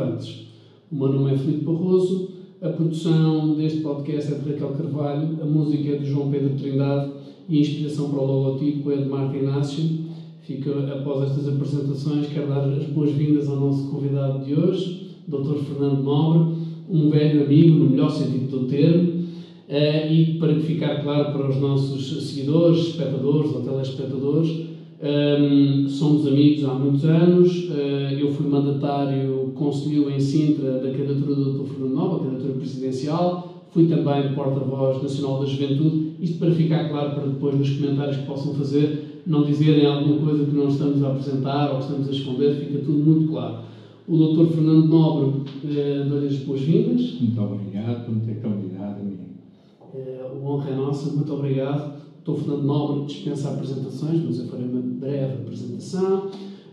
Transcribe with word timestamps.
relevantes. 0.00 0.46
O 0.90 0.96
meu 0.96 1.08
nome 1.12 1.34
é 1.34 1.38
Filipe 1.38 1.64
Barroso, 1.64 2.30
a 2.60 2.68
produção 2.70 3.54
deste 3.54 3.80
podcast 3.80 4.32
é 4.32 4.36
de 4.36 4.50
Raquel 4.50 4.70
Carvalho, 4.70 5.38
a 5.40 5.46
música 5.46 5.94
é 5.94 5.98
de 5.98 6.06
João 6.06 6.30
Pedro 6.30 6.56
Trindade 6.58 7.12
e 7.48 7.58
a 7.58 7.60
inspiração 7.60 8.10
para 8.10 8.20
o 8.20 8.26
logotipo 8.26 8.90
é 8.90 8.96
de 8.96 9.08
Marta 9.08 9.36
Inácio. 9.36 9.84
Fica, 10.42 10.70
após 10.92 11.30
estas 11.30 11.48
apresentações, 11.48 12.26
quero 12.28 12.48
dar 12.48 12.68
as 12.68 12.86
boas-vindas 12.86 13.48
ao 13.48 13.56
nosso 13.56 13.88
convidado 13.88 14.44
de 14.44 14.54
hoje, 14.54 15.10
Dr. 15.28 15.58
Fernando 15.58 16.02
Nobre, 16.02 16.54
um 16.90 17.08
velho 17.08 17.44
amigo, 17.44 17.78
no 17.78 17.90
melhor 17.90 18.10
sentido 18.10 18.50
do 18.50 18.66
termo, 18.66 19.20
Uh, 19.70 20.12
e 20.12 20.36
para 20.40 20.58
ficar 20.58 21.00
claro 21.00 21.32
para 21.32 21.48
os 21.48 21.60
nossos 21.60 22.28
seguidores, 22.28 22.88
espectadores 22.88 23.52
ou 23.52 23.60
telespectadores, 23.60 24.66
um, 25.02 25.88
somos 25.88 26.26
amigos 26.26 26.62
há 26.64 26.74
muitos 26.74 27.04
anos. 27.06 27.70
Uh, 27.70 28.12
eu 28.18 28.30
fui 28.32 28.46
mandatário 28.46 29.50
conselheiro 29.54 30.10
em 30.10 30.20
Sintra 30.20 30.72
da 30.72 30.90
candidatura 30.90 31.34
do 31.34 31.52
Dr. 31.54 31.70
Fernando 31.70 31.94
Nova, 31.94 32.24
candidatura 32.24 32.52
presidencial. 32.54 33.64
Fui 33.70 33.86
também 33.86 34.34
porta-voz 34.34 35.02
nacional 35.02 35.40
da 35.40 35.46
juventude. 35.46 36.16
Isto 36.20 36.38
para 36.38 36.50
ficar 36.50 36.90
claro, 36.90 37.14
para 37.14 37.26
depois 37.28 37.58
nos 37.58 37.70
comentários 37.70 38.18
que 38.18 38.26
possam 38.26 38.54
fazer, 38.54 39.22
não 39.26 39.44
dizerem 39.44 39.86
alguma 39.86 40.18
coisa 40.18 40.44
que 40.44 40.54
não 40.54 40.68
estamos 40.68 41.02
a 41.02 41.12
apresentar 41.12 41.70
ou 41.70 41.78
que 41.78 41.84
estamos 41.84 42.08
a 42.08 42.10
esconder, 42.10 42.54
fica 42.56 42.78
tudo 42.80 42.98
muito 42.98 43.32
claro. 43.32 43.60
O 44.06 44.16
Dr. 44.16 44.52
Fernando 44.52 44.86
Nobre, 44.86 45.26
uh, 45.28 46.08
dou-lhe 46.10 46.26
as 46.26 46.36
boas-vindas. 46.40 47.20
Muito 47.20 47.40
obrigado 47.40 48.04
por 48.04 48.14
me 48.14 48.20
ter 48.20 48.42
convidado, 48.42 49.00
amigo. 49.00 49.20
É, 49.94 50.20
a 50.22 50.46
honra 50.46 50.70
é 50.70 50.74
nossa, 50.74 51.10
muito 51.14 51.32
obrigado. 51.32 52.00
Estou 52.20 52.36
Fernando 52.36 52.64
Nobre 52.64 53.06
dispensa 53.06 53.48
apresentações, 53.48 54.22
mas 54.22 54.38
eu 54.40 54.46
farei 54.48 54.66
uma 54.66 54.82
breve 54.82 55.42
apresentação. 55.42 56.26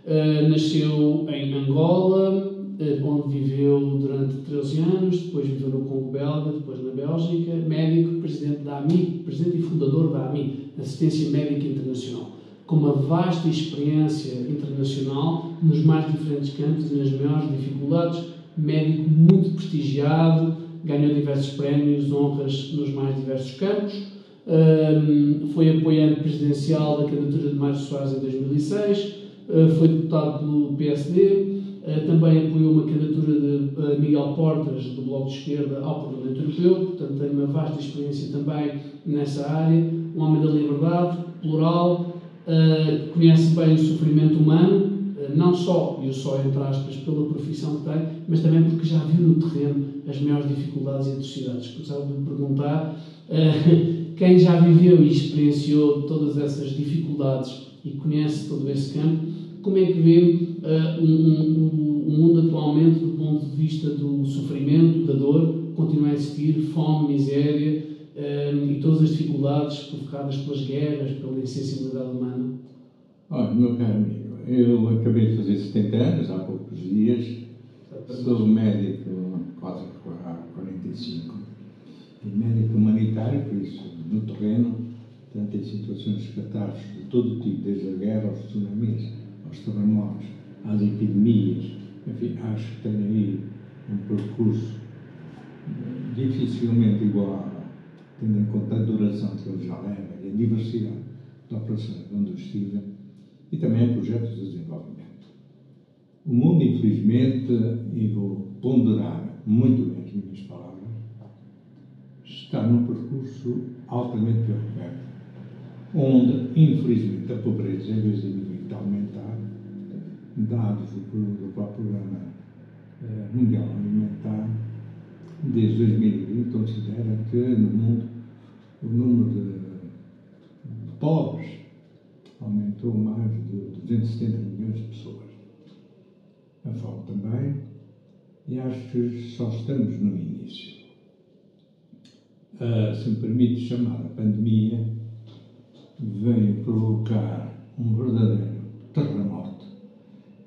Uh, 0.06 0.50
nasceu 0.50 1.26
em 1.30 1.54
Angola, 1.54 2.52
uh, 2.52 3.08
onde 3.08 3.40
viveu 3.40 3.98
durante 3.98 4.36
13 4.42 4.80
anos, 4.80 5.22
depois 5.22 5.48
viveu 5.48 5.70
no 5.70 5.86
Congo 5.86 6.12
Belga, 6.12 6.52
depois 6.52 6.84
na 6.84 6.92
Bélgica, 6.92 7.56
médico, 7.56 8.20
presidente 8.20 8.60
da 8.64 8.80
AMI, 8.80 9.22
presidente 9.24 9.58
e 9.58 9.62
fundador 9.62 10.12
da 10.12 10.28
AMI, 10.28 10.74
Assistência 10.78 11.30
Médica 11.30 11.66
Internacional, 11.66 12.32
com 12.66 12.76
uma 12.76 12.92
vasta 12.92 13.48
experiência 13.48 14.34
internacional 14.34 15.54
nos 15.64 15.82
mais 15.86 16.12
diferentes 16.12 16.58
campos 16.58 16.92
e 16.92 16.96
nas 16.96 17.12
maiores 17.14 17.50
dificuldades, 17.58 18.22
médico 18.58 19.10
muito 19.10 19.52
prestigiado, 19.52 20.58
ganhou 20.84 21.14
diversos 21.14 21.54
prémios, 21.54 22.12
honras 22.12 22.74
nos 22.74 22.94
mais 22.94 23.16
diversos 23.16 23.58
campos. 23.58 24.17
Foi 25.54 25.78
apoiante 25.78 26.22
presidencial 26.22 27.00
da 27.00 27.10
candidatura 27.10 27.50
de 27.50 27.56
Mário 27.56 27.76
Soares 27.76 28.14
em 28.14 28.20
2006, 28.20 29.16
uh, 29.50 29.68
foi 29.78 29.88
deputado 29.90 30.40
pelo 30.40 30.74
PSD, 30.78 31.62
uh, 31.84 32.08
também 32.08 32.48
apoiou 32.48 32.72
uma 32.72 32.84
candidatura 32.84 33.40
de 33.40 33.70
uh, 33.76 34.00
Miguel 34.00 34.34
Portas, 34.36 34.86
do 34.86 35.02
Bloco 35.02 35.30
de 35.30 35.38
Esquerda, 35.38 35.82
ao 35.82 36.04
Parlamento 36.04 36.42
Europeu, 36.42 36.76
portanto 36.86 37.20
tem 37.20 37.30
uma 37.32 37.48
vasta 37.48 37.82
experiência 37.82 38.32
também 38.32 38.80
nessa 39.06 39.52
área, 39.52 39.92
um 40.16 40.22
homem 40.22 40.42
da 40.42 40.50
liberdade, 40.50 41.18
plural, 41.42 42.14
conhece 43.14 43.54
bem 43.54 43.74
o 43.74 43.78
sofrimento 43.78 44.38
humano, 44.38 44.90
não 45.36 45.54
só, 45.54 46.00
e 46.02 46.08
o 46.08 46.14
só 46.14 46.40
entre 46.40 46.62
aspas, 46.64 46.96
pela 46.96 47.26
profissão 47.26 47.78
que 47.78 47.84
tem, 47.84 48.02
mas 48.30 48.40
também 48.40 48.64
porque 48.64 48.88
já 48.88 49.00
viu 49.00 49.28
no 49.28 49.36
terreno 49.36 49.86
as 50.08 50.22
maiores 50.22 50.48
dificuldades 50.48 51.08
e 51.08 51.12
atrocidades. 51.12 51.78
Gostava 51.78 52.06
de 52.06 52.14
perguntar, 52.24 52.98
quem 54.18 54.40
já 54.40 54.60
viveu 54.60 55.04
e 55.04 55.12
experienciou 55.12 56.04
todas 56.04 56.38
essas 56.38 56.72
dificuldades 56.72 57.68
e 57.86 57.92
conhece 57.92 58.50
todo 58.50 58.70
esse 58.70 58.98
campo, 58.98 59.28
como 59.62 59.78
é 59.78 59.86
que 59.86 60.00
vê 60.00 60.58
uh, 60.64 61.02
um, 61.02 61.06
um, 61.06 62.06
um 62.08 62.18
mundo 62.18 62.48
atualmente 62.48 63.00
do 63.00 63.18
ponto 63.18 63.46
de 63.46 63.56
vista 63.56 63.90
do 63.92 64.26
sofrimento, 64.26 65.06
da 65.06 65.14
dor, 65.14 65.74
continua 65.76 66.10
a 66.10 66.14
existir, 66.14 66.54
fome, 66.74 67.14
miséria 67.14 67.84
uh, 68.16 68.72
e 68.72 68.80
todas 68.82 69.04
as 69.04 69.10
dificuldades 69.12 69.78
provocadas 69.84 70.38
pelas 70.38 70.62
guerras, 70.62 71.12
pela 71.20 71.40
insensibilidade 71.40 72.10
humana? 72.10 72.54
Olha, 73.30 73.54
meu 73.54 73.76
caro 73.76 73.94
amigo, 73.94 74.38
eu 74.48 75.00
acabei 75.00 75.32
de 75.32 75.38
fazer 75.38 75.58
70 75.58 75.96
anos, 75.96 76.32
há 76.32 76.40
poucos 76.40 76.80
dias. 76.80 77.38
Sou 78.08 78.48
médico 78.48 79.10
quase 79.60 79.84
há 80.26 80.34
45. 80.56 81.36
E 82.26 82.30
médico 82.30 82.78
humanitário, 82.78 83.42
por 83.46 83.62
isso, 83.62 83.97
no 84.10 84.22
terreno, 84.22 84.86
tanto 85.34 85.58
em 85.58 85.64
situações 85.64 86.24
de 86.24 86.30
catástrofes 86.30 86.96
de 86.96 87.04
todo 87.10 87.40
tipo, 87.40 87.62
desde 87.64 87.90
a 87.90 87.92
guerra 87.92 88.30
aos 88.30 88.40
tsunamis, 88.48 89.14
aos 89.46 89.60
terremotos, 89.60 90.26
às 90.64 90.82
epidemias. 90.82 91.72
Enfim, 92.08 92.36
acho 92.42 92.76
que 92.76 92.82
tenho 92.84 93.00
aí 93.00 93.40
um 93.92 93.98
percurso 94.08 94.80
dificilmente 96.16 97.04
igual, 97.04 97.46
tendo 98.20 98.40
em 98.40 98.46
conta 98.46 98.76
a 98.76 98.80
duração 98.80 99.36
que 99.36 99.50
ele 99.50 99.68
já 99.68 99.78
leva 99.80 100.16
e 100.24 100.30
a 100.30 100.32
diversidade 100.32 100.96
de 101.48 101.56
operações 101.56 102.06
onde 102.14 102.34
estive 102.34 102.82
e 103.52 103.58
também 103.58 103.94
projetos 103.94 104.34
de 104.36 104.46
desenvolvimento. 104.46 105.08
O 106.26 106.34
mundo, 106.34 106.64
infelizmente, 106.64 107.52
e 107.94 108.08
vou 108.08 108.46
ponderar 108.62 109.42
muito 109.46 109.86
bem 109.86 110.04
as 110.04 110.12
minhas 110.12 110.42
palavras, 110.42 110.90
está 112.26 112.62
num 112.62 112.86
percurso 112.86 113.62
altamente 113.98 114.40
preocupante, 114.44 114.98
onde, 115.94 116.60
infelizmente, 116.60 117.34
a 117.34 117.38
pobreza, 117.38 117.92
em 117.92 118.02
vez 118.02 118.22
de 118.22 118.30
diminuir, 118.30 118.62
está 118.64 118.76
a 118.76 118.80
aumentar, 118.80 119.38
dados 120.38 120.90
do, 120.92 121.54
próprio 121.54 121.86
Programa 121.86 122.20
eh, 123.04 123.28
Mundial 123.34 123.64
Alimentar, 123.64 124.48
desde 125.44 125.78
2020, 125.78 126.52
considera 126.52 127.18
que 127.32 127.38
no 127.38 127.70
mundo 127.70 128.06
o 128.84 128.88
número 128.88 129.30
de 129.32 129.58
pobres 131.00 131.48
aumentou 132.40 132.94
mais 132.94 133.32
de 133.32 133.82
270 133.82 134.38
milhões 134.38 134.76
de 134.76 134.88
pessoas. 134.90 135.28
A 136.66 136.70
fome 136.74 137.04
também, 137.08 137.56
e 138.48 138.60
acho 138.60 138.92
que 138.92 139.22
só 139.36 139.50
estamos 139.50 140.00
no 140.00 140.16
início. 140.16 140.77
Uh, 142.60 142.92
se 142.96 143.10
me 143.10 143.18
permite 143.18 143.60
chamar 143.68 144.02
a 144.02 144.10
pandemia, 144.16 144.84
veio 146.00 146.56
provocar 146.64 147.54
um 147.78 147.94
verdadeiro 147.94 148.64
terremoto 148.94 149.68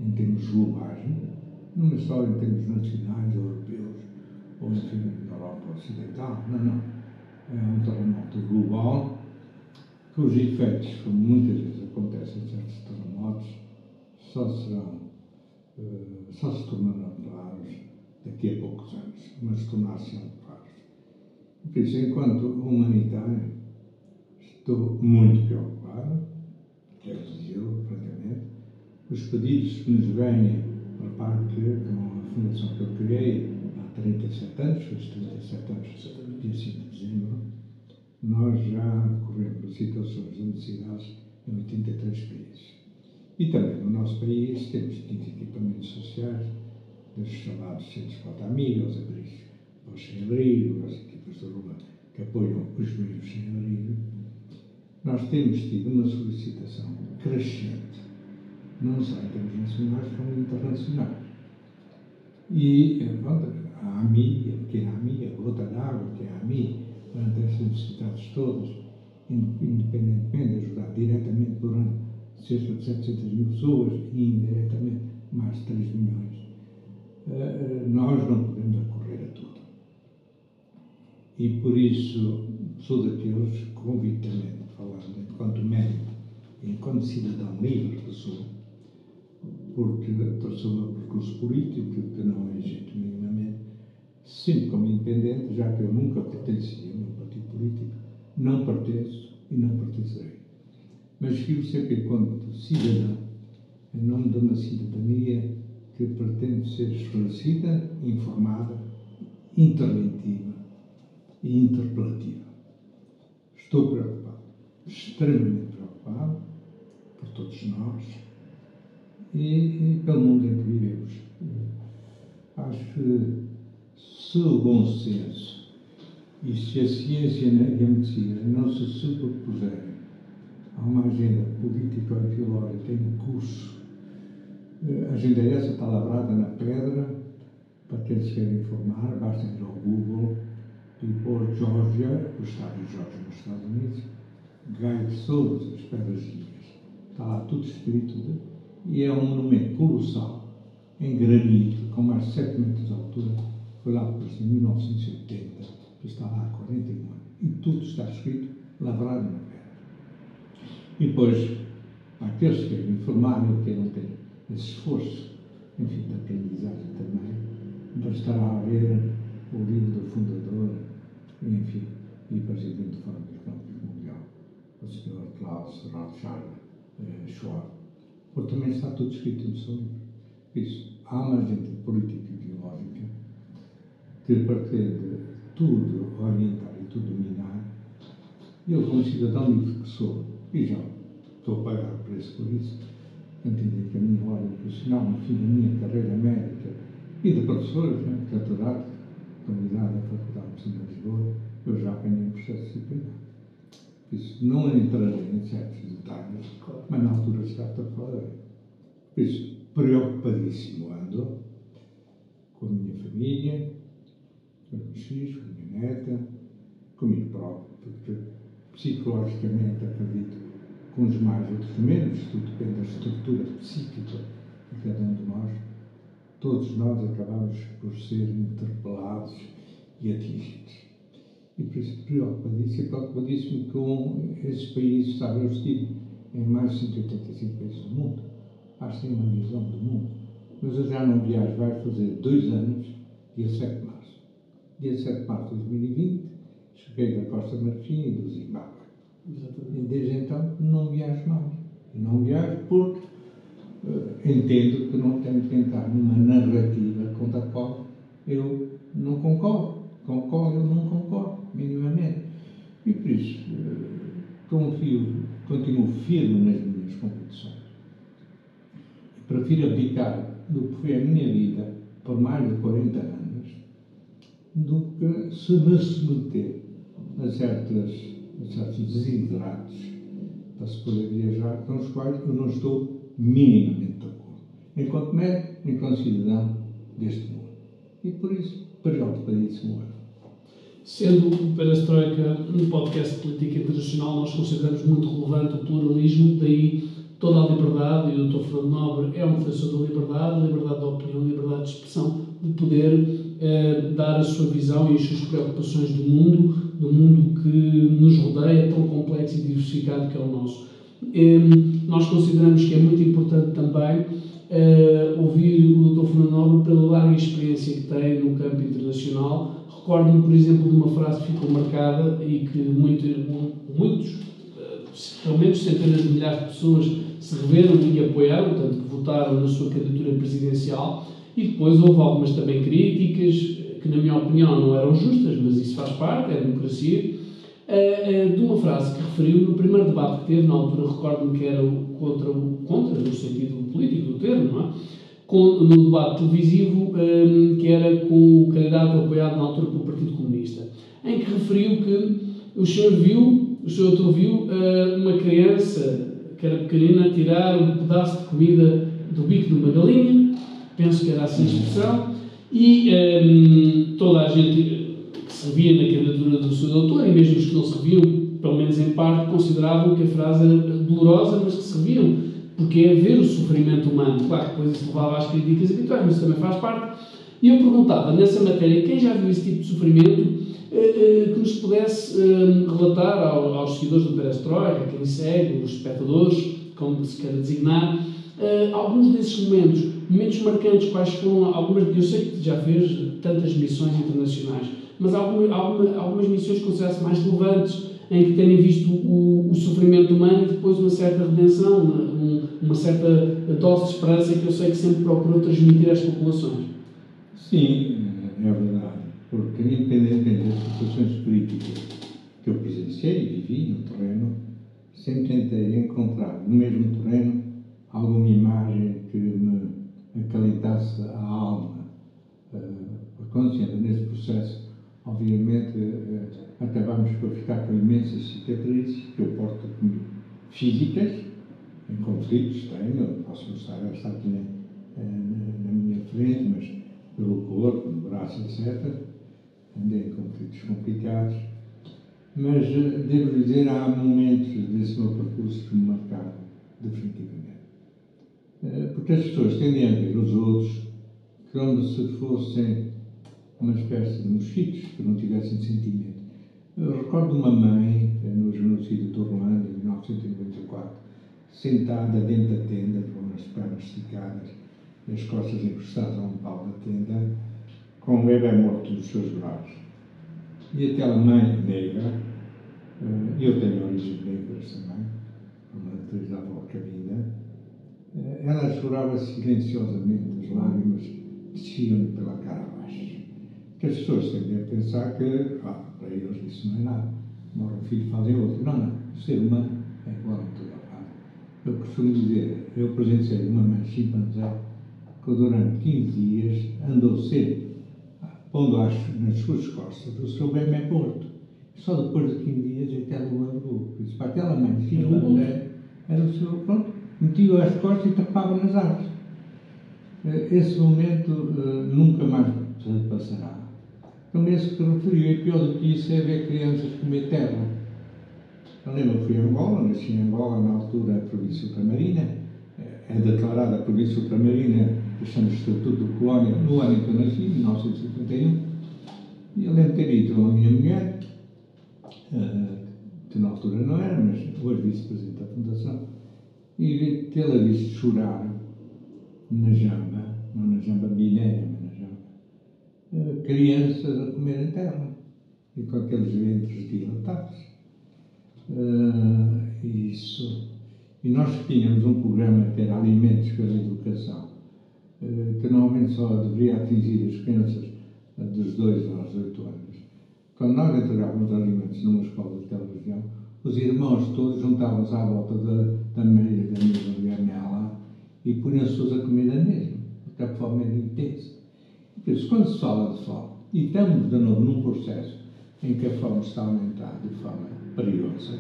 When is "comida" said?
358.24-358.88, 569.20-569.54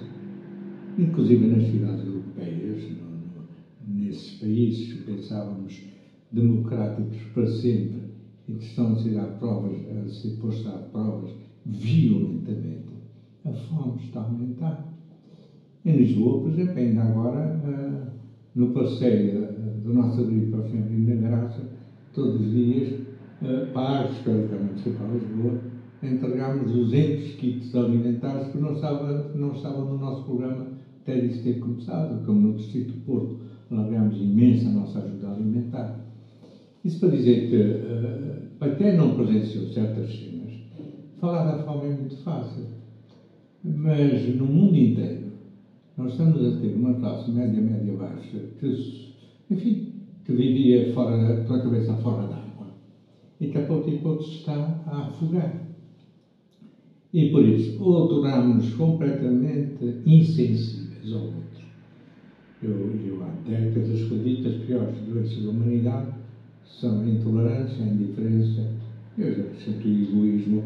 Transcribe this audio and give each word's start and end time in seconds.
inclusive 0.98 1.46
nas 1.46 1.70
cidades 1.70 2.06
europeias, 2.06 2.82
no, 2.84 3.10
no, 3.10 4.00
nesses 4.00 4.40
países 4.40 4.94
que 4.94 5.02
pensávamos 5.02 5.78
democráticos 6.32 7.18
para 7.34 7.46
sempre 7.46 8.00
e 8.48 8.54
que 8.54 8.64
estão 8.64 8.92
a 8.92 8.96
ser 8.96 9.18
a 9.18 9.24
provas, 9.24 9.76
a 9.90 10.08
ser 10.08 10.36
postos 10.40 10.66
a 10.66 10.78
provas 10.78 11.30
violentamente, 11.66 12.88
a 13.44 13.52
fome 13.52 14.02
está 14.02 14.20
a 14.20 14.24
aumentar. 14.24 14.90
Em 15.84 15.96
Lisboa, 15.98 16.40
por 16.40 16.50
exemplo, 16.50 16.78
ainda 16.78 17.02
agora, 17.02 17.60
uh, 17.62 18.10
no 18.54 18.70
passeio 18.70 19.48
do 19.84 19.92
nosso 19.92 20.22
abrigo 20.22 20.50
para 20.50 20.60
o 20.60 20.70
Senhor 20.70 20.88
da 20.88 21.28
Graça, 21.28 21.68
todos 22.14 22.40
os 22.40 22.50
dias 22.52 22.99
uh, 23.42 23.72
pagos 23.72 24.16
pela 24.18 24.48
Câmara 24.48 24.64
Municipal 24.64 25.08
Lisboa, 25.12 25.60
entregámos 26.02 26.72
200 26.72 27.34
kits 27.34 27.74
alimentares 27.74 28.52
que 28.52 28.58
não 28.58 28.74
estavam, 28.74 29.34
não 29.34 29.52
estavam 29.54 29.84
no 29.84 29.98
nosso 29.98 30.24
programa 30.24 30.66
até 31.02 31.18
isso 31.18 31.42
ter 31.42 31.58
começado, 31.58 32.24
como 32.24 32.40
no 32.40 32.54
Distrito 32.54 32.92
do 32.92 33.00
Porto, 33.00 33.36
largámos 33.70 34.16
imensa 34.16 34.68
a 34.68 34.72
nossa 34.72 34.98
ajuda 35.00 35.30
alimentar. 35.30 36.00
Isso 36.84 37.00
para 37.00 37.10
dizer 37.10 37.48
que, 37.48 38.58
para 38.58 38.74
quem 38.74 38.96
não 38.96 39.14
presenciou 39.14 39.66
certas 39.66 40.10
cenas, 40.10 40.52
falar 41.18 41.44
da 41.44 41.62
fome 41.64 41.88
é 41.88 41.94
muito 41.94 42.16
fácil. 42.18 42.64
Mas 43.62 44.34
no 44.36 44.46
mundo 44.46 44.76
inteiro, 44.76 45.30
nós 45.96 46.12
estamos 46.12 46.42
a 46.42 46.60
ter 46.60 46.74
uma 46.74 46.94
classe 46.94 47.30
média, 47.30 47.60
média 47.60 47.92
baixa, 47.94 48.38
que, 48.58 49.12
enfim, 49.50 49.92
que 50.24 50.32
vivia 50.32 50.92
fora, 50.94 51.42
a 51.42 51.62
cabeça 51.62 51.94
fora 51.96 52.26
da 52.26 52.39
e 53.40 53.48
que 53.48 53.58
a 53.58 53.62
e 53.62 53.98
pouco 53.98 54.22
se 54.22 54.36
está 54.36 54.82
a 54.86 55.08
afogar. 55.08 55.66
E 57.12 57.30
por 57.30 57.44
isso, 57.44 57.82
ou 57.82 58.08
tornamos-nos 58.08 58.74
completamente 58.74 60.02
insensíveis 60.06 61.12
ao 61.12 61.22
outro. 61.22 61.40
Eu, 62.62 62.70
eu 62.70 63.22
há 63.22 63.48
décadas 63.48 64.02
que 64.02 64.46
as 64.46 64.54
piores 64.66 64.98
doenças 65.08 65.42
da 65.42 65.50
humanidade 65.50 66.12
são 66.64 67.00
a 67.00 67.08
intolerância, 67.08 67.82
a 67.82 67.88
indiferença, 67.88 68.68
eu 69.18 69.34
já 69.34 69.44
sinto 69.64 69.88
o 69.88 69.90
egoísmo, 69.90 70.62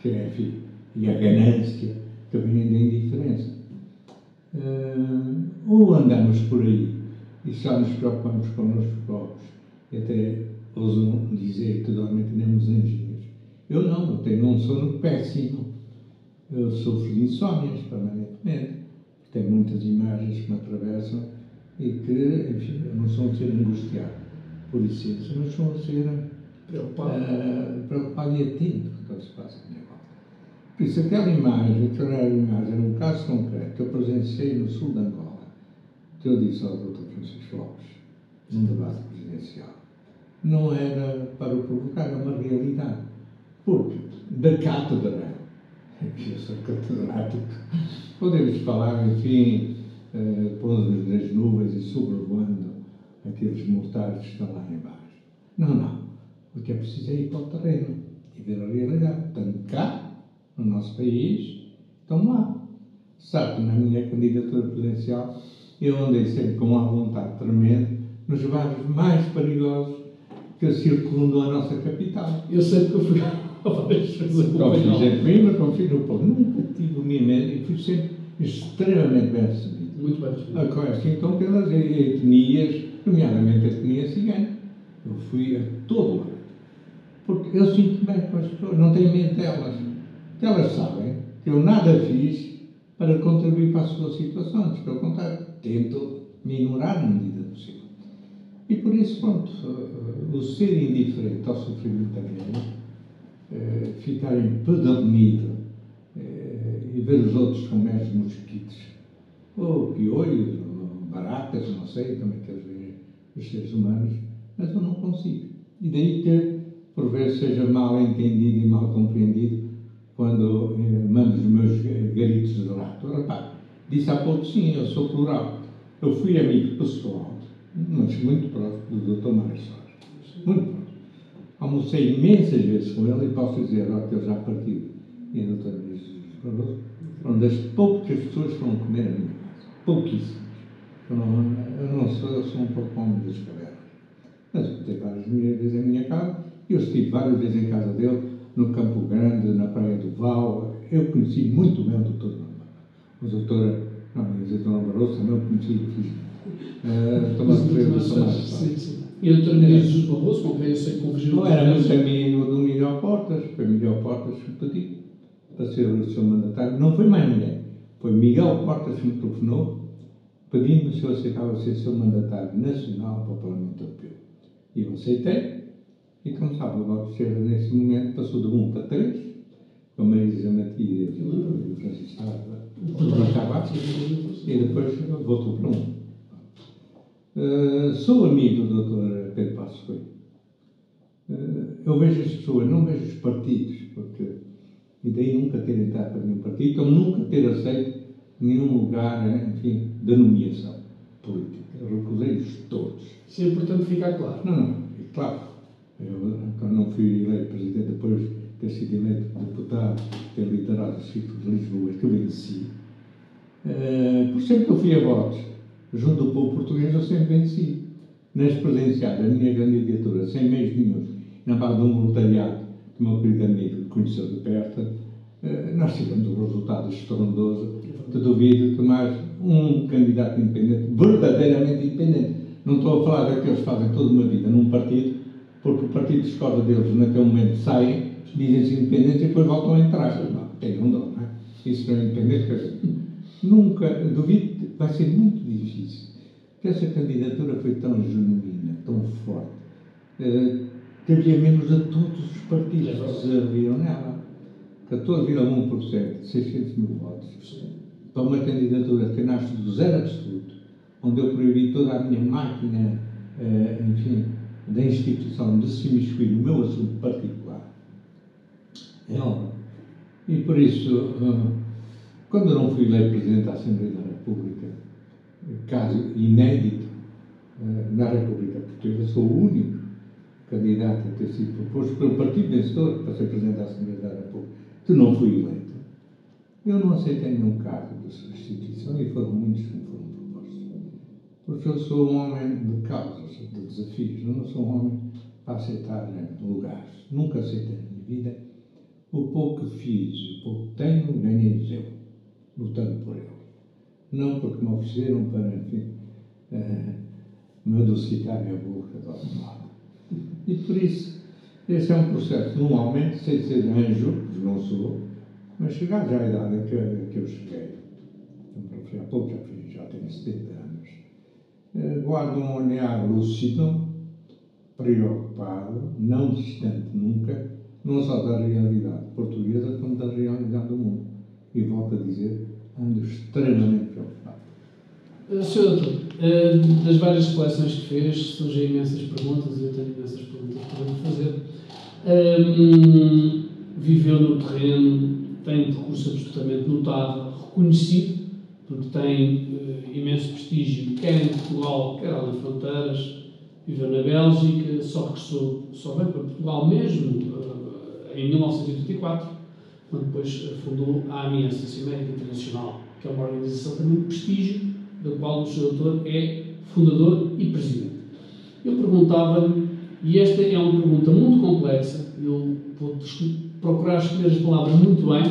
que 0.00 0.10
é, 0.10 0.28
enfim, 0.28 0.54
e 0.94 1.08
a 1.08 1.14
ganância, 1.14 1.96
que 2.30 2.38
vem 2.38 2.72
da 2.72 2.78
indiferença. 2.78 3.50
Uh, 4.54 5.44
ou 5.66 5.94
andamos 5.94 6.40
por 6.42 6.62
aí 6.62 6.94
e 7.44 7.52
só 7.52 7.78
nos 7.78 7.92
preocupamos 7.94 8.48
connosco 8.50 8.92
próprios, 9.06 9.42
e 9.92 9.98
até 9.98 10.49
ousam 10.80 11.26
dizer 11.32 11.84
que 11.84 11.92
dormem 11.92 12.24
que 12.24 12.34
nem 12.34 12.56
os 12.56 12.68
anjinhos. 12.68 13.24
Eu 13.68 13.82
não, 13.82 14.10
eu 14.10 14.18
tenho 14.18 14.46
um 14.46 14.58
sono 14.58 14.98
péssimo. 14.98 15.66
Eu 16.50 16.70
sofro 16.70 17.12
de 17.12 17.24
insónias 17.24 17.80
permanentemente. 17.86 18.80
Tenho 19.32 19.50
muitas 19.50 19.84
imagens 19.84 20.44
que 20.44 20.52
me 20.52 20.58
atravessam 20.58 21.22
e 21.78 21.92
que, 21.92 22.46
enfim, 22.50 22.82
eu 22.86 22.94
não 22.96 23.08
sou 23.08 23.26
um 23.26 23.34
ser 23.34 23.52
angustiado 23.52 24.20
por 24.70 24.82
licença, 24.82 25.32
mas 25.36 25.52
sou 25.52 25.66
um 25.66 25.78
ser 25.78 26.04
preocupado, 26.66 27.24
uh, 27.24 27.88
preocupado 27.88 28.36
e 28.36 28.42
atento 28.42 28.90
com 29.06 29.14
o 29.14 29.16
que 29.16 29.24
se 29.24 29.32
passa 29.32 29.58
à 29.64 29.70
minha 29.70 29.84
volta. 29.84 30.04
Por 30.76 30.84
isso, 30.84 31.00
aquela 31.00 31.28
imagem, 31.28 31.86
aquela 31.86 32.22
imagem 32.22 32.72
era 32.72 32.82
um 32.82 32.94
caso 32.94 33.26
concreto 33.26 33.76
que 33.76 33.80
eu 33.82 33.86
presenciei 33.86 34.58
no 34.58 34.68
sul 34.68 34.92
de 34.92 34.98
Angola, 34.98 35.40
que 36.20 36.28
eu 36.28 36.40
disse 36.40 36.64
ao 36.64 36.76
Dr. 36.76 37.02
Francisco 37.12 37.56
Lopes, 37.56 37.86
num 38.50 38.64
debate 38.64 39.04
presidencial, 39.04 39.69
não 40.42 40.74
era 40.74 41.26
para 41.38 41.54
o 41.54 41.62
provocar, 41.64 42.06
era 42.06 42.16
uma 42.16 42.36
realidade. 42.40 43.02
Porque 43.64 43.98
da 44.30 44.56
cátedra, 44.58 45.34
que 46.16 46.30
eu 46.30 46.38
sou 46.38 46.56
catedrático, 46.66 47.42
podemos 48.18 48.58
falar, 48.62 49.06
enfim, 49.08 49.76
uh, 50.14 50.56
pondo 50.60 51.08
nas 51.08 51.32
nuvens 51.32 51.74
e 51.74 51.80
sobrevoando 51.80 52.70
aqueles 53.26 53.68
mortais 53.68 54.20
que 54.20 54.32
estão 54.32 54.52
lá 54.52 54.64
embaixo. 54.70 54.98
Não, 55.58 55.74
não. 55.74 56.00
Porque 56.52 56.72
é 56.72 56.76
preciso 56.76 57.10
ir 57.12 57.28
para 57.28 57.38
o 57.38 57.46
terreno 57.48 57.96
e 58.36 58.42
ver 58.42 58.62
a 58.62 58.66
realidade. 58.66 59.32
Tanto 59.34 59.58
cá, 59.66 60.10
no 60.56 60.64
nosso 60.64 60.96
país, 60.96 61.66
estão 62.02 62.26
lá. 62.26 62.56
Sabe 63.18 63.56
que 63.56 63.62
na 63.62 63.74
minha 63.74 64.08
candidatura 64.08 64.68
presidencial 64.68 65.36
eu 65.80 66.06
andei 66.06 66.26
sempre 66.26 66.54
com 66.54 66.66
uma 66.66 66.84
vontade 66.84 67.38
tremenda 67.38 68.00
nos 68.26 68.42
bairros 68.44 68.86
mais 68.88 69.26
perigosos 69.32 69.99
que 70.60 70.72
circundam 70.74 71.42
a 71.42 71.52
nossa 71.52 71.76
capital. 71.76 72.44
Eu 72.50 72.60
sei 72.60 72.86
que 72.86 72.92
eu 72.92 73.00
fui 73.00 73.18
várias 73.64 74.14
vezes 74.16 74.52
Como 74.52 74.74
fiz 74.74 75.00
em 75.00 75.22
Coimbra, 75.22 75.54
como 75.54 75.72
fiz 75.72 75.90
no 75.90 76.00
Porto. 76.00 76.24
Nunca 76.24 76.62
tive 76.74 76.98
o 76.98 77.02
minha 77.02 77.38
e 77.38 77.64
fui 77.64 77.78
sempre 77.78 78.10
extremamente 78.38 79.30
bem 79.30 79.46
recebido. 79.46 80.02
Muito 80.02 80.20
bem 80.20 80.30
recebido. 80.30 80.58
Agora, 80.58 80.90
assim, 80.90 81.12
então, 81.12 81.38
pelas 81.38 81.72
etnias, 81.72 82.84
nomeadamente 83.06 83.64
a 83.64 83.68
etnia 83.68 84.06
cigana. 84.06 84.48
Eu 85.06 85.14
fui 85.30 85.56
a 85.56 85.60
todo 85.88 86.18
lado. 86.18 86.40
Porque 87.26 87.56
eu 87.56 87.66
sinto 87.74 88.04
bem 88.04 88.20
com 88.30 88.36
as 88.36 88.46
pessoas, 88.46 88.78
não 88.78 88.92
tenho 88.92 89.12
medo 89.12 89.36
delas. 89.36 89.74
Elas 90.42 90.72
sabem 90.72 91.16
que 91.42 91.48
eu 91.48 91.62
nada 91.62 92.00
fiz 92.00 92.50
para 92.98 93.18
contribuir 93.20 93.72
para 93.72 93.82
a 93.82 93.86
sua 93.86 94.12
situação, 94.12 94.74
pelo 94.84 95.00
contrário, 95.00 95.38
tento 95.62 96.20
minorar 96.44 97.02
na 97.02 97.08
medida 97.08 97.29
possível. 97.29 97.29
E 98.70 98.76
por 98.76 98.94
isso, 98.94 99.18
pronto, 99.18 99.50
uh, 99.66 100.36
o 100.36 100.40
ser 100.40 100.76
indiferente 100.76 101.48
ao 101.48 101.56
sofrimento 101.56 102.16
alheio, 102.20 102.54
uh, 103.50 103.90
ficar 103.96 104.38
empedernido 104.38 105.46
uh, 106.14 106.94
e 106.94 107.00
ver 107.00 107.18
os 107.18 107.34
outros 107.34 107.66
com 107.66 107.76
meros 107.76 108.08
mosquitos, 108.10 108.76
ou 109.56 109.86
piolhos, 109.86 110.50
baratas, 111.10 111.68
não 111.68 111.84
sei, 111.84 112.12
também 112.12 112.38
quero 112.38 112.60
ver 112.60 112.94
os 113.36 113.50
seres 113.50 113.72
humanos, 113.72 114.12
mas 114.56 114.72
eu 114.72 114.80
não 114.80 114.94
consigo. 114.94 115.40
E 115.80 115.88
daí 115.88 116.12
que, 116.22 116.46
por 116.94 117.08
vezes, 117.08 117.38
seja 117.38 117.64
mal 117.64 117.98
entendido 117.98 118.56
e 118.60 118.64
mal 118.64 118.86
compreendido 118.86 119.58
quando 120.16 120.70
eh, 120.76 121.04
mando 121.04 121.36
os 121.38 121.46
meus 121.46 121.80
garitos 122.14 122.52
de 122.54 122.70
rato. 122.72 123.08
Repare, 123.08 123.42
disse 123.88 124.10
há 124.10 124.16
pouco, 124.16 124.46
sim, 124.46 124.74
eu 124.74 124.84
sou 124.84 125.02
plural. 125.02 125.48
Eu 126.00 126.10
fui 126.10 126.38
amigo 126.38 126.68
pessoal, 126.76 127.34
mas 127.74 128.22
muito 128.22 128.52
próximo 128.52 129.00
do 129.00 129.16
Dr. 129.16 129.22
Soares. 129.22 130.46
Muito 130.46 130.62
próximo. 130.62 130.90
Almocei 131.60 132.16
imensas 132.16 132.62
vezes 132.62 132.92
com 132.92 133.06
ele 133.06 133.26
e 133.26 133.34
posso 133.34 133.60
dizer, 133.60 133.90
ó, 133.90 133.98
eu 134.10 134.24
já 134.24 134.34
partiu. 134.34 134.90
E 135.32 135.42
a 135.42 135.46
doutora 135.46 135.78
Barroso, 136.42 136.78
foram 137.22 137.38
das 137.38 137.54
poucas 137.76 138.18
pessoas 138.18 138.52
que 138.52 138.58
foram 138.58 138.76
comer 138.76 139.00
a 139.00 139.10
minha 139.10 139.28
casa. 139.28 139.68
Pouquíssimas. 139.84 140.40
Eu 141.10 141.16
não, 141.16 141.26
eu 141.78 141.96
não 141.96 142.08
sou, 142.08 142.30
eu 142.30 142.44
sou 142.44 142.62
um 142.62 142.66
pouco 142.68 142.98
homem 142.98 143.20
das 143.26 143.38
cavernas. 143.38 143.74
Mas 144.52 144.66
eu 144.66 144.84
tenho 144.84 145.00
várias 145.00 145.26
vezes 145.26 145.74
em 145.74 145.86
minha 145.86 146.04
casa. 146.04 146.44
Eu 146.68 146.78
estive 146.78 147.10
várias 147.10 147.38
vezes 147.38 147.62
em 147.62 147.68
casa 147.68 147.92
dele, 147.92 148.22
no 148.56 148.72
Campo 148.72 149.00
Grande, 149.00 149.52
na 149.52 149.66
Praia 149.66 149.98
do 149.98 150.10
Val. 150.16 150.74
Eu 150.90 151.06
conheci 151.10 151.42
muito 151.42 151.82
bem 151.82 152.00
o 152.00 152.04
doutor 152.04 152.32
O 153.20 153.26
doutor, 153.26 153.80
não, 154.14 154.24
o 154.24 154.92
doutor 154.92 155.16
também 155.16 155.34
eu 155.34 155.40
conheci 155.46 155.78
físico. 155.94 156.29
Uh, 156.82 157.36
Tomás 157.36 157.60
Pereira 157.60 157.90
do 157.90 158.08
Tomás. 158.08 159.00
E 159.22 159.30
o 159.30 159.36
doutor 159.36 159.54
Miguel 159.56 159.80
Jesus 159.80 160.04
Barroso, 160.06 160.42
com 160.42 160.58
quem 160.58 160.70
eu 160.70 160.76
sei 160.76 160.94
que 160.94 161.00
convergiu 161.00 161.36
Não 161.36 161.46
era 161.46 161.74
muito 161.74 161.92
amigo 161.92 162.44
do 162.46 162.58
Miguel 162.58 163.00
Portas, 163.00 163.44
foi 163.54 163.66
Miguel 163.66 164.00
Portas 164.02 164.34
que 164.42 164.50
pediu 164.52 164.88
para 165.56 165.66
ser 165.66 165.86
o 165.86 166.08
seu 166.08 166.22
mandatário. 166.22 166.78
Não 166.78 166.96
foi 166.96 167.06
mais 167.06 167.28
ninguém. 167.28 167.60
Foi 168.00 168.12
Miguel 168.12 168.64
Portas 168.64 168.98
que 168.98 169.06
me 169.06 169.20
telefonou 169.20 169.80
pedindo-me 170.50 170.94
se 170.94 171.04
eu 171.04 171.10
aceitava 171.12 171.56
ser 171.56 171.74
seu 171.76 171.92
mandatário 171.92 172.58
nacional 172.58 173.24
para 173.24 173.34
o 173.34 173.36
Parlamento 173.36 173.84
Europeu. 173.84 174.10
E 174.74 174.82
eu 174.82 174.94
aceitei, 174.94 175.64
e 176.24 176.32
como 176.32 176.56
sabe, 176.56 176.80
o 176.80 177.10
Esquerda 177.10 177.40
nesse 177.40 177.74
momento 177.74 178.16
passou 178.16 178.40
de 178.40 178.48
1 178.48 178.72
para 178.72 178.82
3, 178.84 179.20
com 179.96 180.02
a 180.02 180.06
Marisa 180.06 180.50
Matias 180.50 181.14
e 181.14 181.22
o 181.22 181.76
Francisco 181.76 182.22
Tavares, 183.34 183.70
e 184.46 184.58
depois 184.58 184.98
voltou 185.24 185.58
para 185.58 185.68
1. 185.68 185.99
Uh, 187.36 187.94
sou 187.94 188.24
amigo 188.24 188.66
do 188.66 188.82
Dr. 188.82 189.34
Pedro 189.34 189.54
Passos 189.54 189.80
Coelho. 189.82 190.02
Uh, 191.28 191.76
eu 191.86 191.98
vejo 191.98 192.22
as 192.22 192.30
pessoas, 192.32 192.68
não 192.68 192.84
vejo 192.84 193.04
os 193.04 193.14
partidos, 193.14 193.76
porque 193.94 194.32
e 195.02 195.10
daí 195.10 195.32
nunca 195.32 195.58
ter 195.58 195.78
entrado 195.78 196.12
para 196.12 196.22
nenhum 196.22 196.42
partido, 196.42 196.82
ou 196.82 196.90
nunca 196.90 197.24
ter 197.26 197.46
aceito 197.48 198.00
nenhum 198.40 198.72
lugar, 198.72 199.48
enfim, 199.48 199.92
de 200.02 200.16
nomeação 200.16 200.76
política. 201.22 201.78
Eu 201.80 201.96
recusei-os 201.96 202.56
todos. 202.68 203.02
Isso 203.26 203.42
é 203.42 203.46
importante 203.46 203.84
ficar 203.84 204.14
claro. 204.14 204.40
Não, 204.44 204.56
não, 204.56 204.76
claro. 205.14 205.40
Eu, 206.00 206.38
quando 206.58 206.72
não 206.72 206.90
fui 206.92 207.24
eleito 207.24 207.50
presidente, 207.50 207.88
depois 207.88 208.20
de 208.20 208.28
ter 208.60 208.70
sido 208.70 208.96
eleito 208.96 209.38
deputado, 209.38 210.02
ter 210.34 210.44
liderado 210.44 210.98
o 210.98 211.02
ciclo 211.02 211.36
de 211.40 211.50
Lisboa, 211.50 211.92
que 211.92 212.04
eu 212.04 212.10
venci, 212.10 212.66
uh, 213.64 214.32
por 214.32 214.42
sempre 214.42 214.64
que 214.64 214.70
eu 214.70 214.78
fui 214.78 214.94
a 214.94 215.04
votos, 215.04 215.40
junto 215.94 216.24
ao 216.24 216.30
povo 216.30 216.56
português, 216.56 216.94
eu 216.94 217.02
sempre 217.02 217.38
venci. 217.38 217.84
Nas 218.34 218.54
presidenciais, 218.54 219.18
a 219.18 219.24
minha 219.24 219.54
candidatura, 219.54 220.26
sem 220.28 220.48
meios 220.48 220.76
nenhum, 220.76 221.04
na 221.46 221.56
base 221.56 221.76
de 221.76 221.82
um 221.82 221.94
voluntariado 221.94 222.58
que 222.96 223.04
o 223.04 223.08
meu 223.08 223.20
querido 223.20 223.44
amigo 223.44 223.84
conheceu 223.88 224.28
de 224.28 224.36
perto, 224.36 224.80
uh, 224.80 225.76
nós 225.76 225.96
tivemos 225.96 226.28
um 226.28 226.46
resultado 226.46 226.88
estrondoso. 226.92 227.80
Te 228.12 228.18
duvido 228.18 228.76
que 228.76 228.82
mais 228.82 229.16
um 229.42 229.86
candidato 229.88 230.40
independente, 230.40 230.92
verdadeiramente 230.94 231.86
independente, 231.86 232.34
não 232.64 232.76
estou 232.76 233.00
a 233.00 233.04
falar 233.04 233.30
daqueles 233.30 233.60
que 233.60 233.64
fazem 233.64 233.88
toda 233.90 234.10
uma 234.10 234.24
vida 234.24 234.48
num 234.48 234.70
partido, 234.70 235.14
porque 235.62 235.86
o 235.86 235.88
partido 235.88 236.22
discorda 236.22 236.62
deles 236.62 236.94
naquele 236.94 237.24
momento, 237.24 237.56
saem, 237.56 238.12
dizem-se 238.34 238.74
independentes 238.74 239.22
e 239.22 239.26
depois 239.26 239.46
voltam 239.46 239.74
a 239.74 239.80
entrar. 239.80 240.30
Não, 240.30 240.48
tem 240.60 240.78
um 240.80 240.90
dom, 240.90 241.12
não 241.16 241.22
é? 241.22 241.28
Isso 241.66 241.90
não 241.90 241.98
é 241.98 242.04
independente, 242.04 242.46
quer 242.46 242.54
dizer, 242.54 242.78
nunca, 243.46 243.88
duvido, 244.04 244.70
vai 244.78 244.92
ser 244.92 245.08
muito 245.08 245.42
difícil. 245.44 246.10
Porque 246.54 246.68
essa 246.68 246.86
candidatura 246.86 247.54
foi 247.56 247.74
tão 247.76 248.02
genuína, 248.02 248.76
tão 248.84 249.02
forte, 249.24 249.48
uh, 250.20 250.66
que 251.06 251.12
havia 251.12 251.38
membros 251.38 251.68
de 251.68 251.84
todos 251.90 252.18
os 252.18 252.36
partidos 252.48 253.00
que 253.00 253.22
se 253.22 253.36
haviam 253.36 253.78
nela. 253.78 254.20
14,1%, 254.90 256.24
600 256.24 256.76
mil 256.76 256.98
votos. 257.00 257.64
Para 258.12 258.22
uma 258.22 258.38
candidatura 258.40 259.10
que 259.10 259.22
nasce 259.22 259.54
do 259.54 259.72
zero 259.72 259.98
absoluto, 259.98 260.54
onde 261.02 261.20
eu 261.20 261.32
proibi 261.32 261.72
toda 261.72 261.92
a 261.92 262.02
minha 262.02 262.20
máquina, 262.20 263.00
uh, 263.38 263.90
enfim, 263.90 264.26
da 264.66 264.82
instituição 264.82 265.58
de 265.60 265.68
se 265.68 265.88
imiscuir 265.88 266.30
no 266.30 266.42
meu 266.42 266.64
assunto 266.64 267.00
particular. 267.00 267.72
É 269.08 269.18
óbvio. 269.18 269.52
E 270.28 270.36
por 270.42 270.58
isso, 270.58 270.94
uh, 270.96 271.59
quando 272.30 272.50
eu 272.50 272.54
não 272.60 272.74
fui 272.74 272.86
eleito 272.86 273.10
Presidente 273.10 273.44
da 273.44 273.54
Assembleia 273.54 273.92
da 273.92 274.02
República, 274.02 274.68
caso 275.66 275.98
inédito 276.16 276.86
uh, 277.60 277.96
na 277.96 278.08
República 278.08 278.60
Portuguesa, 278.60 279.08
sou 279.08 279.24
o 279.24 279.46
único 279.46 279.80
candidato 280.48 281.08
a 281.08 281.10
ter 281.18 281.26
sido 281.26 281.56
proposto 281.56 281.96
pelo 281.96 282.16
partido 282.16 282.48
vencedor 282.48 283.02
para 283.02 283.14
ser 283.14 283.26
Presidente 283.26 283.56
da 283.56 283.64
Assembleia 283.64 284.00
da 284.00 284.08
República, 284.08 284.52
que 284.86 284.92
não 284.92 285.16
fui 285.16 285.40
eleito. 285.40 285.70
Eu 286.64 286.78
não 286.78 286.92
aceitei 286.92 287.32
nenhum 287.32 287.58
cargo 287.58 288.06
de 288.06 288.14
substituição 288.14 289.00
e 289.00 289.10
foram 289.10 289.32
muitos 289.32 289.62
que 289.62 289.76
me 289.76 289.84
foram 289.86 290.04
propostos. 290.04 290.68
Porque 291.46 291.68
eu 291.68 291.78
sou 291.78 292.12
um 292.12 292.16
homem 292.16 292.64
de 292.64 292.86
causas, 292.86 293.30
de 293.30 293.60
desafios. 293.60 294.22
Eu 294.22 294.34
não 294.34 294.44
sou 294.44 294.66
um 294.66 294.76
homem 294.76 295.00
para 295.44 295.56
aceitar 295.56 296.12
lugares. 296.40 297.06
Nunca 297.10 297.40
aceitei 297.40 297.76
na 297.76 297.82
minha 297.90 298.22
vida. 298.22 298.36
O 299.10 299.28
pouco 299.28 299.64
que 299.64 299.78
fiz, 299.78 300.38
o 300.38 300.44
pouco 300.44 300.66
que 300.68 300.76
tenho, 300.76 301.12
ganhei 301.14 301.76
eu, 301.76 301.99
lutando 302.60 303.04
por 303.04 303.16
ele. 303.16 303.26
Não 304.12 304.40
porque 304.40 304.64
me 304.64 304.72
ofereceram 304.72 305.24
para, 305.30 305.54
enfim, 305.54 305.86
uh, 306.52 306.94
me 307.64 307.78
adocicarem 307.82 308.52
a 308.52 308.56
boca 308.56 308.98
de 308.98 309.08
algum 309.08 309.34
modo. 309.34 309.70
E 310.46 310.54
por 310.54 310.76
isso, 310.76 311.24
esse 311.68 311.92
é 311.92 311.94
um 311.94 312.10
processo 312.10 312.54
de 312.54 312.60
um 312.60 312.72
homem, 312.72 313.12
sem 313.12 313.38
ser 313.38 313.68
anjo, 313.68 314.12
que 314.32 314.38
não 314.40 314.58
sou, 314.58 314.98
mas 315.58 315.72
chegar 315.74 316.06
já 316.08 316.20
à 316.20 316.26
idade 316.28 316.58
que, 316.68 317.12
que 317.12 317.18
eu 317.18 317.26
cheguei, 317.26 317.70
referi 318.70 318.98
há 318.98 319.04
pouco, 319.04 319.30
já, 319.30 319.38
fiz, 319.38 319.72
já 319.72 319.84
tenho 319.84 320.10
70 320.10 320.52
anos, 320.52 320.88
uh, 321.74 322.02
guardo 322.02 322.38
um 322.38 322.54
olhar 322.54 323.06
lúcido, 323.06 323.88
preocupado, 324.76 325.92
não 325.98 326.34
distante 326.34 326.96
nunca, 326.96 327.50
não 327.84 328.02
só 328.02 328.22
da 328.22 328.44
realidade 328.44 329.04
portuguesa, 329.14 329.78
como 329.78 329.96
da 329.96 330.10
realidade 330.10 330.68
do 330.68 330.76
mundo. 330.76 331.06
E 331.54 331.62
volto 331.62 331.94
a 331.94 331.98
dizer, 331.98 332.49
ando 332.80 333.06
extremamente 333.06 333.92
preocupado. 333.92 334.36
Sr. 335.44 335.62
Doutor, 335.62 335.94
uh, 336.18 336.84
das 336.84 336.96
várias 336.96 337.28
reflexões 337.28 337.74
que 337.74 337.86
fez, 337.86 338.16
surgem 338.16 338.70
imensas 338.70 339.02
perguntas 339.02 339.58
e 339.58 339.64
eu 339.64 339.72
tenho 339.72 339.94
imensas 339.96 340.20
perguntas 340.20 340.62
para 340.66 341.10
fazer. 341.10 341.34
Um, 342.06 343.44
viveu 343.78 344.20
no 344.20 344.42
terreno, 344.42 345.18
tem 345.44 345.60
um 345.60 345.74
percurso 345.74 346.10
absolutamente 346.10 346.68
notável, 346.68 347.32
reconhecido, 347.32 348.20
porque 348.66 348.88
tem 348.88 349.36
uh, 349.36 349.96
imenso 349.96 350.32
prestígio, 350.32 350.96
quer 350.96 351.22
em 351.22 351.28
Portugal, 351.28 351.98
quer 352.00 352.12
além 352.12 352.32
de 352.32 352.40
fronteiras, 352.40 353.20
viveu 353.66 353.90
na 353.90 354.02
Bélgica, 354.02 354.82
só 354.82 355.06
regressou, 355.06 355.68
só 355.72 355.94
veio 355.94 356.08
para 356.08 356.22
Portugal 356.22 356.66
mesmo 356.66 357.30
em 358.14 358.28
1984, 358.28 359.39
quando 359.90 360.06
depois 360.06 360.52
fundou 360.64 361.04
a 361.10 361.26
AMIES, 361.26 361.64
a 361.64 361.66
Cimétrica 361.66 362.12
Internacional, 362.12 362.80
que 363.00 363.08
é 363.08 363.10
uma 363.10 363.24
organização 363.24 363.76
também 363.76 363.98
de 363.98 364.04
prestígio, 364.04 364.60
da 365.02 365.10
qual 365.16 365.42
o 365.42 365.46
Sr. 365.46 365.60
Doutor 365.72 366.02
é 366.06 366.42
fundador 366.72 367.32
e 367.38 367.46
presidente. 367.46 367.90
Eu 368.64 368.74
perguntava-lhe, 368.74 369.68
e 370.04 370.18
esta 370.18 370.42
é 370.42 370.58
uma 370.58 370.80
pergunta 370.80 371.10
muito 371.10 371.40
complexa, 371.40 372.14
eu 372.22 372.56
vou 372.78 372.98
procurar 373.60 373.98
escolher 373.98 374.26
as 374.28 374.38
palavras 374.38 374.76
muito 374.76 375.06
bem, 375.06 375.24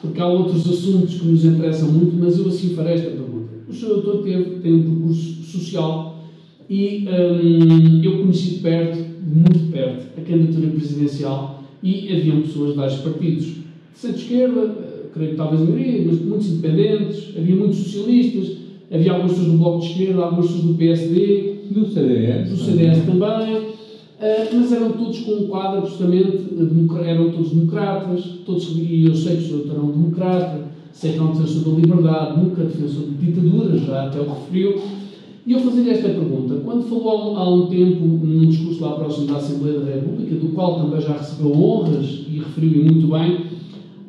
porque 0.00 0.20
há 0.20 0.26
outros 0.26 0.66
assuntos 0.68 1.18
que 1.18 1.26
nos 1.26 1.44
interessam 1.44 1.92
muito, 1.92 2.16
mas 2.16 2.38
eu 2.38 2.48
assim 2.48 2.74
farei 2.74 2.94
esta 2.94 3.10
pergunta. 3.10 3.50
O 3.68 3.72
Sr. 3.72 3.88
Doutor 3.88 4.22
teve, 4.22 4.60
tem 4.60 4.74
um 4.74 4.82
percurso 4.82 5.42
social 5.42 6.24
e 6.70 7.06
hum, 7.08 8.02
eu 8.02 8.20
conheci 8.20 8.54
de 8.54 8.60
perto, 8.60 8.98
muito 9.22 9.70
perto, 9.70 10.18
a 10.18 10.22
candidatura 10.22 10.70
presidencial 10.70 11.64
e 11.82 12.12
haviam 12.12 12.42
pessoas 12.42 12.70
de 12.70 12.76
vários 12.76 12.98
partidos. 13.00 13.65
De 13.96 14.02
centro-esquerda, 14.02 14.60
eh, 14.60 15.06
creio 15.12 15.30
que 15.30 15.36
talvez 15.36 15.62
a 15.62 15.64
maioria, 15.64 16.04
mas 16.06 16.20
muitos 16.20 16.48
independentes, 16.48 17.34
havia 17.36 17.56
muitos 17.56 17.78
socialistas, 17.78 18.58
havia 18.92 19.12
algumas 19.12 19.32
pessoas 19.32 19.52
do 19.52 19.58
Bloco 19.58 19.80
de 19.80 19.86
Esquerda, 19.86 20.22
algumas 20.22 20.46
pessoas 20.46 20.64
do 20.64 20.74
PSD, 20.74 21.54
do 21.70 21.86
CDS, 21.86 22.50
do 22.50 22.56
CDS 22.56 23.06
também 23.06 23.76
Uh, 24.16 24.48
mas 24.50 24.72
eram 24.72 24.92
todos 24.92 25.18
com 25.20 25.32
um 25.32 25.46
quadro 25.46 25.80
absolutamente, 25.80 26.38
eram 27.04 27.30
todos 27.32 27.50
democratas, 27.50 28.24
todos, 28.46 28.74
e 28.74 29.04
eu 29.04 29.14
sei 29.14 29.36
que 29.36 29.42
o 29.42 29.46
senhor 29.46 29.66
era 29.70 29.80
um 29.82 29.90
democrata, 29.90 30.64
sei 30.90 31.12
que 31.12 31.18
é 31.18 31.22
um 31.22 31.32
defensor 31.32 31.64
da 31.64 31.80
liberdade, 31.80 32.40
nunca 32.40 32.64
defensor 32.64 33.04
de 33.10 33.26
ditadura, 33.26 33.76
já 33.76 34.06
até 34.06 34.18
o 34.18 34.26
referiu. 34.26 34.80
E 35.46 35.52
eu 35.52 35.60
fazia 35.60 35.92
esta 35.92 36.08
pergunta. 36.08 36.54
Quando 36.64 36.88
falou 36.88 37.36
há 37.36 37.54
um 37.54 37.66
tempo, 37.66 38.06
num 38.06 38.48
discurso 38.48 38.82
lá 38.82 38.92
próximo 38.92 39.26
da 39.26 39.36
Assembleia 39.36 39.80
da 39.80 39.94
República, 39.94 40.34
do 40.34 40.48
qual 40.48 40.80
também 40.80 41.00
já 41.02 41.12
recebeu 41.12 41.52
honras 41.52 42.24
e 42.26 42.38
referiu 42.38 42.84
muito 42.84 43.06
bem, 43.08 43.44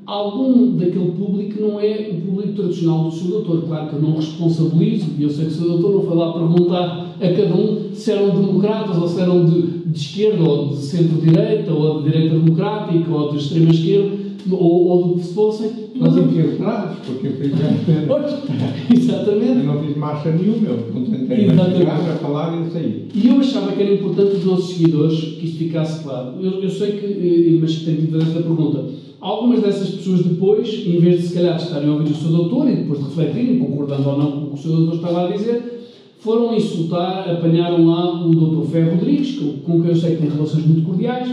algum 0.07 0.77
daquele 0.77 1.11
público 1.11 1.61
não 1.61 1.79
é 1.81 2.09
o 2.11 2.21
público 2.21 2.53
tradicional 2.53 3.03
do 3.03 3.11
seu 3.11 3.27
doutor. 3.27 3.63
Claro 3.67 3.89
que 3.89 3.95
eu 3.95 4.01
não 4.01 4.15
responsabilizo, 4.15 5.07
e 5.19 5.23
eu 5.23 5.29
sei 5.29 5.45
que 5.45 5.51
o 5.51 5.55
seu 5.55 5.67
doutor 5.67 5.91
não 5.95 6.01
foi 6.03 6.15
lá 6.15 6.31
perguntar 6.31 7.15
a 7.19 7.33
cada 7.33 7.53
um 7.53 7.89
se 7.93 8.11
eram 8.11 8.29
democratas 8.29 8.97
ou 8.97 9.07
se 9.07 9.19
eram 9.19 9.45
de, 9.45 9.61
de 9.85 9.99
esquerda 9.99 10.43
ou 10.43 10.69
de 10.69 10.77
centro-direita 10.77 11.73
ou 11.73 12.01
de 12.01 12.09
direita 12.09 12.39
democrática 12.39 13.11
ou 13.13 13.31
de 13.31 13.37
extrema-esquerda 13.37 14.27
ou, 14.49 14.87
ou 14.87 15.07
do 15.07 15.19
que 15.19 15.27
fossem. 15.33 15.87
Nós 15.95 16.15
infiltrados, 16.15 16.99
porque 17.05 17.27
eu 17.27 17.33
fiz 17.33 17.51
Exatamente. 18.95 19.59
Eu 19.59 19.63
não 19.63 19.83
fiz 19.83 19.97
marcha 19.97 20.31
nenhuma, 20.31 20.67
eu 20.67 20.77
contentei 20.93 21.47
a 21.49 22.17
falar 22.21 22.65
e 22.65 22.71
saí. 22.71 23.07
E 23.13 23.27
eu 23.27 23.39
achava 23.39 23.71
que 23.71 23.81
era 23.81 23.93
importante 23.93 24.37
os 24.37 24.45
nossos 24.45 24.75
seguidores 24.75 25.19
que 25.19 25.45
isto 25.45 25.57
ficasse 25.57 26.03
claro. 26.03 26.35
Eu, 26.39 26.61
eu 26.61 26.69
sei 26.69 26.91
que, 26.91 27.05
eh, 27.05 27.57
mas 27.59 27.77
tenho 27.77 27.97
que 27.97 28.07
fazer 28.11 28.23
esta 28.23 28.41
pergunta 28.41 28.85
Algumas 29.27 29.61
dessas 29.61 29.89
pessoas 29.89 30.23
depois, 30.23 30.69
em 30.87 31.01
vez 31.01 31.19
de 31.19 31.27
se 31.27 31.33
calhar 31.33 31.57
estarem 31.57 31.89
a 31.89 31.91
ouvir 31.91 32.13
o 32.13 32.15
seu 32.15 32.29
doutor 32.29 32.69
e 32.69 32.77
depois 32.77 32.99
de 32.99 33.05
refletirem, 33.07 33.59
concordando 33.59 34.09
ou 34.09 34.17
não 34.17 34.31
com 34.31 34.37
o 34.37 34.47
que 34.51 34.53
o 34.53 34.57
seu 34.57 34.71
doutor 34.71 34.95
estava 34.95 35.27
a 35.27 35.31
dizer, 35.33 35.89
foram 36.19 36.55
insultar, 36.55 37.29
apanharam 37.29 37.85
lá 37.85 38.25
o 38.25 38.31
doutor 38.31 38.65
Ferro 38.67 38.91
Rodrigues, 38.91 39.37
com 39.65 39.81
quem 39.81 39.89
eu 39.89 39.95
sei 39.97 40.15
que 40.15 40.21
tem 40.21 40.29
relações 40.29 40.65
muito 40.65 40.85
cordiais, 40.85 41.29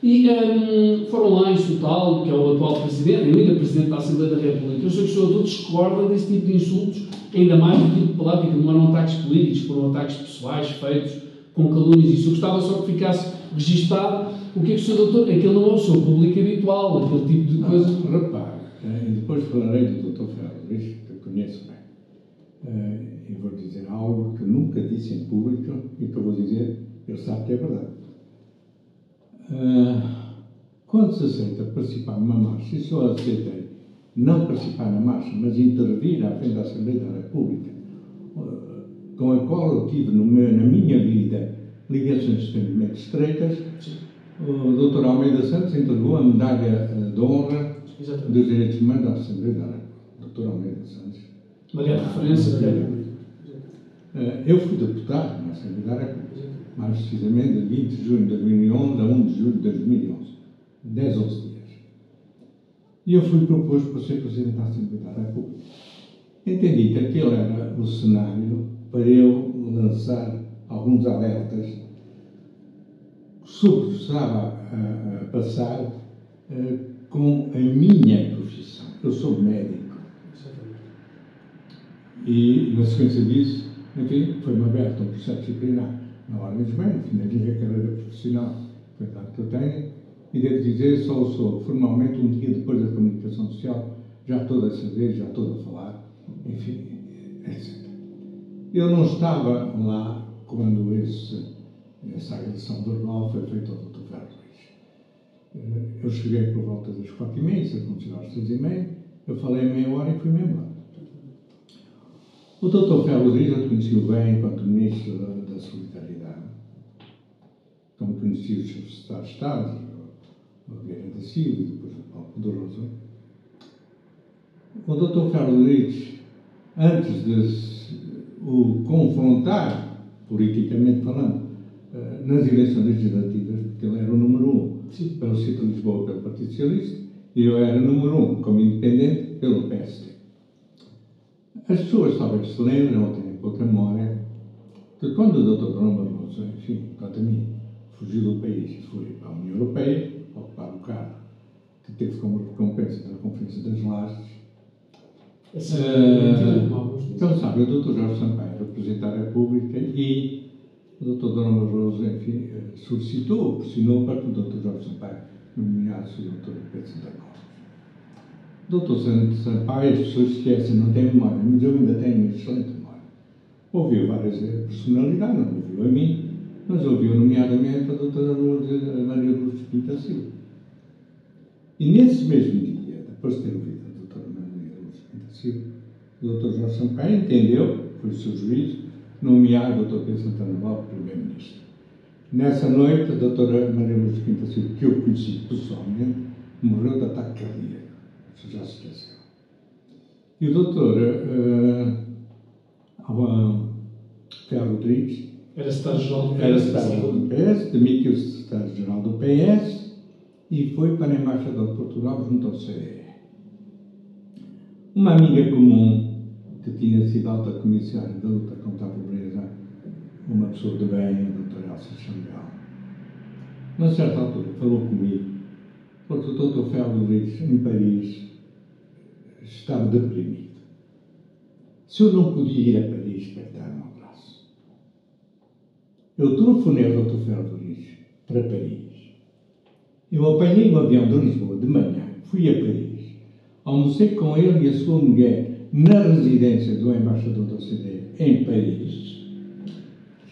e 0.00 0.30
um, 0.30 1.04
foram 1.06 1.30
lá 1.30 1.50
insultá-lo, 1.50 2.22
que 2.22 2.30
é 2.30 2.32
o 2.32 2.52
atual 2.52 2.82
presidente, 2.82 3.36
ainda 3.36 3.56
presidente 3.56 3.90
da 3.90 3.96
Assembleia 3.96 4.36
da 4.36 4.40
República. 4.40 4.84
Eu 4.84 4.90
sei 4.90 5.04
que 5.04 5.10
o 5.10 5.12
seu 5.12 5.26
doutor 5.26 5.42
discorda 5.42 6.08
desse 6.10 6.32
tipo 6.32 6.46
de 6.46 6.54
insultos, 6.54 7.02
ainda 7.34 7.56
mais 7.56 7.76
do 7.76 7.92
tipo 7.92 8.06
de 8.06 8.12
palavra, 8.12 8.48
que 8.48 8.56
não 8.56 8.70
eram 8.70 8.88
ataques 8.90 9.14
políticos, 9.16 9.62
foram 9.62 9.90
ataques 9.90 10.14
pessoais 10.14 10.68
feitos 10.68 11.31
com 11.54 11.68
calúnias. 11.68 12.10
Isso 12.10 12.28
eu 12.28 12.30
gostava 12.32 12.60
só 12.60 12.82
que 12.82 12.92
ficasse 12.92 13.34
registado 13.54 14.34
o 14.54 14.60
que 14.60 14.72
é 14.72 14.76
que 14.76 14.82
o 14.82 14.84
Sr. 14.84 14.96
Doutor. 14.96 15.22
Aquele 15.22 15.52
não 15.52 15.70
é 15.70 15.74
o 15.74 15.78
seu 15.78 16.00
público 16.02 16.38
habitual, 16.38 17.04
aquele 17.04 17.26
tipo 17.26 17.52
de 17.52 17.58
não, 17.58 17.70
coisa. 17.70 17.88
Repare, 18.10 18.60
eh, 18.84 19.04
e 19.08 19.10
depois 19.12 19.44
falarei 19.44 19.86
do 19.86 20.10
Dr. 20.12 20.22
Luís, 20.68 20.82
que 20.82 21.12
eu 21.12 21.16
conheço 21.24 21.66
bem. 21.66 21.76
Eh, 22.66 23.00
e 23.30 23.34
vou 23.34 23.50
dizer 23.52 23.86
algo 23.88 24.36
que 24.36 24.44
nunca 24.44 24.80
disse 24.80 25.14
em 25.14 25.24
público 25.24 25.72
e 26.00 26.06
que 26.06 26.16
eu 26.16 26.22
vou 26.22 26.32
dizer, 26.32 26.78
ele 27.08 27.18
sabe 27.18 27.46
que 27.46 27.52
é 27.52 27.56
verdade. 27.56 27.92
Eh, 29.50 30.02
quando 30.86 31.14
se 31.14 31.24
aceita 31.24 31.64
participar 31.64 32.18
numa 32.18 32.34
marcha, 32.34 32.76
e 32.76 32.80
só 32.80 33.12
aceitei 33.12 33.62
não 34.14 34.46
participar 34.46 34.90
na 34.90 35.00
marcha, 35.00 35.30
mas 35.34 35.58
intervir 35.58 36.24
à 36.24 36.32
frente 36.32 36.54
da 36.54 36.60
Assembleia 36.60 37.00
da 37.00 37.12
República, 37.12 37.71
com 39.16 39.32
a 39.32 39.46
qual 39.46 39.74
eu 39.74 39.86
tive 39.88 40.10
no 40.10 40.24
meu, 40.24 40.52
na 40.52 40.64
minha 40.64 40.98
vida 40.98 41.54
ligações 41.88 42.44
extremamente 42.44 42.94
estreitas, 42.94 43.58
o 44.40 44.90
Dr. 44.90 45.04
Almeida 45.04 45.42
Santos 45.42 45.74
entregou 45.74 46.16
a 46.16 46.22
medalha 46.22 46.88
de 47.14 47.20
honra 47.20 47.76
Exatamente. 48.00 48.32
dos 48.32 48.46
direitos 48.46 48.80
humanos 48.80 49.06
à 49.06 49.12
Assembleia. 49.12 49.82
Dr. 50.20 50.46
Almeida 50.46 50.84
Santos. 50.84 51.20
Uma 51.72 51.84
grande 51.84 52.04
referência 52.04 52.58
da 52.58 54.20
eh, 54.20 54.42
Eu 54.46 54.60
fui 54.60 54.78
deputado 54.78 55.46
na 55.46 55.52
Assembleia 55.52 55.86
da 55.86 56.06
República, 56.06 56.48
mais 56.76 56.98
precisamente 56.98 57.52
de 57.52 57.66
20 57.66 57.88
de 57.88 58.04
junho 58.04 58.26
de 58.26 58.36
2011 58.36 59.00
a 59.00 59.04
1 59.04 59.22
de 59.22 59.38
julho 59.38 59.52
de 59.52 59.58
2011. 59.58 60.32
10, 60.84 61.16
11 61.16 61.40
dias. 61.40 61.52
E 63.06 63.14
eu 63.14 63.22
fui 63.22 63.46
proposto 63.46 63.90
para 63.90 64.02
ser 64.02 64.20
Presidente 64.22 64.56
da 64.56 64.64
Assembleia 64.64 65.14
da 65.14 65.22
República. 65.22 65.58
Entendi 66.44 66.88
que 66.88 66.98
aquele 66.98 67.34
era 67.34 67.76
o 67.78 67.86
cenário 67.86 68.71
para 68.92 69.00
eu 69.00 69.50
lançar 69.74 70.38
alguns 70.68 71.06
alertas 71.06 71.80
sobre 73.42 73.86
o 73.86 73.88
que 73.88 73.96
estava 73.96 74.48
a, 74.48 75.24
passar 75.32 75.80
uh, 75.80 76.78
com 77.08 77.50
a 77.54 77.58
minha 77.58 78.36
profissão. 78.36 78.86
Eu 79.02 79.10
sou 79.10 79.42
médico. 79.42 79.96
E, 82.26 82.74
na 82.76 82.84
sequência 82.84 83.24
disso, 83.24 83.70
enfim, 83.96 84.34
foi-me 84.44 84.64
aberto 84.66 85.02
um 85.02 85.06
processo 85.06 85.40
disciplinar 85.40 86.00
na 86.28 86.40
Ordem 86.40 86.64
dos 86.64 86.74
enfim, 86.74 87.16
na 87.16 87.24
minha 87.24 87.54
carreira 87.54 87.96
profissional, 87.96 88.56
foi 88.98 89.06
que 89.06 89.38
eu 89.40 89.46
tenho, 89.46 89.90
e 90.32 90.40
devo 90.40 90.62
dizer, 90.62 90.98
só 90.98 91.20
o 91.20 91.32
sou 91.32 91.64
formalmente 91.64 92.18
um 92.20 92.30
dia 92.30 92.50
depois 92.50 92.80
da 92.80 92.92
comunicação 92.92 93.46
social, 93.46 93.98
já 94.28 94.42
estou 94.42 94.64
a 94.66 94.70
saber, 94.70 95.14
já 95.14 95.24
estou 95.24 95.54
a 95.54 95.64
falar, 95.64 96.04
enfim, 96.46 96.86
etc. 97.44 97.81
Eu 98.74 98.88
não 98.88 99.02
estava 99.02 99.76
lá 99.76 100.26
quando 100.46 100.94
esse, 100.94 101.44
essa 102.10 102.36
agressão 102.36 102.82
verbal 102.82 103.30
foi 103.30 103.46
feita 103.46 103.70
ao 103.70 103.76
Dr. 103.76 104.00
Ferro 104.08 104.28
Luís. 105.54 106.02
Eu 106.02 106.08
cheguei 106.08 106.52
por 106.52 106.62
volta 106.62 106.90
das 106.90 107.10
quatro 107.10 107.38
e 107.38 107.42
meia, 107.42 107.60
isso 107.60 107.76
aconteceu 107.76 108.18
às 108.18 108.32
três 108.32 108.48
e 108.48 108.56
meia, 108.56 108.88
eu 109.28 109.36
falei 109.36 109.66
meia 109.66 109.90
hora 109.90 110.10
e 110.10 110.18
fui-me 110.18 110.40
embora. 110.40 110.72
O 112.62 112.68
Dr. 112.68 113.04
Ferro 113.04 113.24
Luís 113.28 113.50
eu 113.50 113.68
conheci 113.68 113.94
bem 114.00 114.36
enquanto 114.36 114.64
Ministro 114.64 115.18
da, 115.18 115.52
da 115.52 115.58
Solidariedade, 115.58 116.40
como 117.98 118.14
conheci 118.14 118.54
o 118.54 118.62
Sr. 118.62 118.88
Secretário 118.88 119.22
de 119.24 119.28
Estado, 119.32 119.70
o 120.66 120.74
Vieira 120.76 121.10
da 121.10 121.20
Silva 121.20 121.60
e 121.60 121.64
depois 121.64 121.92
o 121.92 122.00
Paulo 122.10 122.26
Poderoso. 122.32 122.88
O 124.86 124.94
Dr. 124.94 125.30
Ferro 125.30 125.52
Luís, 125.52 126.14
antes 126.74 127.22
de 127.22 127.81
o 128.44 128.82
confrontar 128.84 130.04
politicamente 130.28 131.02
falando, 131.02 131.42
eh, 131.94 132.22
nas 132.24 132.46
eleições 132.46 132.86
legislativas, 132.86 133.60
porque 133.60 133.86
ele 133.86 133.98
era 133.98 134.12
o 134.12 134.16
número 134.16 134.48
um 134.48 134.90
Sim. 134.90 135.16
pelo 135.20 135.36
Cito 135.36 135.64
de 135.64 135.72
Lisboa 135.72 136.06
pelo 136.06 136.22
Partido 136.22 136.50
Socialista 136.50 136.98
e 137.34 137.44
eu 137.44 137.58
era 137.58 137.78
o 137.78 137.84
número 137.84 138.16
um 138.16 138.42
como 138.42 138.60
independente 138.60 139.34
pelo 139.38 139.68
PSD. 139.68 140.12
As 141.68 141.80
pessoas 141.80 142.18
talvez 142.18 142.48
se 142.48 142.62
lembrem 142.62 142.98
ou 142.98 143.12
tenham 143.12 143.36
pouca 143.36 143.64
memória 143.64 144.18
que 144.98 145.14
quando 145.14 145.36
o 145.36 145.56
Dr. 145.56 145.72
Dom 145.74 145.94
Barroso, 145.94 146.42
enfim, 146.44 146.82
quanto 146.98 147.18
a 147.18 147.22
mim, 147.22 147.46
fugiu 147.92 148.22
do 148.22 148.40
país 148.40 148.70
e 148.70 148.82
foi 148.82 149.04
para 149.20 149.28
a 149.28 149.32
União 149.32 149.56
Europeia, 149.56 150.10
ocupar 150.34 150.68
o 150.74 150.78
cargo 150.78 151.14
que 151.84 151.92
teve 151.92 152.16
como 152.18 152.38
recompensa 152.38 153.08
da 153.08 153.16
Conferência 153.18 153.62
das 153.62 153.82
Lajes, 153.82 154.32
Uh, 155.54 157.01
então, 157.22 157.38
sabe, 157.38 157.62
o 157.62 157.66
Dr. 157.66 157.94
Jorge 157.94 158.18
Sampaio 158.18 158.50
era 158.56 158.64
Presidente 158.64 159.00
da 159.00 159.16
República 159.16 159.78
e 159.78 160.50
o 161.00 161.04
Dr. 161.04 161.34
Dona 161.34 161.60
Barroso, 161.60 162.04
enfim, 162.04 162.48
eh, 162.52 162.76
solicitou, 162.76 163.60
pressionou 163.60 164.04
para 164.04 164.20
que 164.20 164.26
o 164.26 164.32
Dr. 164.32 164.60
Jorge 164.60 164.88
Sampaio 164.88 165.18
nomeado 165.56 166.08
o 166.08 166.22
Dr. 166.22 166.50
Pedro 166.72 166.88
Santa 166.88 167.10
Cruz. 167.12 167.42
Doutor 168.68 168.98
Sampaio, 169.36 169.92
as 169.92 169.98
pessoas 170.00 170.30
esquecem, 170.30 170.74
não 170.74 170.92
têm 170.92 171.04
memória, 171.04 171.38
mas 171.44 171.62
eu 171.62 171.70
ainda 171.70 171.94
tenho 171.94 172.24
uma 172.24 172.34
excelente 172.34 172.70
memória. 172.70 173.02
Ouviu 173.72 174.08
várias 174.08 174.38
personalidades, 174.38 175.46
não 175.46 175.56
ouviu 175.58 175.84
a 175.84 175.88
mim, 175.88 176.24
mas 176.66 176.84
ouviu 176.84 177.14
nomeadamente 177.14 177.88
a 177.88 177.94
doutora 177.94 178.34
Maria 178.34 179.30
Lúcia 179.30 179.64
Pinta 179.70 179.96
Silva. 179.96 180.26
E 181.78 181.88
nesse 181.92 182.24
mesmo 182.24 182.60
dia, 182.62 183.04
depois 183.08 183.36
de 183.36 183.42
ter 183.42 183.54
ouvido 183.54 183.80
a 183.86 183.98
doutora 183.98 184.26
Maria 184.28 184.76
Lúcia 184.84 185.04
Pinta 185.12 185.32
Silva, 185.32 185.72
o 186.22 186.26
doutor 186.26 186.52
Jorge 186.52 186.78
Sampaio 186.78 187.16
entendeu, 187.16 187.90
foi 188.00 188.10
o 188.10 188.14
seu 188.14 188.36
juiz, 188.36 188.76
nomear 189.20 189.72
o 189.72 189.84
doutor 189.84 190.06
Pedro 190.06 190.22
Santana 190.22 190.58
Lopes 190.60 190.90
primeiro-ministro. 190.90 191.62
Nessa 192.32 192.68
noite, 192.68 193.12
a 193.12 193.16
doutora 193.16 193.70
Maria 193.72 193.96
Lúcia 193.96 194.22
Pinta 194.24 194.46
Silva, 194.46 194.74
que 194.78 194.84
eu 194.84 195.02
conheci 195.02 195.40
pessoalmente, 195.48 196.18
morreu 196.62 196.98
de 196.98 197.04
ataque 197.06 197.44
cardíaco. 197.44 197.82
Isso 198.36 198.50
já 198.50 198.64
se 198.64 198.72
esqueceu. 198.76 199.16
E 200.40 200.48
o 200.48 200.54
doutor 200.54 200.96
uh, 200.96 201.98
Ferro 204.48 204.76
Rodrigues 204.76 205.28
era 205.56 205.70
secretário-geral 205.70 206.28
do 206.28 206.34
PS. 206.34 206.42
Era 206.42 206.58
secretário 206.58 207.12
do 207.12 207.28
PS, 207.28 207.72
demitiu-se 207.72 208.42
secretário-geral 208.42 209.02
do 209.02 209.18
PS 209.18 209.92
e 210.50 210.70
foi 210.74 210.96
para 210.96 211.12
a 211.12 211.14
Embaixador 211.14 211.70
de 211.70 211.76
Portugal 211.76 212.26
junto 212.28 212.46
ao 212.46 212.54
CDE. 212.54 213.02
Uma 214.94 215.14
amiga 215.14 215.50
comum 215.50 216.11
tinha 216.82 217.06
sido 217.06 217.28
alta 217.28 217.60
comissária 217.60 218.12
da 218.20 218.28
luta 218.28 218.56
contra 218.56 218.86
a 218.86 218.90
pobreza, 218.90 219.48
uma 220.28 220.46
pessoa 220.48 220.76
de 220.78 220.86
bem, 220.86 221.28
a 221.28 221.30
doutora 221.30 221.74
Elsa 221.74 221.94
Xangal, 221.94 222.50
a 223.78 223.94
certa 223.94 224.20
altura 224.20 224.48
falou 224.58 224.80
comigo, 224.80 225.24
porque 226.08 226.30
o 226.30 226.34
doutor 226.34 226.72
Rodrigues, 226.72 227.40
em 227.40 227.58
Paris, 227.58 228.32
estava 229.44 229.86
deprimido. 229.92 230.50
Se 231.86 232.02
eu 232.02 232.12
não 232.12 232.34
podia 232.34 232.80
ir 232.80 232.84
a 232.84 232.96
Paris 232.96 233.28
para 233.28 233.60
dar 233.60 233.70
um 233.76 233.84
abraço, 233.84 234.52
eu 236.18 236.34
telefonei 236.34 236.96
ao 236.96 237.04
Dr. 237.04 237.24
Ferro 237.24 237.48
Rodrigues 237.48 237.90
para 238.26 238.42
Paris. 238.42 239.12
Eu 240.10 240.34
apanhei 240.34 240.72
o 240.72 240.74
um 240.74 240.78
avião 240.78 241.06
de 241.06 241.26
Lisboa 241.26 241.56
de 241.58 241.66
manhã, 241.66 242.08
fui 242.24 242.48
a 242.48 242.54
Paris, 242.54 243.14
almocei 243.64 244.16
com 244.16 244.36
ele 244.36 244.66
e 244.66 244.68
a 244.68 244.74
sua 244.74 244.98
mulher 245.00 245.51
na 245.72 246.02
residência 246.02 246.74
do 246.76 246.94
embaixador 246.94 247.46
da 247.46 247.54
OCDE 247.54 248.02
em 248.18 248.44
Paris, 248.44 249.22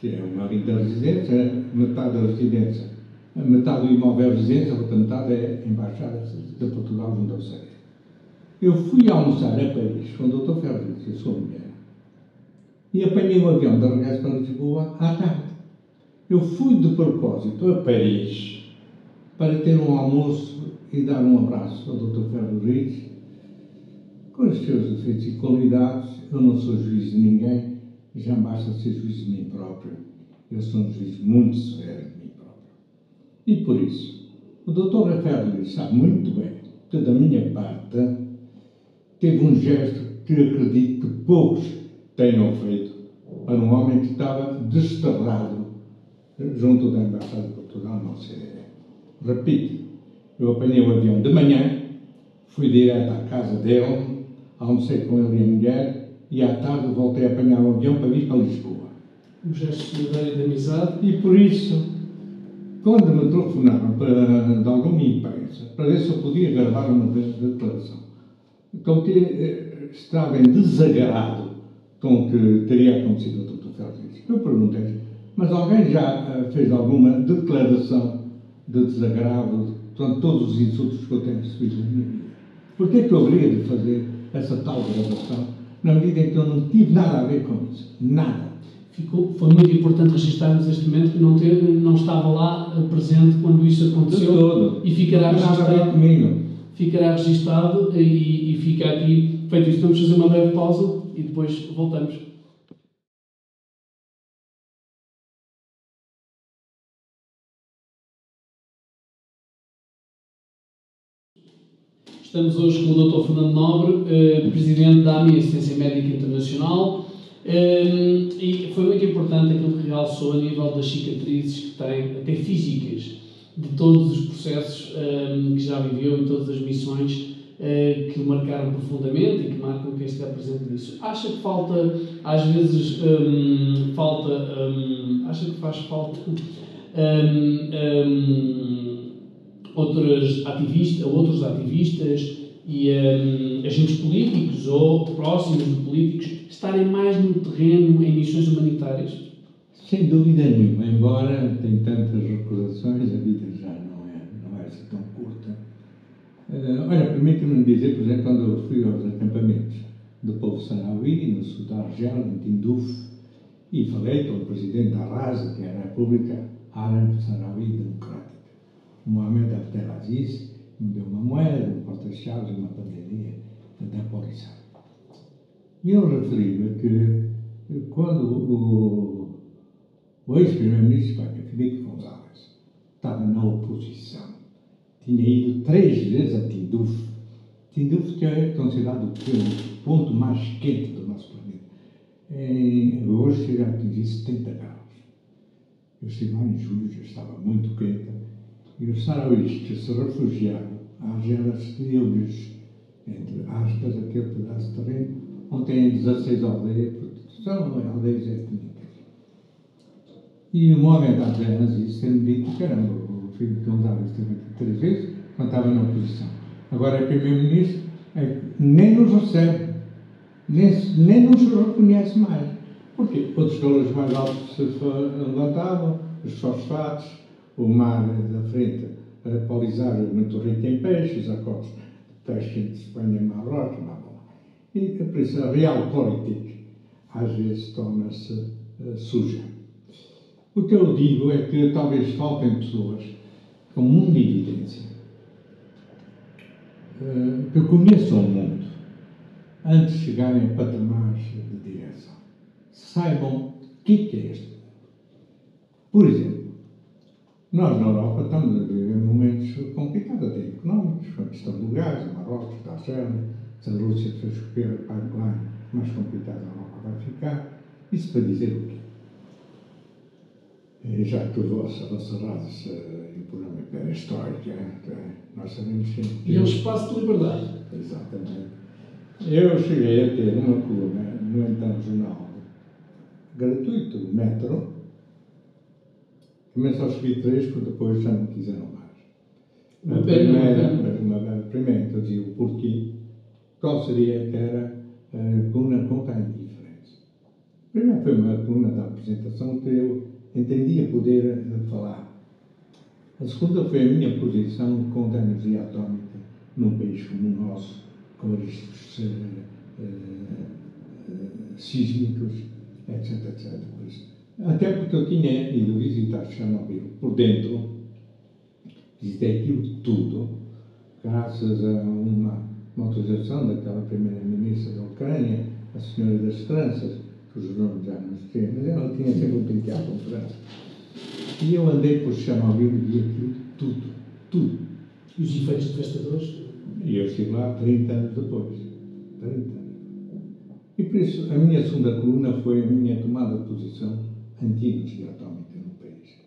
que 0.00 0.08
é 0.08 0.22
uma 0.22 0.46
linda 0.46 0.78
residência, 0.78 1.52
metade 1.74 2.14
da 2.14 2.26
residência, 2.26 2.90
metade 3.36 3.86
do 3.86 3.94
imóvel 3.94 4.32
é 4.32 4.34
residência, 4.34 4.72
a 4.72 4.78
outra 4.78 4.96
metade 4.96 5.32
é 5.32 5.64
embaixada 5.66 6.22
de 6.58 6.66
Portugal 6.66 7.16
junto 7.16 7.32
ao 7.32 7.38
OCDE. 7.38 7.70
Eu 8.60 8.76
fui 8.76 9.08
almoçar 9.08 9.52
a 9.52 9.72
Paris 9.72 10.16
com 10.18 10.24
o 10.24 10.28
Dr. 10.28 10.66
E 11.06 11.12
a 11.12 11.18
sua 11.18 11.32
mulher 11.32 11.70
e 12.92 13.04
apanhei 13.04 13.38
o 13.38 13.48
avião 13.48 13.78
de 13.78 13.86
regresso 13.86 14.22
para 14.22 14.38
Lisboa 14.38 14.96
à 14.98 15.14
tarde. 15.14 15.42
Eu 16.28 16.40
fui 16.40 16.74
de 16.76 16.94
propósito 16.94 17.70
a 17.70 17.82
Paris 17.82 18.64
para 19.38 19.58
ter 19.60 19.78
um 19.78 19.96
almoço 19.96 20.74
e 20.92 21.02
dar 21.02 21.22
um 21.22 21.38
abraço 21.38 21.90
ao 21.90 21.96
Dr. 21.96 22.36
Rodrigues. 22.36 23.09
Com 24.40 24.48
os 24.48 24.64
seus 24.64 24.96
defeitos 24.96 25.26
e 25.26 25.32
qualidades, 25.32 26.12
eu 26.32 26.40
não 26.40 26.56
sou 26.56 26.74
juiz 26.78 27.10
de 27.10 27.18
ninguém, 27.18 27.76
já 28.16 28.34
basta 28.34 28.72
ser 28.72 28.94
juiz 28.94 29.26
de 29.26 29.32
mim 29.32 29.50
próprio. 29.50 29.92
Eu 30.50 30.62
sou 30.62 30.80
um 30.80 30.90
juiz 30.90 31.20
muito 31.20 31.54
severo 31.58 32.08
de 32.08 32.24
mim 32.24 32.30
próprio. 32.38 32.62
E 33.46 33.56
por 33.56 33.78
isso, 33.78 34.30
o 34.64 34.72
Dr. 34.72 35.10
Rafael 35.10 35.44
Rodrigues 35.44 35.74
sabe 35.74 35.94
muito 35.94 36.30
bem 36.30 36.52
que, 36.88 37.02
da 37.02 37.12
minha 37.12 37.50
parte, 37.50 37.98
teve 39.18 39.44
um 39.44 39.54
gesto 39.56 40.24
que 40.24 40.32
acredito 40.32 41.06
que 41.06 41.14
poucos 41.24 41.70
tenham 42.16 42.54
feito 42.54 42.92
para 43.44 43.58
um 43.58 43.70
homem 43.70 44.00
que 44.00 44.12
estava 44.12 44.58
desterrado 44.58 45.66
junto 46.56 46.90
da 46.92 47.02
Embaixada 47.02 47.46
de 47.46 47.52
Portugal 47.52 48.02
na 48.02 48.12
OCDE. 48.12 48.64
Repito, 49.22 49.84
eu 50.38 50.52
apanhei 50.52 50.80
o 50.80 50.96
avião 50.96 51.20
de 51.20 51.30
manhã, 51.30 51.82
fui 52.46 52.70
direto 52.70 53.10
à 53.10 53.24
casa 53.28 53.60
dele, 53.60 54.09
almocei 54.60 55.06
com 55.06 55.18
ele 55.18 55.38
e 55.38 55.42
a 55.42 55.46
mulher, 55.46 56.10
e 56.30 56.42
à 56.42 56.54
tarde 56.56 56.94
voltei 56.94 57.26
a 57.26 57.32
apanhar 57.32 57.60
o 57.60 57.76
avião 57.76 57.94
para 57.96 58.08
vir 58.08 58.28
para 58.28 58.36
Lisboa. 58.36 58.90
Um 59.44 59.52
gesto 59.52 59.96
solidário 59.96 60.36
de 60.36 60.42
amizade. 60.44 61.06
E 61.06 61.16
por 61.20 61.38
isso, 61.38 61.82
quando 62.84 63.06
me 63.06 63.30
telefonaram 63.30 63.92
para, 63.98 64.62
de 64.62 64.68
alguma 64.68 65.02
imprensa 65.02 65.64
para 65.74 65.86
ver 65.86 65.98
se 65.98 66.10
eu 66.10 66.18
podia 66.18 66.52
gravar 66.52 66.86
uma 66.86 67.06
declaração, 67.06 68.00
então 68.72 69.02
que 69.02 69.12
eh, 69.12 69.88
estava 69.92 70.38
em 70.38 70.42
desagrado 70.42 71.50
com 72.00 72.26
o 72.26 72.30
que 72.30 72.66
teria 72.68 73.02
acontecido 73.02 73.40
ao 73.40 73.56
Dr. 73.56 73.76
Félix. 73.76 74.28
Eu 74.28 74.38
perguntei, 74.40 75.00
mas 75.36 75.50
alguém 75.50 75.90
já 75.90 76.46
uh, 76.46 76.52
fez 76.52 76.70
alguma 76.70 77.10
declaração 77.20 78.20
de 78.68 78.84
desagravo, 78.84 79.74
portanto, 79.96 80.20
todos 80.20 80.52
os 80.52 80.60
insultos 80.60 81.06
que 81.06 81.12
eu 81.12 81.20
tenho 81.22 81.38
recebido 81.38 81.80
na 81.80 81.90
minha 81.90 82.06
vida? 82.06 82.24
Por 82.76 82.88
que 82.88 82.98
é 82.98 83.02
que 83.08 83.12
eu 83.12 83.26
haveria 83.26 83.50
de 83.56 83.64
fazer 83.64 84.04
essa 84.32 84.56
tal 84.58 84.82
gravação 84.82 85.60
na 85.82 85.94
medida 85.94 86.20
em 86.20 86.30
que 86.30 86.36
eu 86.36 86.46
não 86.46 86.68
tive 86.68 86.92
nada 86.92 87.20
a 87.20 87.24
ver 87.24 87.44
com 87.44 87.72
isso? 87.72 87.96
Nada. 88.00 88.50
Ficou, 88.92 89.34
foi 89.38 89.48
muito 89.48 89.70
importante 89.70 90.12
registarmos 90.12 90.68
este 90.68 90.88
momento 90.88 91.12
que 91.12 91.18
não, 91.18 91.38
ter, 91.38 91.62
não 91.62 91.94
estava 91.94 92.28
lá 92.28 92.74
eh, 92.76 92.82
presente 92.90 93.36
quando 93.40 93.66
isso 93.66 93.88
aconteceu. 93.88 94.32
De 94.32 94.38
todo. 94.38 94.80
E 94.84 94.94
ficará 94.94 95.30
registado. 95.32 95.92
comigo. 95.92 96.40
Ficará 96.74 97.12
registado 97.12 97.92
e, 97.96 98.52
e 98.52 98.58
fica 98.58 98.90
aqui 98.90 99.40
feito 99.48 99.70
isso. 99.70 99.80
Vamos 99.80 100.00
fazer 100.00 100.14
uma 100.14 100.28
breve 100.28 100.52
pausa 100.52 101.02
e 101.16 101.22
depois 101.22 101.66
voltamos. 101.74 102.29
Estamos 112.30 112.56
hoje 112.56 112.84
com 112.84 112.92
o 112.92 113.10
Dr. 113.10 113.26
Fernando 113.26 113.52
Nobre, 113.52 114.04
eh, 114.08 114.48
presidente 114.52 115.00
da 115.00 115.18
AMI 115.18 115.40
Assistência 115.40 115.76
Médica 115.76 116.16
Internacional, 116.16 117.06
eh, 117.44 118.28
e 118.40 118.70
foi 118.72 118.84
muito 118.84 119.04
importante 119.04 119.54
aquilo 119.54 119.78
que 119.78 119.88
realçou 119.88 120.34
a 120.34 120.36
nível 120.36 120.70
das 120.70 120.86
cicatrizes 120.86 121.58
que 121.58 121.70
tem, 121.70 122.12
até 122.12 122.32
físicas, 122.36 123.16
de 123.56 123.68
todos 123.76 124.16
os 124.16 124.26
processos 124.26 124.92
eh, 124.94 125.40
que 125.54 125.58
já 125.58 125.80
viveu 125.80 126.22
e 126.22 126.26
todas 126.26 126.50
as 126.50 126.60
missões 126.60 127.30
que 127.58 128.20
o 128.20 128.26
marcaram 128.26 128.74
profundamente 128.74 129.42
e 129.42 129.50
que 129.50 129.58
marcam 129.60 129.90
quem 129.92 130.06
estiver 130.06 130.32
presente 130.32 130.70
nisso. 130.70 130.98
Acha 131.02 131.28
que 131.28 131.38
falta, 131.38 131.98
às 132.24 132.44
vezes, 132.44 133.02
um, 133.02 133.92
falta, 133.92 134.32
um, 134.32 135.24
acha 135.28 135.46
que 135.46 135.60
faz 135.60 135.78
falta 135.78 136.20
um, 136.30 136.36
outras 139.74 140.46
ativistas, 140.46 141.06
outros 141.06 141.42
ativistas 141.42 142.38
e 142.66 142.90
um, 142.90 143.66
agentes 143.66 144.00
políticos 144.00 144.66
ou 144.68 145.04
próximos 145.16 145.64
de 145.64 145.82
políticos 145.82 146.26
estarem 146.50 146.86
mais 146.86 147.22
no 147.22 147.34
terreno 147.34 148.02
em 148.02 148.16
missões 148.16 148.48
humanitárias? 148.48 149.30
Sem 149.72 150.08
dúvida 150.08 150.44
nenhuma, 150.44 150.86
embora 150.86 151.56
tenha 151.60 151.80
tantas 151.82 152.22
recordações, 152.22 153.12
a 153.12 153.16
vida 153.16 153.46
já 153.60 153.68
não 153.68 154.06
é, 154.08 154.22
não 154.44 154.60
é 154.60 154.66
assim 154.66 154.84
tão 154.90 155.00
curta. 155.16 155.56
Uh, 156.48 156.88
olha, 156.88 157.06
permite-me 157.06 157.64
dizer, 157.64 157.96
por 157.96 158.04
exemplo, 158.04 158.22
quando 158.22 158.52
eu 158.52 158.68
fui 158.68 158.84
aos 158.84 159.04
acampamentos 159.06 159.76
do 160.22 160.34
povo 160.34 160.60
sanaui, 160.60 161.34
no 161.36 161.44
sul 161.44 161.64
da 161.64 161.78
Argélia, 161.78 162.24
em 162.24 162.38
Tinduf, 162.38 163.10
e 163.72 163.84
falei 163.90 164.24
com 164.24 164.34
o 164.34 164.46
presidente 164.46 164.90
da 164.90 165.04
RASA, 165.04 165.54
que 165.54 165.62
é 165.62 165.70
a 165.70 165.82
República 165.82 166.38
Árabe 166.72 167.22
Sanaui 167.22 167.66
Democrática. 167.66 168.29
Mohamed 169.10 169.52
Abdelaziz 169.52 170.54
me 170.78 170.92
deu 170.92 171.04
uma 171.04 171.20
moeda, 171.20 171.66
um 171.66 171.82
porta-chaves, 171.82 172.56
uma 172.56 172.68
pandemia 172.68 173.34
da 173.80 174.02
polícia. 174.04 174.48
E 175.82 175.90
eu 175.90 176.08
referi-me 176.08 176.78
que 176.78 177.88
quando 177.90 178.22
o, 178.24 179.40
o 180.28 180.38
ex-primeiro-ministro 180.38 181.24
Espanha, 181.24 181.42
Felipe 181.42 181.82
González, 181.82 182.60
estava 182.94 183.26
na 183.26 183.44
oposição, 183.44 184.28
tinha 185.04 185.28
ido 185.28 185.64
três 185.64 186.08
vezes 186.08 186.44
a 186.44 186.48
Tinduf. 186.48 187.08
Tinduf 187.72 188.16
que 188.16 188.24
é 188.24 188.50
considerado 188.50 189.12
o 189.12 189.82
ponto 189.84 190.14
mais 190.14 190.38
quente 190.60 190.92
do 190.92 191.08
nosso 191.08 191.32
planeta. 191.32 191.64
Em, 192.30 193.08
hoje 193.08 193.46
chega 193.46 193.66
a 193.66 193.70
atingir 193.70 194.06
70 194.06 194.50
graus. 194.52 194.76
Eu 196.00 196.08
estive 196.08 196.32
lá 196.34 196.44
em 196.44 196.58
julho, 196.58 196.92
já 196.92 197.02
estava 197.02 197.38
muito 197.38 197.76
quente 197.76 198.19
e 198.80 198.90
os 198.90 199.04
sarauís 199.04 199.62
que 199.62 199.76
se 199.76 199.92
refugiaram 199.92 200.80
à 201.00 201.10
Argélia 201.12 201.54
cedeu-lhes, 201.54 202.58
entre 203.06 203.42
aspas, 203.46 203.96
aquele 203.98 204.34
pedaço 204.34 204.70
de 204.70 204.82
terreno, 204.82 205.16
onde 205.50 205.66
têm 205.66 205.90
16 205.90 206.42
aldeias, 206.42 206.94
porque 206.94 207.42
são 207.44 207.88
aldeias 207.92 208.26
étnicas. 208.26 208.70
E 210.52 210.72
o 210.72 210.78
Mohamed 210.78 211.22
Abdelaziz 211.22 212.00
tem 212.00 212.18
dito, 212.24 212.58
caramba, 212.58 212.94
fui 213.36 213.46
Gonzalo 213.66 214.04
esteve 214.06 214.32
aqui 214.32 214.54
três 214.58 214.80
vezes, 214.80 215.14
quando 215.36 215.48
estava 215.48 215.70
na 215.70 215.82
oposição. 215.82 216.26
Agora 216.72 216.98
é 216.98 217.06
primeiro-ministro, 217.06 217.82
é, 218.16 218.38
nem 218.58 218.94
nos 218.94 219.12
recebe, 219.12 219.74
nem, 220.48 220.72
nem 220.96 221.28
nos 221.28 221.42
reconhece 221.42 222.18
mais. 222.18 222.48
Porquê? 222.96 223.32
Outros 223.36 223.60
valores 223.60 223.94
mais 223.94 224.14
altos 224.14 224.56
se 224.56 224.62
levantavam, 224.62 226.00
os 226.24 226.38
fosfatos, 226.38 227.20
o 227.60 227.68
mar 227.68 228.06
da 228.06 228.42
frente 228.48 228.86
a 229.24 229.46
paulizar 229.46 229.94
muito 229.98 230.38
rico 230.38 230.66
em 230.66 230.78
peixes, 230.80 231.28
a 231.28 231.36
costa 231.42 231.78
peixe 232.24 232.60
de 232.62 232.74
Espanha, 232.74 233.20
Marrocos, 233.20 233.84
blá, 233.84 233.94
blá. 233.96 234.10
E 234.74 235.04
por 235.04 235.20
isso 235.20 235.42
a 235.42 235.52
realpolitik 235.52 236.64
às 237.12 237.30
vezes 237.34 237.74
torna-se 237.74 238.32
uh, 238.80 238.96
suja. 238.96 239.42
O 240.54 240.62
que 240.62 240.74
eu 240.74 240.94
digo 240.94 241.30
é 241.30 241.42
que 241.42 241.72
talvez 241.72 242.14
faltem 242.14 242.56
pessoas 242.56 243.04
com 243.74 243.82
muita 243.82 244.18
evidência 244.18 244.82
uh, 247.02 247.50
que 247.52 247.60
conheçam 247.60 248.20
o 248.20 248.28
mundo 248.28 248.64
antes 249.66 249.98
de 249.98 250.06
chegarem 250.06 250.46
a 250.46 250.54
patamares 250.54 251.24
de 251.24 251.72
direção. 251.72 252.14
Saibam 252.72 253.36
o 253.36 253.52
que 253.84 254.10
é 254.14 254.32
este 254.32 254.46
mundo. 254.46 254.60
Por 255.92 256.06
exemplo, 256.06 256.39
nós 257.52 257.80
na 257.80 257.88
Europa 257.88 258.22
estamos 258.22 258.62
a 258.62 258.64
viver 258.64 258.96
momentos 258.96 259.74
complicados, 259.74 260.30
até 260.30 260.40
económicos, 260.40 261.14
com 261.14 261.22
a 261.22 261.26
questão 261.26 261.58
do 261.58 261.66
gás, 261.68 262.10
o 262.10 262.14
Marrocos 262.14 262.56
está 262.58 262.74
a 262.74 262.78
se 262.78 263.70
a 263.70 263.72
Rússia 263.72 264.12
fez 264.20 264.34
chover 264.34 264.86
a 264.88 264.94
pipeline, 264.94 265.40
mais 265.72 265.90
complicada 265.92 266.38
a 266.38 266.42
Europa 266.42 266.80
vai 266.84 267.00
ficar. 267.00 267.60
Isso 267.92 268.12
para 268.12 268.20
dizer 268.22 268.56
o 268.56 268.66
quê? 268.68 268.76
E 270.84 271.04
já 271.04 271.26
que 271.28 271.40
o 271.40 271.48
vosso, 271.48 271.84
a 271.84 271.88
vossa 271.88 272.26
raça 272.26 272.70
e 272.70 273.20
o 273.20 273.26
programa 273.28 273.58
é 273.74 273.90
nós 275.36 275.52
sabemos 275.52 275.88
que. 275.90 276.00
E 276.24 276.36
é 276.36 276.40
um 276.40 276.44
espaço 276.44 276.94
de 276.94 277.00
liberdade. 277.00 277.50
Exatamente. 277.72 278.48
Eu 279.20 279.58
cheguei 279.58 280.04
a 280.04 280.16
ter 280.16 280.38
uma 280.38 280.62
coluna 280.62 281.20
no 281.20 281.50
então 281.50 281.82
jornal 281.82 282.30
gratuito, 283.36 284.08
Metro, 284.12 284.72
Começo 286.52 286.82
a 286.82 286.86
escrever 286.86 287.22
três, 287.22 287.46
porque 287.46 287.70
depois 287.70 288.02
já 288.02 288.10
não 288.10 288.26
quiseram 288.26 288.66
mais. 288.66 288.90
A 289.88 290.02
primeira, 290.02 290.98
uma, 291.00 291.42
primeira 291.48 292.00
dizia 292.00 292.20
o 292.20 292.32
porquê, 292.32 292.92
qual 293.60 293.82
seria 293.84 294.28
que 294.28 294.36
era 294.36 294.80
a 295.12 295.52
coluna 295.52 295.86
contra 295.88 296.14
a 296.14 296.20
indiferença. 296.20 296.98
A 297.68 297.72
primeira 297.72 298.02
foi 298.02 298.14
uma 298.14 298.36
coluna 298.38 298.68
da 298.70 298.82
apresentação 298.82 299.60
que 299.60 299.68
eu 299.68 300.02
entendia 300.34 300.88
poder 300.88 301.24
eh, 301.24 301.58
falar. 301.68 302.10
A 303.20 303.26
segunda 303.26 303.68
foi 303.68 303.82
a 303.82 303.86
minha 303.86 304.18
posição 304.18 304.90
contra 304.90 305.20
a 305.20 305.22
energia 305.22 305.60
atómica 305.60 306.18
num 306.56 306.76
país 306.76 307.04
como 307.04 307.28
o 307.28 307.30
nosso, 307.30 307.84
com 308.18 308.34
riscos 308.34 308.98
uh, 308.98 309.82
uh, 309.82 311.56
sísmicos, 311.56 312.44
etc, 312.88 313.24
etc. 313.26 313.58
Até 314.44 314.72
porque 314.72 314.96
eu 314.96 315.06
tinha 315.06 315.50
ido 315.50 315.78
visitar 315.78 316.24
Chernobyl 316.24 316.82
por 316.98 317.14
dentro, 317.14 317.68
visitei 319.00 319.40
aquilo 319.40 319.62
tudo, 319.82 320.28
graças 321.04 321.62
a 321.62 321.82
uma, 321.82 322.42
uma 322.74 322.86
autorização 322.86 323.48
daquela 323.48 323.82
primeira-ministra 323.82 324.72
da 324.72 324.82
Ucrânia, 324.82 325.44
a 325.74 325.78
Senhora 325.78 326.18
das 326.18 326.36
Esperanças, 326.36 326.98
os 327.36 327.56
nomes 327.56 327.84
já 327.84 327.92
não 327.92 328.16
sei, 328.32 328.50
mas 328.56 328.66
ela 328.66 328.96
tinha 328.96 329.12
sempre 329.12 329.36
um 329.36 329.44
penteado 329.44 329.84
com 329.84 329.98
França. 329.98 330.34
E 331.42 331.54
eu 331.54 331.68
andei 331.68 332.00
por 332.00 332.14
Chernobyl 332.14 332.66
e 332.66 332.78
vi 332.78 332.98
aquilo 332.98 333.34
tudo, 333.58 333.82
tudo. 334.30 334.58
E 335.18 335.22
os 335.22 335.36
efeitos 335.36 335.70
devastadores? 335.72 336.34
E 336.82 336.96
eu 336.96 337.06
estive 337.06 337.30
lá 337.30 337.54
30 337.54 337.92
anos 337.92 338.14
depois. 338.14 338.58
30 339.20 339.36
anos. 339.36 339.50
E 340.78 340.82
por 340.82 340.96
isso 340.96 341.30
a 341.30 341.36
minha 341.36 341.62
segunda 341.62 342.00
coluna 342.00 342.32
foi 342.42 342.62
a 342.62 342.66
minha 342.66 342.96
tomada 343.02 343.36
de 343.38 343.44
posição 343.44 344.09
anti-energia 344.42 345.10
atómica 345.10 345.58
no 345.58 345.70
país. 345.80 346.18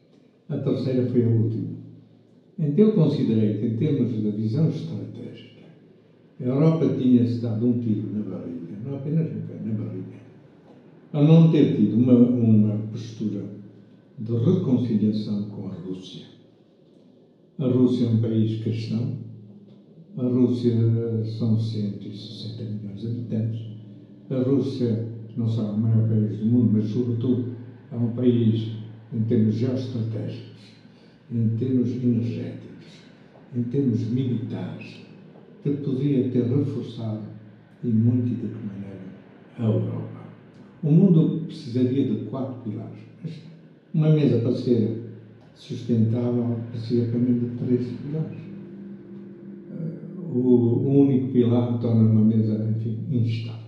A 0.50 0.58
terceira 0.58 1.12
foi 1.12 1.26
a 1.26 1.30
última. 1.30 1.84
Então 2.60 2.86
eu 2.86 2.94
considerei 2.94 3.58
que, 3.58 3.66
em 3.66 3.78
termos 3.78 4.22
da 4.22 4.30
visão 4.32 4.70
estratégica, 4.70 5.64
a 6.40 6.44
Europa 6.44 6.96
tinha-se 6.98 7.42
dado 7.42 7.66
um 7.66 7.80
tiro 7.80 8.12
na 8.14 8.22
barriga, 8.22 8.78
não 8.86 8.96
apenas 8.96 9.34
no 9.34 9.42
pé, 9.48 9.60
na 9.64 9.74
barriga, 9.74 10.24
a 11.14 11.22
não 11.22 11.52
ter 11.52 11.76
tido 11.76 11.96
uma, 11.96 12.14
uma 12.14 12.78
postura 12.92 13.44
de 14.18 14.32
reconciliação 14.32 15.44
com 15.50 15.68
a 15.68 15.74
Rússia. 15.74 16.26
A 17.60 17.68
Rússia 17.68 18.06
é 18.06 18.10
um 18.10 18.22
país 18.22 18.62
cristão, 18.64 19.14
a 20.18 20.24
Rússia 20.24 20.76
são 21.38 21.60
160 21.60 22.64
milhões 22.64 23.02
de 23.02 23.08
habitantes, 23.08 23.62
a 24.30 24.38
Rússia 24.38 25.08
não 25.36 25.48
só 25.48 25.68
é 25.68 25.72
o 25.72 25.78
maior 25.78 26.08
país 26.08 26.38
do 26.38 26.46
mundo, 26.46 26.72
mas, 26.74 26.86
sobretudo, 26.90 27.53
é 27.94 27.96
um 27.96 28.10
país, 28.10 28.72
em 29.14 29.22
termos 29.24 29.56
geoestratégicos, 29.56 30.74
em 31.32 31.50
termos 31.58 31.92
energéticos, 31.92 32.88
em 33.56 33.64
termos 33.64 34.02
militares, 34.08 35.02
que 35.62 35.70
poderia 35.76 36.28
ter 36.30 36.46
reforçado, 36.46 37.22
e 37.84 37.88
muito 37.88 38.28
e 38.28 38.36
de 38.36 38.48
que 38.48 38.66
maneira, 38.66 39.00
a 39.60 39.64
Europa. 39.64 40.24
O 40.82 40.90
mundo 40.90 41.46
precisaria 41.46 42.10
de 42.10 42.26
quatro 42.26 42.56
pilares, 42.64 43.00
mas 43.22 43.42
uma 43.94 44.10
mesa 44.10 44.40
para 44.40 44.56
ser 44.56 45.04
sustentável 45.54 46.58
precisa 46.72 47.12
também 47.12 47.38
de 47.38 47.46
três 47.58 47.88
pilares. 48.02 48.40
O 50.34 51.04
único 51.04 51.32
pilar 51.32 51.80
torna 51.80 52.10
uma 52.10 52.24
mesa, 52.24 52.68
enfim, 52.76 52.98
instável. 53.12 53.62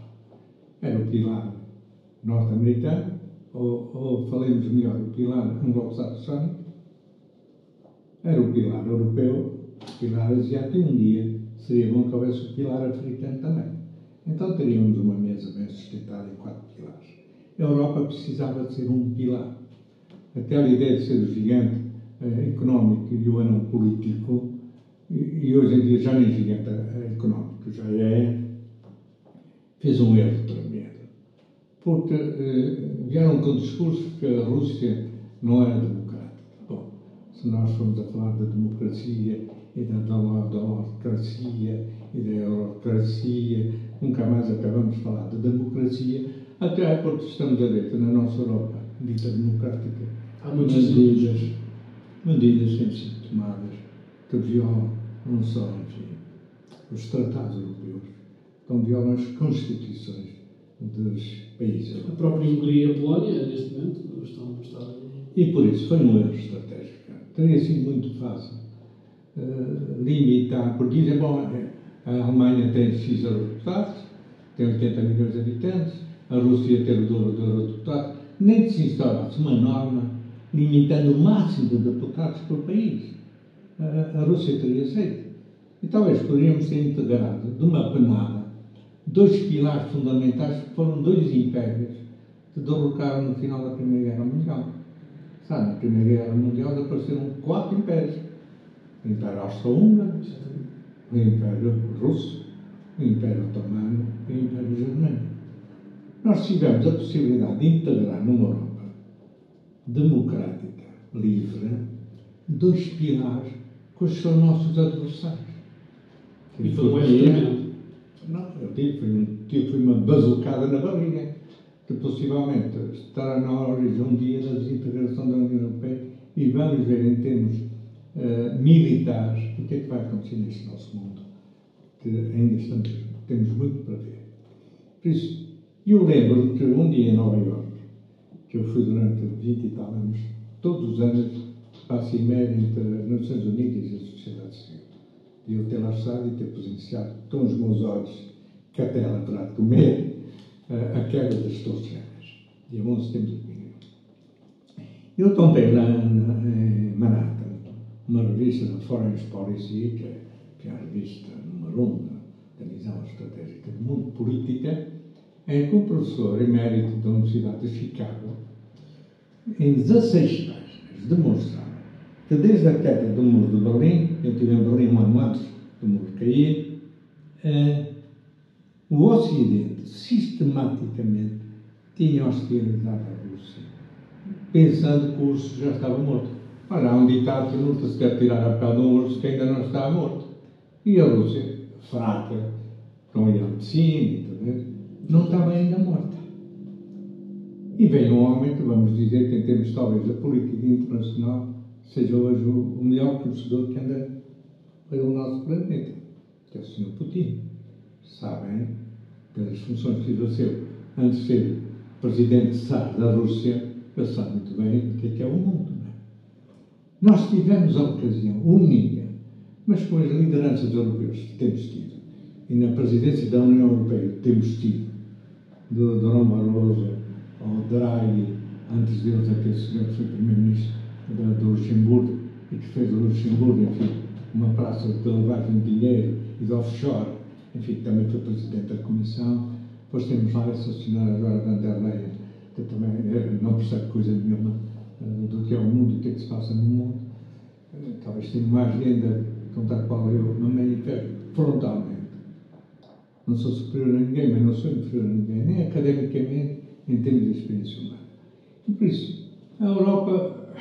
Era 0.82 0.98
o 0.98 1.06
pilar 1.08 1.54
norte-americano, 2.24 3.15
ou, 3.56 3.92
ou 3.94 4.28
falemos 4.28 4.68
melhor, 4.68 5.00
o 5.00 5.06
pilar 5.12 5.48
anglo-saxónico, 5.64 6.56
era 8.24 8.42
o 8.42 8.52
pilar 8.52 8.86
europeu, 8.86 9.60
o 9.82 10.00
pilar 10.00 10.32
asiático, 10.34 10.78
e 10.78 10.82
um 10.82 10.98
dia 10.98 11.40
seria 11.58 11.92
bom 11.92 12.04
que 12.04 12.16
houvesse 12.16 12.48
o 12.48 12.54
pilar 12.54 12.90
africano 12.90 13.40
também. 13.40 13.72
Então 14.28 14.58
teríamos 14.58 14.98
uma 14.98 15.14
mesa 15.14 15.58
bem 15.58 15.70
sustentada 15.70 16.28
em 16.28 16.36
quatro 16.36 16.64
pilares. 16.76 17.08
A 17.58 17.62
Europa 17.62 18.06
precisava 18.08 18.66
de 18.66 18.74
ser 18.74 18.90
um 18.90 19.12
pilar. 19.12 19.56
Aquela 20.36 20.68
ideia 20.68 20.98
de 20.98 21.06
ser 21.06 21.24
o 21.24 21.28
gigante 21.28 21.86
eh, 22.22 22.50
económico 22.54 23.14
e 23.14 23.30
o 23.30 23.40
anão 23.40 23.66
político, 23.66 24.50
e, 25.10 25.18
e, 25.18 25.56
hoje 25.56 25.76
em 25.76 25.82
dia 25.82 26.00
já 26.00 26.20
nem 26.20 26.34
gigante 26.34 26.68
eh, 26.68 27.12
económico, 27.14 27.72
já 27.72 27.86
é, 27.86 28.38
fez 29.80 30.02
um 30.02 30.18
erro 30.18 30.46
tremendo 30.46 30.75
porque 31.86 32.16
eh, 32.16 33.06
vieram 33.08 33.42
com 33.42 33.52
o 33.52 33.58
discurso 33.60 34.10
que 34.20 34.26
a 34.26 34.44
Rússia 34.44 35.06
não 35.44 35.62
era 35.62 35.80
democrática. 35.80 36.42
Bom, 36.68 36.90
se 37.32 37.48
nós 37.48 37.70
formos 37.78 38.00
a 38.00 38.04
falar 38.06 38.32
da 38.38 38.46
democracia 38.46 39.48
e 39.76 39.84
da 39.84 40.00
democracia 40.50 41.88
e 42.16 42.22
da 42.22 42.32
eurocracia, 42.32 43.72
nunca 44.02 44.26
mais 44.26 44.50
acabamos 44.50 44.96
de 44.96 45.02
falar 45.04 45.30
de 45.30 45.38
democracia, 45.38 46.28
até 46.60 46.96
porque 47.04 47.26
estamos 47.28 47.62
a 47.62 47.68
ver 47.68 47.94
na 47.94 48.12
nossa 48.12 48.42
Europa, 48.42 48.80
dita 49.02 49.30
democrática, 49.30 50.08
há 50.42 50.56
muitas 50.56 50.90
medidas, 50.90 51.52
medidas 52.26 52.80
têm 52.80 52.90
sido 52.90 53.30
tomadas 53.30 53.76
que 54.32 54.38
violam 54.38 54.90
não 55.24 55.44
só, 55.44 55.70
enfim, 55.70 56.06
os 56.92 57.12
tratados 57.12 57.58
europeus, 57.58 58.02
como 58.68 58.84
violam 58.84 59.14
as 59.14 59.26
constituições 59.38 60.34
dos 60.82 61.45
países. 61.58 62.06
A 62.08 62.12
própria 62.12 62.50
Hungria 62.50 62.86
e 62.86 62.92
a 62.92 62.94
Polónia, 62.96 63.46
neste 63.46 63.74
momento, 63.74 64.02
estão, 64.24 64.58
estão. 64.62 64.96
E 65.36 65.46
por 65.52 65.66
isso 65.66 65.88
foi 65.88 65.98
um 65.98 66.20
erro 66.20 66.34
estratégico. 66.34 66.96
Teria 67.36 67.60
sido 67.60 67.92
muito 67.92 68.18
fácil 68.20 68.58
uh, 69.38 70.04
limitar, 70.04 70.78
porque 70.78 71.02
dizem, 71.02 71.18
bom, 71.18 71.42
é, 71.54 72.10
a 72.10 72.24
Alemanha 72.24 72.72
tem 72.72 72.92
X 72.92 73.24
deputados, 73.24 74.04
tem 74.56 74.68
80 74.68 75.02
milhões 75.02 75.34
de 75.34 75.40
habitantes, 75.40 75.94
a 76.30 76.38
Rússia 76.38 76.86
tem 76.86 77.04
o 77.04 77.08
dobro 77.08 77.32
de 77.34 77.42
eurodeputados, 77.42 78.18
nem 78.40 78.64
que 78.64 78.70
se 78.72 78.88
instaurasse 78.88 79.40
uma 79.40 79.52
norma 79.52 80.12
limitando 80.54 81.12
o 81.12 81.20
máximo 81.20 81.70
de 81.70 81.78
deputados 81.78 82.42
por 82.42 82.60
país. 82.60 83.14
Uh, 83.80 84.18
a 84.18 84.24
Rússia 84.24 84.58
teria 84.60 84.84
aceito. 84.84 85.26
E 85.84 85.88
talvez 85.88 86.22
poderíamos 86.22 86.68
ter 86.68 86.92
integrado 86.92 87.52
de 87.52 87.64
uma 87.64 87.92
penada 87.92 88.45
dois 89.08 89.38
pilares 89.44 89.92
fundamentais 89.92 90.64
que 90.64 90.76
foram 90.76 91.02
dois 91.02 91.34
impérios 91.34 91.92
que 92.54 92.60
derrocaram 92.60 93.30
no 93.30 93.36
final 93.36 93.70
da 93.70 93.76
Primeira 93.76 94.12
Guerra 94.12 94.26
Mundial. 94.26 94.70
Sabe, 95.48 95.68
na 95.68 95.76
Primeira 95.76 96.24
Guerra 96.24 96.36
Mundial 96.36 96.84
apareceram 96.84 97.30
quatro 97.42 97.78
impérios. 97.78 98.16
O 99.04 99.10
Império 99.10 99.40
Austro-Húngaro, 99.40 100.20
o 101.12 101.18
Império 101.18 101.74
Russo, 102.02 102.46
o 102.98 103.04
Império 103.04 103.44
Otomano 103.44 104.06
e 104.28 104.34
o 104.34 104.40
Império 104.40 104.76
Germânico. 104.76 105.26
Nós 106.24 106.48
tivemos 106.48 106.88
a 106.88 106.92
possibilidade 106.92 107.60
de 107.60 107.68
integrar 107.68 108.26
numa 108.26 108.48
Europa 108.48 108.82
democrática, 109.86 110.86
livre, 111.14 111.78
dois 112.48 112.88
pilares 112.94 113.54
que 113.98 114.08
são 114.08 114.38
nossos 114.38 114.78
adversários. 114.80 115.46
E 116.60 116.70
foi 116.72 116.86
um 116.86 117.00
erro 117.00 117.65
eu 118.62 118.72
digo, 118.74 119.00
foi, 119.00 119.10
um, 119.10 119.72
foi 119.72 119.80
uma 119.84 119.96
bazucada 119.96 120.68
na 120.68 120.80
barriga, 120.80 121.36
que 121.88 121.94
possivelmente 121.96 122.78
estará 122.94 123.40
na 123.40 123.68
origem 123.68 124.02
um 124.02 124.16
dia 124.16 124.42
da 124.42 124.54
desintegração 124.54 125.30
da 125.30 125.36
União 125.36 125.62
Europeia 125.62 126.02
e 126.36 126.50
vamos 126.50 126.86
ver 126.88 127.06
em 127.06 127.16
termos 127.22 127.58
uh, 127.58 128.60
militares 128.60 129.44
o 129.60 129.64
que 129.64 129.76
é 129.76 129.80
que 129.82 129.88
vai 129.88 130.02
acontecer 130.02 130.36
neste 130.38 130.66
nosso 130.68 130.96
mundo, 130.96 131.22
que 132.02 132.10
ainda 132.10 132.56
estamos, 132.56 132.90
temos 133.28 133.50
muito 133.50 133.86
para 133.86 133.96
ver. 133.96 134.24
Por 135.02 135.10
isso, 135.10 135.46
eu 135.86 136.04
lembro 136.04 136.56
que 136.56 136.64
um 136.64 136.90
dia 136.90 137.12
em 137.12 137.16
Nova 137.16 137.38
Iorque, 137.38 137.66
que 138.50 138.58
eu 138.58 138.64
fui 138.64 138.84
durante 138.84 139.22
20 139.22 139.66
e 139.66 139.70
tal 139.70 139.92
anos, 139.92 140.20
todos 140.62 140.94
os 140.94 141.00
anos 141.00 141.46
em 142.14 142.24
média 142.24 142.56
entre 142.56 142.82
as 142.82 143.08
Nações 143.08 143.46
Unidas 143.46 143.92
e 143.92 143.96
a 143.96 144.00
sociedade 144.00 144.56
civil. 144.56 144.80
E 145.48 145.54
eu 145.54 145.66
ter 145.66 145.78
lá 145.78 145.92
estado 145.92 146.28
e 146.28 146.32
ter 146.32 146.46
presenciado 146.46 147.14
com 147.30 147.44
os 147.44 147.54
meus 147.54 147.82
olhos 147.82 148.35
que 148.76 148.82
até 148.82 149.00
ela 149.00 149.22
terá 149.22 149.46
de 149.46 149.56
comer 149.56 150.18
a, 150.70 151.00
a 151.00 151.04
queda 151.06 151.36
das 151.36 151.60
torres 151.60 151.86
gêmeas, 151.86 152.46
dia 152.70 152.84
11 152.84 153.00
de 153.00 153.08
setembro 153.08 153.28
de 153.28 153.36
2001. 153.38 153.66
Eu 155.18 155.36
comprei 155.36 155.72
lá 155.72 155.86
em 155.86 156.94
Manhattan 156.98 157.46
uma 158.08 158.22
revista 158.22 158.66
da 158.66 158.78
Foreign 158.80 159.18
Policy, 159.32 159.96
que 159.98 160.04
é, 160.04 160.68
é 160.68 160.72
a 160.72 160.78
revista 160.78 161.28
número 161.54 161.82
1 161.82 162.00
da 162.60 162.66
visão 162.66 163.04
estratégica 163.06 163.72
do 163.72 163.84
mundo 163.84 164.12
política, 164.12 164.88
em 165.48 165.70
que 165.70 165.76
o 165.76 165.82
professor 165.82 166.42
emérito 166.42 166.98
da 166.98 167.10
Universidade 167.10 167.68
de 167.68 167.80
Chicago, 167.80 168.36
em 169.60 169.74
16 169.74 170.32
páginas, 170.50 171.08
demonstrava 171.08 171.66
que 172.28 172.36
desde 172.36 172.68
a 172.68 172.80
queda 172.80 173.14
do 173.14 173.24
muro 173.24 173.56
de 173.56 173.64
Berlim, 173.64 174.18
eu 174.24 174.32
estive 174.32 174.54
em 174.54 174.64
Berlim 174.64 174.88
um 174.88 175.00
ano 175.00 175.20
antes 175.20 175.42
do 175.82 175.88
muro 175.88 176.12
cair, 176.18 176.82
eh, 177.44 177.95
o 178.90 179.04
Ocidente 179.04 179.88
sistematicamente 179.88 181.36
tinha 181.96 182.28
hostilizado 182.28 183.02
a 183.02 183.30
Rússia, 183.30 183.64
pensando 184.52 185.16
que 185.16 185.24
o 185.24 185.30
urso 185.30 185.60
já 185.60 185.72
estava 185.72 185.98
morto. 185.98 186.30
Ora, 186.70 186.92
há 186.92 186.96
um 186.96 187.08
ditado 187.08 187.52
que 187.52 187.58
nunca 187.58 187.88
se 187.88 187.98
deve 187.98 188.18
tirar 188.18 188.46
a 188.46 188.58
pele 188.58 188.74
de 188.74 188.82
um 188.82 188.96
urso 188.96 189.20
que 189.20 189.28
ainda 189.28 189.46
não 189.46 189.66
está 189.66 189.90
morto. 189.90 190.26
E 190.86 191.00
a 191.00 191.06
Rússia, 191.06 191.60
fraca, 191.90 192.52
com 193.14 193.30
Yeltsin, 193.30 194.26
não 195.10 195.26
estava 195.26 195.52
ainda 195.52 195.80
morta. 195.80 196.16
E 197.78 197.88
vem 197.88 198.12
um 198.12 198.24
homem 198.24 198.56
que 198.56 198.64
vamos 198.64 198.96
dizer 198.96 199.30
que, 199.30 199.36
em 199.38 199.46
termos 199.46 199.74
talvez 199.74 200.08
da 200.08 200.14
política 200.14 200.66
internacional, 200.66 201.50
seja 201.84 202.16
hoje 202.16 202.44
o 202.44 202.80
melhor 202.82 203.22
conhecedor 203.22 203.68
que 203.70 203.80
anda 203.80 204.24
pelo 204.90 205.14
nosso 205.14 205.44
planeta, 205.46 205.92
que 206.52 206.58
é 206.58 206.62
o 206.62 206.64
Sr. 206.64 206.92
Putin. 206.98 207.42
Sabem, 208.06 208.68
pelas 209.34 209.60
funções 209.60 210.06
que 210.06 210.12
exerceu 210.12 210.64
antes 210.98 211.20
de 211.20 211.26
ser 211.26 211.58
presidente 212.02 212.56
SAR 212.56 212.98
da 212.98 213.14
Rússia, 213.14 213.72
ele 213.98 214.08
sabe 214.08 214.32
muito 214.32 214.56
bem 214.56 214.92
o 214.92 214.94
que 215.00 215.08
é, 215.08 215.10
que 215.10 215.24
é 215.24 215.26
o 215.26 215.34
mundo. 215.34 215.72
É? 215.86 215.92
Nós 217.02 217.30
tivemos 217.30 217.76
a 217.76 217.84
ocasião 217.84 218.42
única, 218.46 219.04
mas 219.66 219.86
com 219.88 219.98
as 219.98 220.12
lideranças 220.12 220.74
europeias 220.74 221.18
que 221.18 221.38
temos 221.38 221.62
tido, 221.62 221.96
e 222.50 222.56
na 222.56 222.74
presidência 222.74 223.30
da 223.30 223.40
União 223.40 223.68
Europeia 223.70 224.10
que 224.10 224.20
temos 224.20 224.60
tido, 224.60 224.86
do 225.72 226.00
Durão 226.00 226.26
Barroso 226.26 226.90
ao 227.42 227.62
Draghi, 227.70 228.36
antes 228.72 229.02
deles 229.02 229.30
aquele 229.30 229.56
senhor 229.56 229.86
que 229.86 229.94
foi 229.96 230.06
primeiro-ministro 230.06 230.74
do 231.10 231.50
Luxemburgo 231.50 232.20
e 232.52 232.56
que 232.56 232.68
fez 232.68 232.92
o 232.92 232.96
Luxemburgo, 232.96 233.64
enfim, 233.64 233.92
uma 234.34 234.50
praça 234.50 234.88
de 234.88 235.08
lavagem 235.08 235.60
de 235.60 235.72
dinheiro 235.72 236.18
e 236.42 236.46
de 236.46 236.54
offshore, 236.54 237.15
enfim, 237.56 237.76
também 237.84 238.06
foi 238.06 238.20
presidente 238.20 238.74
da 238.74 238.84
Comissão. 238.84 239.50
Depois 239.86 240.06
temos 240.06 240.34
lá 240.34 240.48
essa 240.50 240.74
senhora 240.74 241.16
agora 241.16 241.40
van 241.40 241.58
que 242.56 242.62
também 242.64 242.90
eh, 242.90 243.38
não 243.42 243.56
percebe 243.56 243.88
coisa 243.88 244.12
nenhuma 244.12 244.52
eh, 245.02 245.28
do 245.30 245.44
que 245.44 245.54
é 245.54 245.58
o 245.58 245.64
mundo 245.64 245.94
e 245.94 245.98
o 245.98 246.00
que 246.00 246.10
é 246.10 246.12
que 246.12 246.22
se 246.22 246.28
passa 246.28 246.54
no 246.54 246.64
mundo. 246.64 246.96
Eh, 247.74 247.94
talvez 248.04 248.32
tenha 248.32 248.48
mais 248.48 248.76
agenda 248.76 249.26
contra 249.54 249.78
a 249.78 249.84
qual 249.84 250.10
eu 250.10 250.34
me 250.36 250.54
manifesto 250.54 251.10
frontalmente. 251.34 251.96
Não 253.28 253.36
sou 253.36 253.52
superior 253.52 253.96
a 253.96 254.00
ninguém, 254.00 254.32
mas 254.32 254.42
não 254.44 254.54
sou 254.54 254.72
inferior 254.72 255.06
a 255.06 255.10
ninguém, 255.10 255.46
nem 255.46 255.68
academicamente, 255.68 256.60
nem 256.88 256.98
em 256.98 257.02
termos 257.02 257.24
de 257.24 257.40
experiência 257.40 257.82
humana. 257.82 258.00
E 258.68 258.72
por 258.72 258.88
isso, 258.88 259.32
a 259.60 259.66
Europa 259.66 260.56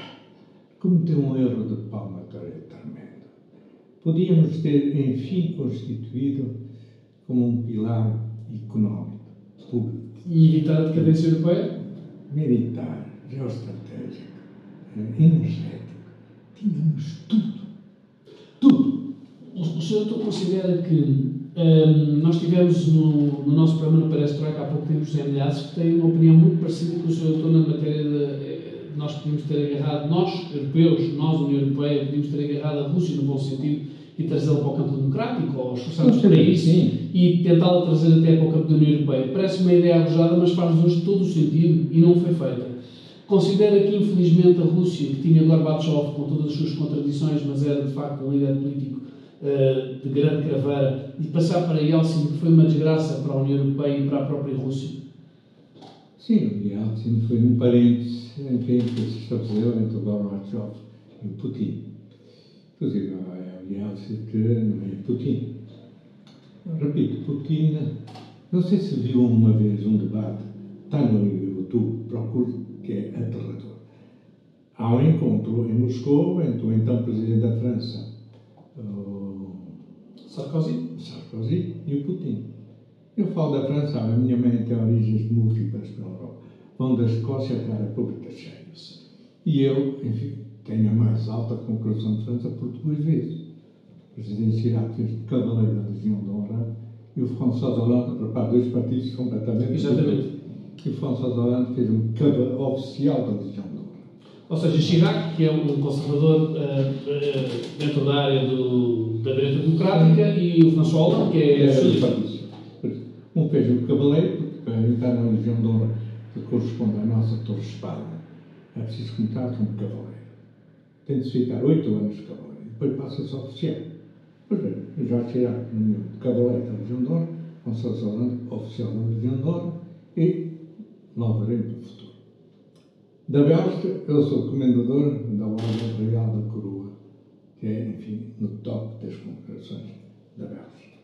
cometeu 0.81 1.19
um 1.19 1.37
erro 1.37 1.65
de 1.65 1.83
palmataria 1.89 2.67
tremendo. 2.69 3.25
Podíamos 4.03 4.59
ter, 4.59 4.97
enfim, 4.97 5.55
constituído 5.57 6.64
como 7.27 7.49
um 7.49 7.63
pilar 7.63 8.19
económico, 8.55 9.21
público. 9.71 10.05
E 10.27 10.57
evitar 10.57 10.79
a 10.79 10.89
decadência 10.89 11.29
europeia? 11.29 11.81
Militar, 12.33 13.07
geoestratégico, 13.31 14.33
eh, 14.97 15.23
energético. 15.23 15.85
Tínhamos 16.55 17.19
tudo. 17.29 17.55
Tudo. 18.61 19.15
O 19.55 19.81
senhor 19.81 20.09
considera 20.09 20.79
que 20.83 21.35
um, 21.57 22.17
nós 22.17 22.41
tivemos 22.41 22.89
no, 22.89 23.45
no, 23.45 23.53
nosso 23.53 23.79
programa 23.79 24.07
no 24.07 24.11
Perestroika 24.11 24.63
há 24.63 24.67
pouco 24.67 24.87
tempo 24.89 25.05
José 25.05 25.25
Milhazes 25.25 25.67
que 25.67 25.81
tem 25.81 25.95
uma 25.95 26.09
opinião 26.09 26.35
muito 26.35 26.61
parecida 26.61 26.99
com 26.99 27.09
o 27.09 27.13
senhor 27.13 27.35
doutor 27.35 27.53
na 27.53 27.59
matéria 27.61 28.03
de 28.03 28.25
eh, 28.25 28.91
nós 28.97 29.13
podíamos 29.19 29.43
ter 29.45 29.77
agarrado, 29.77 30.09
nós, 30.09 30.53
europeus, 30.53 31.15
nós, 31.15 31.41
União 31.41 31.61
Europeia, 31.61 32.07
podíamos 32.07 32.29
ter 32.29 32.59
agarrado 32.59 32.79
a 32.79 32.89
Rússia 32.89 33.17
no 33.17 33.23
bom 33.23 33.39
sentido 33.39 33.89
e 34.17 34.25
trazê-la 34.25 34.59
para 34.59 34.69
o 34.69 34.77
campo 34.77 34.97
democrático, 34.97 35.59
ou 35.59 35.75
esforçarmos 35.75 36.19
para 36.19 36.41
isso, 36.41 36.67
sim. 36.67 37.11
e 37.13 37.39
tentá-la 37.43 37.87
trazer 37.87 38.19
até 38.19 38.37
para 38.37 38.49
o 38.49 38.53
campo 38.53 38.69
da 38.69 38.77
União 38.77 38.93
Europeia. 38.93 39.29
Parece 39.33 39.63
uma 39.63 39.73
ideia 39.73 39.97
arrojada, 39.97 40.37
mas 40.37 40.53
faz 40.53 40.85
hoje 40.85 41.01
todo 41.01 41.23
o 41.23 41.27
sentido 41.27 41.89
e 41.93 42.01
não 42.01 42.15
foi 42.15 42.33
feita. 42.33 42.75
Considera 43.27 43.81
que, 43.81 43.97
infelizmente, 43.97 44.61
a 44.61 44.65
Rússia, 44.65 45.09
que 45.09 45.23
tinha 45.23 45.43
Gorbachev 45.43 46.13
com 46.15 46.25
todas 46.25 46.47
as 46.47 46.53
suas 46.53 46.73
contradições, 46.75 47.43
mas 47.45 47.67
era 47.67 47.83
de 47.83 47.93
facto 47.93 48.25
um 48.25 48.33
líder 48.33 48.55
político 48.55 49.01
uh, 49.43 50.07
de 50.07 50.09
grande 50.11 50.49
craveira, 50.49 51.15
e 51.19 51.25
passar 51.29 51.67
para 51.67 51.81
Yeltsin, 51.81 52.27
que 52.29 52.39
foi 52.39 52.51
uma 52.51 52.65
desgraça 52.65 53.23
para 53.23 53.33
a 53.33 53.43
União 53.43 53.59
Europeia 53.59 53.99
e 53.99 54.09
para 54.09 54.23
a 54.23 54.27
própria 54.27 54.55
Rússia? 54.55 54.91
Sim, 56.19 56.61
o 56.63 56.67
Yeltsin 56.69 57.23
foi 57.27 57.39
um 57.39 57.57
parênteses, 57.57 58.31
enfim, 58.39 58.79
que 58.79 59.01
se 59.01 59.19
estabeleceu 59.21 59.81
entre 59.81 59.97
o 59.97 60.01
Gorbachev 60.01 60.73
e 61.25 61.27
o 61.27 61.31
Putin. 61.33 61.83
Inclusive, 62.77 63.15
é 63.73 64.65
não 64.65 64.83
é 64.83 64.97
Putin. 65.05 65.55
Repito, 66.79 67.25
Putin, 67.25 67.79
não 68.51 68.61
sei 68.63 68.79
se 68.79 68.97
viu 68.97 69.25
uma 69.25 69.53
vez 69.53 69.85
um 69.87 69.97
debate, 69.97 70.43
está 70.85 71.03
no 71.03 71.27
YouTube, 71.27 72.05
procure, 72.09 72.53
que 72.83 72.93
é 72.93 73.09
aterrador. 73.11 73.75
Há 74.77 74.95
um 74.95 75.09
encontro 75.09 75.69
em 75.69 75.75
Moscou 75.75 76.43
entre 76.43 76.67
o 76.67 76.73
então 76.73 77.03
Presidente 77.03 77.41
da 77.41 77.57
França, 77.59 78.15
Sarkozy. 80.27 80.97
Sarkozy 80.99 81.77
e 81.87 81.95
o 81.95 82.05
Putin. 82.05 82.47
Eu 83.17 83.29
falo 83.29 83.53
da 83.53 83.67
França, 83.67 84.01
a 84.01 84.17
minha 84.17 84.37
mãe 84.37 84.65
tem 84.65 84.77
origens 84.77 85.31
múltiplas 85.31 85.97
na 85.97 86.07
Europa. 86.07 86.41
Vão 86.77 86.97
da 86.97 87.05
Escócia 87.05 87.57
até 87.57 87.71
a 87.71 87.77
República 87.77 88.31
Cheia. 88.33 88.65
E 89.47 89.63
eu, 89.63 90.05
enfim, 90.05 90.39
tenho 90.65 90.91
a 90.91 90.95
mais 90.95 91.29
alta 91.29 91.55
conclusão 91.55 92.17
de 92.17 92.25
França 92.25 92.49
por 92.49 92.69
duas 92.69 92.99
vezes. 92.99 93.44
O 94.15 94.21
presidente 94.21 94.63
Chirac 94.63 94.95
fez 94.95 95.11
cavaleiro 95.29 95.75
da 95.75 95.89
Legião 95.89 96.21
de 96.21 96.31
Honra 96.31 96.77
e 97.17 97.23
o 97.23 97.27
François 97.27 97.77
Hollande, 97.77 98.17
prepara 98.17 98.53
dois 98.53 98.69
partidos 98.69 99.13
completamente 99.17 99.73
Exatamente. 99.73 100.29
E 100.87 100.89
o 100.89 100.93
François 100.95 101.35
Hollande 101.35 101.75
fez 101.75 101.91
um 101.91 102.13
cavaleiro 102.13 102.61
oficial 102.63 103.23
da 103.23 103.43
Legião 103.43 103.65
de 103.65 103.79
Honra. 103.79 103.85
Ou 104.51 104.57
seja, 104.57 104.81
Chirac, 104.81 105.35
que 105.35 105.45
é 105.47 105.51
um 105.51 105.81
conservador 105.81 106.53
uh, 106.53 106.55
uh, 106.55 107.77
dentro 107.77 108.05
da 108.05 108.15
área 108.15 108.47
do, 108.47 109.19
da 109.19 109.33
direita 109.33 109.63
democrática, 109.63 110.29
e 110.29 110.63
o 110.63 110.73
François 110.73 111.13
Hollande, 111.13 111.33
que 111.33 111.43
é, 111.43 111.67
é. 111.67 111.71
Um 113.35 113.49
fez 113.49 113.69
um 113.69 113.85
cavaleiro, 113.85 114.37
porque 114.37 114.61
para 114.65 114.81
entrar 114.81 115.15
na 115.15 115.31
Legião 115.33 115.57
de 115.57 115.67
Honra, 115.67 115.89
que 116.33 116.41
corresponde 116.43 116.99
à 116.99 117.05
nossa 117.05 117.37
Torre 117.45 117.63
Espada, 117.63 118.05
é 118.77 118.81
preciso 118.81 119.17
começar 119.17 119.57
como 119.57 119.71
cavaleiro. 119.71 120.15
Tem 121.05 121.19
de 121.19 121.25
se 121.25 121.31
ficar 121.33 121.65
oito 121.65 121.89
anos 121.89 122.15
de 122.15 122.23
cavaleiro, 122.23 122.65
depois 122.65 122.97
passa-se 122.97 123.35
a 123.35 123.39
oficial. 123.39 123.94
Já 125.09 125.19
da 125.19 126.41
Legião 126.41 127.03
de 127.03 127.27
François 127.65 128.03
Hollande, 128.03 128.37
oficial 128.51 128.93
de 129.21 129.29
Honra, 129.29 129.73
e 130.17 130.47
lá 131.17 131.39
veremos 131.39 131.73
o 131.73 131.81
futuro. 131.81 132.13
Da 133.29 133.43
Bélgica, 133.43 133.89
eu 134.07 134.23
sou 134.23 134.51
comendador 134.51 135.19
da 135.31 135.47
Ordem 135.47 136.11
Real 136.11 136.27
da 136.27 136.53
Coroa, 136.53 136.93
que 137.59 137.67
é, 137.67 137.89
enfim, 137.89 138.21
no 138.41 138.49
top 138.63 139.05
das 139.05 139.15
congregações 139.17 139.95
da 140.37 140.47
Bélgica. 140.47 140.99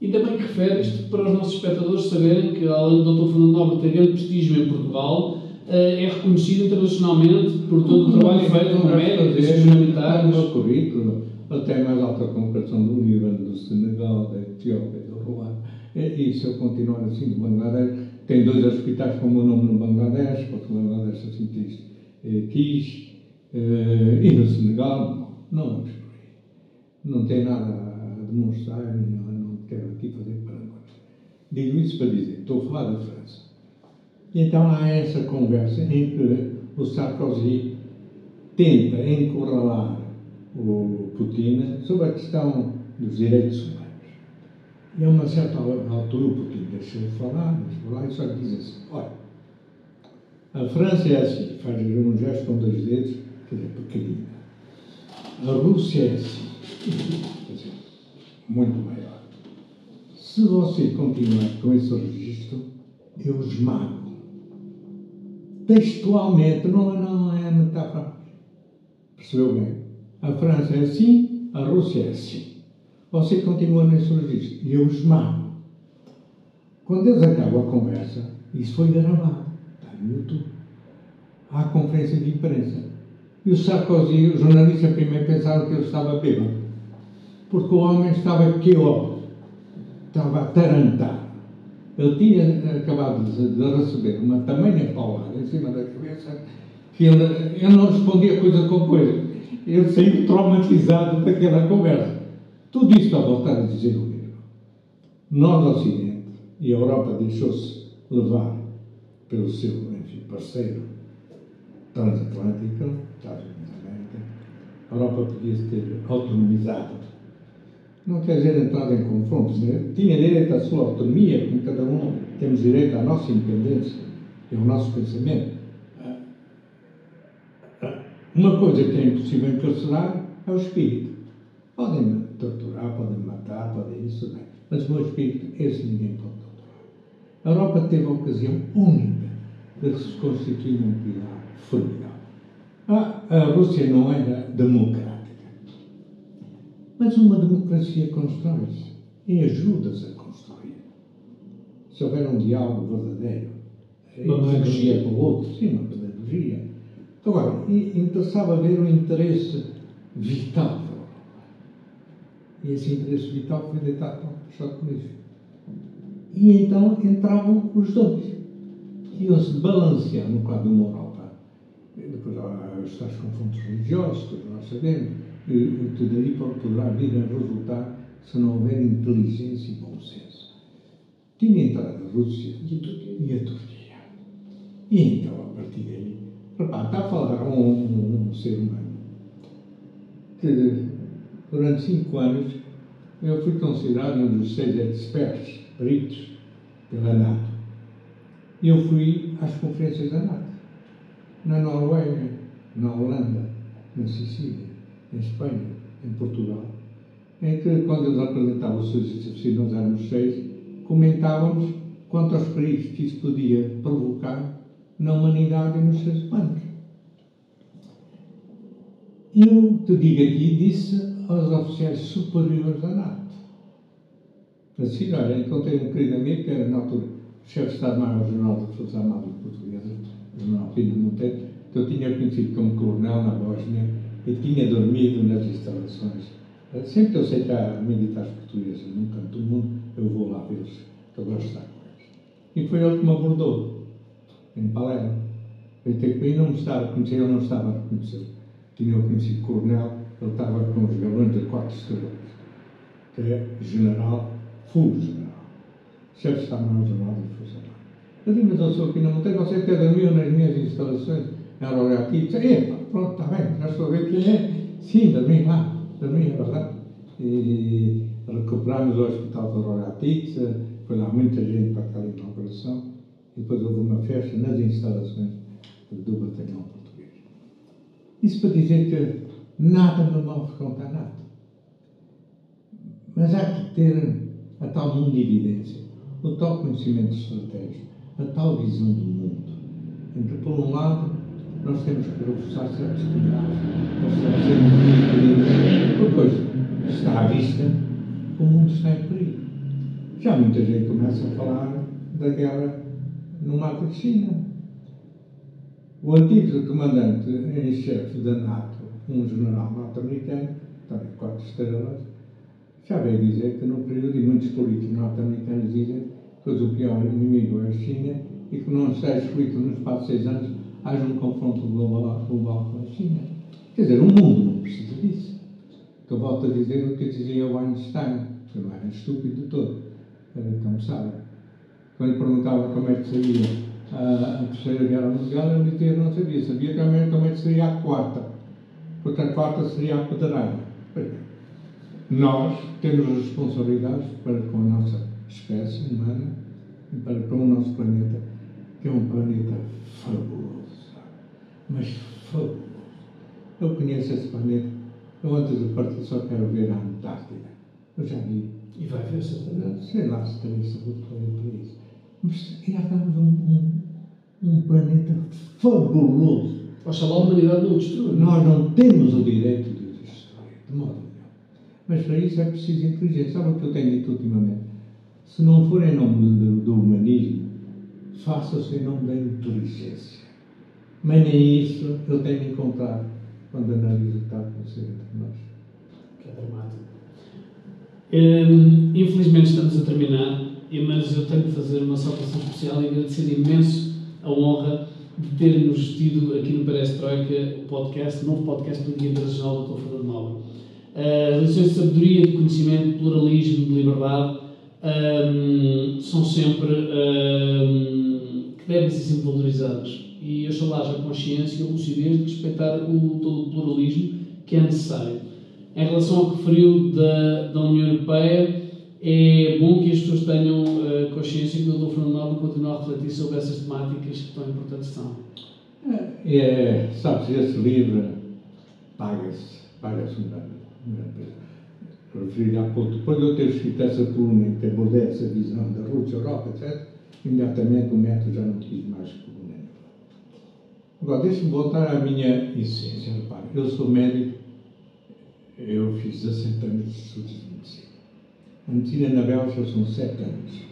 E 0.00 0.08
também 0.08 0.36
que 0.36 0.42
refere 0.42 0.82
isto 0.82 1.08
para 1.08 1.22
os 1.22 1.32
nossos 1.32 1.54
espectadores 1.54 2.04
saberem 2.04 2.54
que, 2.54 2.66
além 2.68 3.02
do 3.02 3.14
Dr. 3.16 3.32
Fernando 3.32 3.52
Nobre 3.52 3.80
ter 3.80 3.96
grande 3.96 4.12
prestígio 4.12 4.62
em 4.62 4.68
Portugal, 4.68 5.38
é 5.68 6.08
reconhecido 6.12 6.66
internacionalmente 6.66 7.58
por 7.68 7.84
todo 7.84 8.08
o 8.08 8.18
trabalho 8.18 8.50
feito 8.50 8.80
com 8.80 8.88
médicos, 8.88 9.64
humanitários. 9.64 10.36
No 10.36 10.50
currículo, 10.50 11.31
até 11.54 11.82
mais 11.82 11.98
alta 12.00 12.26
comparação 12.28 12.86
do 12.86 13.00
Líbano, 13.00 13.50
do 13.50 13.56
Senegal, 13.56 14.30
da 14.30 14.40
Etiópia, 14.40 15.00
do 15.00 15.18
Ruanda. 15.18 15.58
E 15.94 16.32
se 16.32 16.46
eu 16.46 16.54
continuar 16.58 17.04
assim, 17.04 17.30
do 17.30 17.40
Bangladesh, 17.40 17.98
tem 18.26 18.44
dois 18.44 18.64
hospitais 18.64 19.20
com 19.20 19.26
o 19.26 19.30
meu 19.30 19.44
nome 19.44 19.72
no 19.72 19.78
Bangladesh, 19.78 20.48
porque 20.48 20.72
o 20.72 20.76
Bangladesh 20.76 21.28
assim 21.28 21.46
diz 21.52 21.80
eh, 22.24 22.46
quis, 22.50 23.12
eh, 23.52 24.20
e 24.22 24.32
no 24.32 24.46
Senegal, 24.46 25.44
não, 25.50 25.64
não 25.64 25.70
vamos 25.70 25.90
por 25.90 26.10
aí. 26.10 26.30
Não 27.04 27.26
tem 27.26 27.44
nada 27.44 27.74
a 27.74 28.24
demonstrar, 28.30 28.96
não 28.96 29.56
quero 29.68 29.90
aqui 29.92 30.10
fazer 30.10 30.40
parangões. 30.46 31.02
Digo 31.50 31.78
isso 31.78 31.98
para 31.98 32.06
dizer, 32.08 32.38
estou 32.40 32.62
a 32.62 32.64
falar 32.66 32.92
da 32.92 33.00
França. 33.00 33.52
E 34.34 34.40
então 34.40 34.70
há 34.70 34.88
essa 34.88 35.24
conversa 35.24 35.82
em 35.82 36.10
que 36.10 36.52
o 36.76 36.86
Sarkozy 36.86 37.76
tenta 38.56 38.96
encurralar 39.06 40.00
o 40.56 41.01
Putin 41.16 41.78
sobre 41.82 42.08
a 42.08 42.12
questão 42.12 42.74
dos 42.98 43.16
direitos 43.16 43.62
humanos. 43.62 43.82
E 44.98 45.04
a 45.04 45.08
uma 45.08 45.26
certa 45.26 45.58
altura 45.58 46.26
o 46.26 46.34
Putin 46.34 46.66
deixou 46.70 47.02
de 47.02 47.08
falar, 47.18 47.52
deixou 47.52 47.90
falar 47.90 48.06
e 48.06 48.12
só 48.12 48.26
diz 48.26 48.52
assim, 48.52 48.82
olha, 48.90 49.12
a 50.54 50.68
França 50.68 51.08
é 51.08 51.22
assim, 51.22 51.58
faz 51.58 51.80
um 51.80 52.16
gesto 52.18 52.46
com 52.46 52.58
dois 52.58 52.84
dedos, 52.84 53.16
quer 53.48 53.54
dizer, 53.54 53.68
pequenina. 53.68 54.26
A 55.46 55.52
Rússia 55.52 56.02
é 56.02 56.14
assim, 56.14 56.50
quer 57.46 57.52
dizer, 57.54 57.72
muito 58.48 58.76
maior. 58.84 59.22
Se 60.14 60.42
você 60.46 60.90
continuar 60.90 61.60
com 61.60 61.72
esse 61.72 61.94
registro, 61.94 62.64
eu 63.24 63.40
esmago. 63.40 64.12
Textualmente, 65.66 66.68
não, 66.68 66.94
não 66.94 67.36
é 67.36 67.50
metáfora. 67.50 68.12
Percebeu 69.16 69.54
bem? 69.54 69.81
A 70.22 70.30
França 70.34 70.76
é 70.76 70.80
assim, 70.84 71.50
a 71.52 71.64
Rússia 71.64 72.04
é 72.04 72.08
assim. 72.10 72.52
Você 73.10 73.42
continua 73.42 73.84
nesse 73.84 74.12
registro 74.14 74.66
e 74.66 74.72
eu 74.72 74.86
esmago. 74.86 75.50
Quando 76.84 77.08
eles 77.08 77.22
acabam 77.22 77.66
a 77.66 77.70
conversa, 77.70 78.30
isso 78.54 78.74
foi 78.76 78.88
gravado 78.88 79.46
no 80.00 80.16
YouTube, 80.18 80.44
à 81.50 81.64
conferência 81.64 82.18
de 82.18 82.30
imprensa. 82.30 82.84
E 83.44 83.50
o 83.50 83.56
Sarkozy, 83.56 84.28
o 84.28 84.38
jornalista, 84.38 84.88
primeiro 84.88 85.26
pensaram 85.26 85.66
que 85.66 85.72
ele 85.72 85.86
estava 85.86 86.20
bêbado, 86.20 86.50
porque 87.50 87.74
o 87.74 87.78
homem 87.78 88.12
estava 88.12 88.58
queó, 88.60 89.18
estava 90.06 90.42
atarantado. 90.42 91.22
Ele 91.98 92.16
tinha 92.16 92.76
acabado 92.76 93.24
de 93.24 93.76
receber 93.76 94.18
uma 94.18 94.40
tamanha 94.40 94.92
paulada 94.94 95.36
em 95.36 95.46
cima 95.46 95.70
da 95.70 95.84
cabeça 95.84 96.42
que 96.94 97.06
ele, 97.06 97.24
ele 97.24 97.76
não 97.76 97.90
respondia 97.90 98.40
coisa 98.40 98.68
com 98.68 98.86
coisa. 98.86 99.21
Ele 99.66 99.88
saiu 99.88 100.26
traumatizado 100.26 101.24
daquela 101.24 101.66
conversa. 101.68 102.22
Tudo 102.70 102.98
isto 102.98 103.16
a 103.16 103.20
voltar 103.20 103.58
a 103.58 103.66
dizer 103.66 103.96
o 103.96 104.00
mesmo. 104.00 104.32
Nós, 105.30 105.76
Ocidente, 105.76 106.22
e 106.60 106.72
a 106.72 106.76
Europa 106.78 107.18
deixou-se 107.18 107.88
levar 108.10 108.56
pelo 109.28 109.48
seu 109.48 109.92
parceiro 110.32 110.82
transatlântico, 111.92 112.96
Estados 113.18 113.44
Unidos 113.44 113.68
da 113.84 113.90
América, 113.90 114.18
a 114.90 114.94
Europa 114.94 115.32
podia 115.34 115.56
se 115.56 115.64
ter 115.64 116.00
autonomizado. 116.08 117.02
Não 118.06 118.20
quer 118.22 118.38
dizer 118.38 118.56
entrado 118.56 118.94
em 118.94 119.04
confrontos, 119.04 119.60
né? 119.60 119.92
tinha 119.94 120.16
direito 120.16 120.54
à 120.54 120.60
sua 120.60 120.80
autonomia, 120.80 121.46
como 121.46 121.62
cada 121.62 121.82
um 121.82 122.14
temos 122.40 122.60
direito 122.60 122.96
à 122.96 123.02
nossa 123.02 123.30
independência 123.30 124.00
e 124.50 124.56
ao 124.56 124.64
nosso 124.64 124.90
pensamento. 124.92 125.51
Uma 128.34 128.58
coisa 128.58 128.82
que 128.84 128.96
é 128.96 129.06
impossível 129.08 129.50
encarcerar 129.50 130.26
é 130.46 130.50
o 130.50 130.56
espírito. 130.56 131.12
Podem 131.76 132.22
torturar, 132.38 132.96
podem 132.96 133.18
matar, 133.18 133.74
podem 133.74 134.06
isso, 134.06 134.28
bem. 134.28 134.42
mas 134.70 134.88
o 134.88 134.92
meu 134.92 135.06
espírito, 135.06 135.62
esse 135.62 135.84
ninguém 135.84 136.16
pode 136.16 136.34
torturar. 136.36 136.62
A 137.44 137.50
Europa 137.50 137.88
teve 137.88 138.04
a 138.04 138.10
ocasião 138.10 138.54
única 138.74 139.28
de 139.82 139.98
se 139.98 140.12
constituir 140.18 140.80
um 140.80 140.92
pilar 141.02 141.44
formidável. 141.56 142.12
A, 142.88 143.22
a 143.28 143.44
Rússia 143.54 143.86
não 143.90 144.12
era 144.12 144.48
democrática, 144.48 145.12
mas 146.98 147.16
uma 147.18 147.36
democracia 147.36 148.08
constrói-se 148.08 148.92
e 149.26 149.40
ajuda-se 149.40 150.06
a 150.06 150.14
construir. 150.14 150.76
Se 151.90 152.02
houver 152.04 152.28
um 152.28 152.38
diálogo 152.38 152.96
verdadeiro, 152.96 153.48
uma 154.24 154.46
pedagogia 154.46 155.02
com 155.02 155.10
o 155.10 155.18
outro, 155.18 155.52
sim, 155.54 155.74
uma 155.74 155.88
pedagogia. 155.88 156.71
Agora, 157.24 157.64
interessava 157.68 158.56
ver 158.56 158.78
o 158.78 158.88
interesse 158.88 159.64
vital 160.16 160.70
Europa. 160.70 161.06
E 162.64 162.72
esse 162.72 162.92
interesse 162.92 163.28
vital 163.28 163.62
foi 163.70 163.80
deitado 163.80 164.28
para 164.56 164.66
o 164.66 164.90
lixo. 164.90 165.08
E 166.34 166.52
então 166.52 166.98
entravam 167.02 167.70
os 167.74 167.92
dois 167.92 168.42
iam-se 169.22 169.60
balancear 169.60 170.28
no 170.28 170.40
quadro 170.40 170.68
de 170.70 170.74
uma 170.74 170.88
Europa. 170.88 171.32
E 171.96 172.00
depois 172.00 172.36
há 172.38 172.80
os 172.82 172.96
tais 172.96 173.14
confrontos 173.16 173.60
religiosos, 173.60 174.24
todos 174.24 174.50
nós 174.50 174.68
sabemos, 174.68 175.12
e, 175.48 175.90
tudo 175.96 176.16
aí 176.16 176.36
poderá 176.36 176.90
vir 176.90 177.16
a 177.18 177.26
resultar 177.26 177.98
se 178.22 178.38
não 178.38 178.54
houver 178.54 178.80
inteligência 178.80 179.72
e 179.72 179.74
bom 179.74 180.00
senso. 180.00 180.52
Tinha 181.38 181.64
entrado 181.64 182.04
a 182.04 182.12
Rússia. 182.12 182.50
E, 182.50 183.34
a 183.34 183.44
Turquia. 183.44 183.96
e 184.90 185.00
então, 185.00 185.34
a 185.42 185.54
partir 185.56 185.80
daí, 185.80 186.21
repara, 186.58 186.84
está 186.84 186.98
a 186.98 187.08
falar 187.08 187.42
um, 187.42 187.60
um, 187.60 188.28
um 188.30 188.34
ser 188.34 188.58
humano 188.58 188.82
que 190.42 190.88
durante 191.52 191.82
cinco 191.82 192.18
anos 192.18 192.52
eu 193.22 193.40
fui 193.44 193.52
considerado 193.60 194.18
um 194.18 194.38
dos 194.38 194.56
seis 194.56 194.76
experts, 194.76 195.60
peritos, 195.78 196.32
pela 196.90 197.14
NATO. 197.14 197.52
Eu 198.60 198.82
fui 198.88 199.34
às 199.40 199.54
conferências 199.54 200.10
da 200.10 200.18
NATO, 200.18 200.44
na 201.44 201.60
Noruega, 201.60 202.28
na 202.74 202.92
Holanda, 202.92 203.48
na 203.96 204.08
Sicília, 204.08 204.66
em 205.12 205.18
Espanha, 205.18 205.60
em 206.04 206.12
Portugal, 206.14 206.64
em 207.40 207.60
que, 207.60 207.82
quando 207.82 208.06
eles 208.06 208.18
apresentavam 208.18 208.80
os 208.80 208.90
seus 208.90 209.04
exercícios, 209.04 209.56
nós 209.56 209.72
éramos 209.72 210.08
seis, 210.08 210.44
comentávamos 210.84 211.72
quanto 212.08 212.34
aos 212.34 212.48
perigos 212.48 212.96
que 212.96 213.04
isso 213.04 213.20
podia 213.20 213.70
provocar 213.80 214.61
na 215.02 215.14
humanidade 215.14 215.78
e 215.78 215.82
nos 215.82 215.98
seres 216.00 216.22
humanos. 216.24 216.62
Eu 219.34 219.78
te 219.84 219.96
digo 219.96 220.22
aqui, 220.22 220.56
disse 220.56 221.24
aos 221.28 221.50
oficiais 221.50 221.98
superiores 221.98 222.80
da 222.80 222.88
NATO. 222.88 223.22
Assim, 224.78 225.12
olha, 225.12 225.38
encontrei 225.38 225.88
um 225.88 225.92
querido 225.92 226.16
amigo 226.16 226.44
que 226.44 226.50
era 226.50 226.68
na 226.68 226.78
altura 226.78 227.06
chefe 227.46 227.68
de 227.68 227.74
Estado-Maior 227.74 228.26
General 228.26 228.60
das 228.60 228.74
Forças 228.76 228.96
Armadas 228.96 229.34
Portuguesas, 229.42 229.98
General 230.38 230.68
Pino 230.74 230.96
Monteiro, 230.96 231.38
que 231.72 231.78
eu 231.78 231.88
tinha 231.88 232.14
conhecido 232.14 232.54
como 232.54 232.76
coronel 232.76 233.22
na 233.22 233.30
Bósnia 233.30 233.84
e 234.26 234.34
tinha 234.34 234.68
dormido 234.68 235.24
nas 235.24 235.44
instalações. 235.44 236.30
Sempre 236.84 237.12
que 237.12 237.18
eu 237.18 237.24
sei 237.24 237.44
que 237.44 237.52
há 237.52 237.80
militares 237.80 238.30
portugueses 238.32 238.86
num 238.94 239.06
canto 239.06 239.38
do 239.38 239.40
mundo, 239.40 239.68
eu 239.96 240.08
vou 240.08 240.30
lá 240.30 240.44
vê-los, 240.48 240.70
que 241.14 241.18
eu 241.18 241.24
gosto 241.24 241.40
de 241.40 241.46
estar 241.48 241.60
com 241.60 241.66
eles. 241.88 242.10
E 242.54 242.68
foi 242.68 242.82
ele 242.82 242.98
que 242.98 243.04
me 243.04 243.12
abordou, 243.12 243.71
em 244.56 244.68
Palermo. 244.68 245.22
Eu 245.84 245.94
que 245.94 246.34
não 246.36 246.50
me 246.50 246.58
estava 246.58 246.84
a 246.84 246.88
conhecer, 246.88 247.16
ele 247.16 247.32
não 247.32 247.38
estava 247.38 247.70
a 247.70 247.72
reconhecer. 247.72 248.26
Tinha 248.76 248.96
o 248.96 249.02
conhecido 249.02 249.42
coronel, 249.42 249.92
ele 250.20 250.30
estava 250.30 250.64
com 250.72 250.84
os 250.84 250.96
galões 250.96 251.32
de 251.32 251.40
quatro 251.46 251.74
estrelas, 251.74 252.12
é 253.18 253.46
general, 253.60 254.30
full 254.66 254.98
general 254.98 255.32
chefe 256.22 256.36
de 256.38 256.44
Estado-Maior-General 256.44 257.14
das 257.14 257.32
Forças 257.36 257.56
Armadas. 257.56 257.72
Eu 258.26 258.34
digo, 258.34 258.48
mas 258.48 258.60
eu 258.60 258.72
sou 258.72 258.90
aqui 258.90 259.00
na 259.00 259.10
montanha, 259.10 259.36
você 259.36 259.56
até 259.56 259.76
dormiu 259.76 260.12
nas 260.12 260.32
minhas 260.32 260.56
instalações 260.56 261.26
em 261.60 261.64
Aroratice. 261.64 262.36
Epa, 262.36 262.76
pronto, 262.90 263.12
está 263.12 263.24
bem, 263.24 263.58
já 263.58 263.68
estou 263.68 263.86
a 263.86 263.90
ver 263.90 264.10
quem 264.10 264.30
é. 264.30 264.50
Sim, 264.80 265.12
dormi 265.12 265.42
lá, 265.42 265.76
dormi, 266.00 266.26
é 266.28 266.36
verdade. 266.36 266.76
E 267.18 268.06
recuperámos 268.28 268.96
o 268.96 269.02
hospital 269.02 269.50
de 269.50 269.58
Aroratice, 269.58 270.54
foi 270.86 270.96
lá 270.96 271.08
muita 271.08 271.44
gente 271.44 271.74
para 271.74 271.82
aquela 271.82 272.06
inauguração. 272.06 272.91
Depois 273.36 273.62
houve 273.62 273.80
uma 273.80 274.02
festa 274.02 274.36
nas 274.36 274.58
instalações 274.58 275.30
do 275.90 276.12
batalhão 276.12 276.62
português. 276.62 277.10
Isso 278.22 278.40
para 278.40 278.50
dizer 278.50 278.90
que 278.90 279.62
nada 279.62 280.10
me 280.10 280.22
move 280.22 280.52
contra 280.56 280.88
nada. 280.88 281.12
Mas 283.14 283.34
há 283.34 283.44
que 283.44 283.74
ter 283.74 284.28
a 284.60 284.68
tal 284.68 285.08
evidência 285.08 285.82
o 286.22 286.36
tal 286.36 286.58
conhecimento 286.58 287.14
estratégico, 287.14 287.86
a 288.18 288.24
tal 288.26 288.62
visão 288.62 288.92
do 288.92 289.04
mundo, 289.04 289.42
em 290.16 290.22
que, 290.22 290.34
por 290.36 290.52
um 290.52 290.70
lado, 290.70 291.10
nós 291.64 291.84
temos 291.84 292.06
que 292.06 292.24
reforçar 292.24 292.68
certos 292.68 293.02
cuidados 293.02 293.56
para 294.00 294.10
sermos 294.42 294.72
depois 295.98 296.32
está 296.88 297.20
à 297.20 297.26
vista 297.26 297.70
o 298.38 298.44
mundo 298.44 298.72
está 298.72 298.90
em 298.90 299.02
perigo. 299.04 299.38
Já 300.20 300.36
muita 300.36 300.64
gente 300.64 300.86
começa 300.86 301.26
a 301.26 301.30
falar 301.30 301.84
da 302.18 302.28
guerra 302.28 302.81
da 303.42 303.90
China. 303.90 304.52
O 306.02 306.16
antigo 306.16 306.66
comandante 306.66 307.28
em 307.30 307.72
chefe 307.72 308.18
da 308.20 308.38
NATO, 308.38 308.78
um 309.08 309.28
general 309.28 309.70
norte-americano, 309.72 310.48
também 310.88 311.08
quatro 311.16 311.44
estrelas, 311.44 312.00
já 312.84 312.98
veio 312.98 313.24
dizer 313.24 313.58
que 313.58 313.66
no 313.66 313.78
período, 313.84 314.18
e 314.18 314.26
muitos 314.26 314.50
políticos 314.50 314.96
norte-americanos 314.96 315.72
dizem 315.72 316.06
que 316.42 316.50
o 316.50 316.74
pior 316.74 317.04
inimigo 317.04 317.62
é 317.62 317.68
a 317.68 317.72
China 317.72 318.14
e 318.50 318.58
que 318.58 318.70
não 318.70 318.92
está 318.92 319.16
escrito 319.16 319.58
no 319.58 319.74
espaço 319.74 320.00
de 320.02 320.06
seis 320.08 320.26
anos 320.26 320.50
haja 320.84 321.04
um 321.04 321.16
confronto 321.16 321.60
global, 321.60 322.26
global 322.28 322.72
com 322.72 322.82
a 322.82 322.86
China. 322.86 323.20
Quer 323.76 323.82
dizer, 323.82 324.00
o 324.00 324.04
mundo 324.04 324.44
não 324.44 324.58
precisa 324.60 324.94
disso. 325.00 325.40
Que 326.06 326.12
eu 326.12 326.18
volto 326.18 326.46
a 326.46 326.50
dizer 326.50 326.84
o 326.84 326.96
que 326.96 327.10
dizia 327.10 327.46
o 327.46 327.58
Einstein, 327.58 328.26
que 328.52 328.58
não 328.58 328.72
era 328.72 328.86
estúpido 328.88 329.36
de 329.36 329.42
todo, 329.42 329.82
era 330.34 330.50
tão 330.62 330.80
sábio. 330.80 331.21
Quando 332.02 332.14
lhe 332.14 332.18
perguntava 332.18 332.74
como 332.74 332.90
é 332.90 332.94
que 332.94 333.10
seria 333.10 333.46
a, 333.92 334.40
a 334.40 334.46
Terceira 334.46 334.84
Guerra 334.86 335.06
Mundial, 335.06 335.52
ele 335.52 335.70
dizia 335.70 335.92
que 335.92 336.00
não 336.00 336.12
sabia. 336.12 336.44
Sabia 336.44 336.74
também 336.74 337.10
como 337.10 337.26
é 337.26 337.30
que 337.30 337.38
seria 337.38 337.68
a 337.68 337.80
Quarta. 337.80 338.24
Porque 339.04 339.22
a 339.22 339.32
Quarta 339.32 339.68
seria 339.68 339.94
a 339.94 340.04
pedrada. 340.06 340.56
Nós 342.10 342.58
temos 342.80 343.06
responsabilidades 343.06 344.08
para 344.24 344.40
com 344.40 344.58
a 344.58 344.60
nossa 344.62 345.06
espécie 345.28 345.94
humana 345.94 346.32
e 346.92 346.96
para 346.96 347.20
com 347.20 347.36
o 347.36 347.46
nosso 347.46 347.72
planeta, 347.74 348.18
que 348.80 348.88
é 348.88 348.90
um 348.90 349.06
planeta 349.06 349.54
fabuloso, 350.02 350.96
mas 351.70 351.86
fabuloso. 352.32 352.56
Eu 353.60 353.76
conheço 353.76 354.12
esse 354.12 354.26
planeta. 354.26 354.66
Eu 355.22 355.36
antes 355.36 355.56
de 355.56 355.72
partir 355.72 356.02
só 356.02 356.18
quero 356.26 356.48
ver 356.48 356.68
a 356.68 356.74
Antártida. 356.74 357.48
Eu 357.96 358.04
já 358.04 358.16
vi. 358.16 358.50
E 358.76 358.86
vai 358.86 359.04
ver 359.04 359.22
certamente. 359.22 359.86
Sei 359.86 360.08
lá 360.08 360.26
se 360.26 360.40
tenho 360.40 360.64
saúde 360.64 361.02
para 361.06 361.62
isso. 361.62 361.81
Estamos 362.24 363.16
um, 363.16 363.22
um, 363.22 363.70
um 364.42 364.60
planeta 364.62 365.14
fabuloso. 365.58 366.62
Oxalá 366.84 367.14
a 367.14 367.18
humanidade 367.18 367.62
não 367.62 367.74
o 367.74 367.78
destrua. 367.78 368.12
Nós 368.12 368.44
não 368.44 368.70
temos 368.70 369.14
o 369.14 369.24
direito 369.24 369.70
de 369.70 369.84
o 369.84 369.92
destruir, 369.92 370.58
de 370.68 370.76
modo 370.76 370.94
nenhum. 370.94 371.12
Mas 371.88 372.06
para 372.06 372.18
isso 372.18 372.40
é 372.40 372.44
preciso 372.44 372.86
inteligência. 372.86 373.32
Sabe 373.32 373.50
o 373.50 373.54
que 373.54 373.66
eu 373.66 373.72
tenho 373.72 373.90
dito 373.90 374.12
ultimamente? 374.12 374.62
Se 375.26 375.42
não 375.42 375.68
for 375.68 375.82
em 375.82 375.96
nome 375.96 376.38
do, 376.38 376.56
do 376.60 376.74
humanismo, 376.74 377.48
faça-se 378.24 378.76
em 378.76 378.84
nome 378.84 379.06
da 379.06 379.14
inteligência. 379.14 380.20
Mas 381.02 381.24
nem 381.24 381.62
isso 381.62 381.98
eu 382.08 382.22
tenho 382.22 382.52
encontrado 382.52 383.06
quando 383.50 383.74
analiso 383.74 384.18
o 384.18 384.20
que 384.20 384.24
está 384.24 384.36
a 384.36 384.40
acontecer 384.40 384.80
entre 384.80 385.18
nós. 385.18 385.34
Que 386.22 386.28
é 386.28 386.32
dramático. 386.32 386.82
Hum, 388.12 388.92
infelizmente 388.94 389.50
estamos 389.50 389.80
a 389.80 389.84
terminar, 389.84 390.51
mas 390.80 391.14
eu 391.16 391.26
tenho 391.26 391.42
que 391.42 391.52
fazer 391.52 391.78
uma 391.80 391.96
saudação 391.96 392.40
especial 392.40 392.82
e 392.82 392.88
agradecer 392.88 393.32
imenso 393.32 393.92
a 394.22 394.30
honra 394.30 394.88
de 395.18 395.28
termos 395.36 395.96
tido 395.96 396.34
aqui 396.34 396.52
no 396.52 396.64
Perestroika 396.64 397.58
o 397.58 397.68
podcast, 397.68 398.24
o 398.24 398.28
novo 398.28 398.42
podcast 398.44 398.82
do 398.84 398.98
Dia 398.98 399.10
Internacional 399.10 399.62
do 399.62 399.74
Dr. 399.74 399.80
Fernando 399.82 400.04
Nobre. 400.04 400.42
Uh, 400.94 401.40
lições 401.40 401.70
de 401.70 401.74
sabedoria, 401.74 402.26
de 402.26 402.32
conhecimento, 402.32 402.88
de 402.88 402.94
pluralismo, 402.94 403.66
de 403.66 403.72
liberdade 403.74 404.38
um, 404.82 406.00
são 406.00 406.24
sempre 406.24 406.72
um, 406.72 408.52
que 408.58 408.66
devem 408.66 408.90
ser 408.90 409.14
sempre 409.14 409.30
valorizadas. 409.30 410.00
E 410.20 410.46
eu 410.46 410.68
lá 410.68 410.90
a 410.90 410.94
consciência 410.94 411.62
e 411.62 411.66
a 411.66 411.70
lucidez 411.70 412.18
de 412.18 412.32
respeitar 412.32 412.76
o, 412.78 413.20
todo 413.20 413.42
o 413.42 413.50
pluralismo 413.50 414.20
que 414.46 414.56
é 414.56 414.60
necessário. 414.60 415.20
Em 415.74 415.84
relação 415.84 416.16
ao 416.16 416.30
que 416.30 416.36
referiu 416.38 416.90
da, 416.90 417.48
da 417.48 417.60
União 417.60 417.88
Europeia, 417.88 418.61
é 419.02 419.58
bom 419.58 419.82
que 419.82 419.90
as 419.90 420.00
pessoas 420.00 420.24
tenham 420.24 420.62
uh, 420.62 421.10
consciência 421.12 421.62
que 421.62 421.68
o 421.68 421.72
Dr. 421.72 421.94
Fernando 421.94 422.12
Nobre 422.12 422.40
continua 422.40 422.76
a 422.76 422.78
refletir 422.78 423.10
sobre 423.10 423.38
essas 423.38 423.62
temáticas 423.62 424.20
que 424.20 424.32
tão 424.32 424.48
importantes 424.48 424.88
são. 424.90 425.16
É, 426.24 426.36
é 426.36 426.90
esse 426.92 427.58
livro 427.58 428.12
paga-se, 428.96 429.62
paga-se 429.80 430.20
um 430.20 430.28
referi 432.14 432.56
há 432.56 432.64
pouco, 432.70 432.92
depois 432.92 433.18
de 433.18 433.24
eu 433.24 433.36
ter 433.36 433.48
escrito 433.48 433.82
essa 433.82 434.04
coluna 434.04 434.48
em 434.48 434.54
que 434.56 434.66
abordei 434.66 435.08
essa 435.08 435.26
visão 435.28 435.72
da 435.72 435.80
Rússia, 435.88 436.16
Europa, 436.16 436.50
etc., 436.50 436.86
imediatamente 437.24 437.94
o 437.94 437.98
método 437.98 438.34
já 438.34 438.42
não 438.42 438.58
quis 438.58 438.86
mais 438.86 439.10
coluna. 439.10 439.54
Agora, 441.00 441.22
deixe-me 441.22 441.50
voltar 441.50 441.96
à 441.96 442.00
minha 442.00 442.52
essência. 442.56 443.14
Repare, 443.14 443.46
eu 443.54 443.68
sou 443.68 443.88
médico, 443.88 444.38
eu 445.58 445.96
fiz 445.98 446.22
17 446.22 446.66
anos 446.66 446.84
de 446.84 446.90
estudos 446.90 447.51
de 448.72 448.78
medicina. 448.78 449.08
A 449.08 449.10
medicina 449.12 449.20
na 449.20 449.22
Bélgica 449.22 449.64
são 449.64 449.86
7 449.86 450.22
anos. 450.22 450.62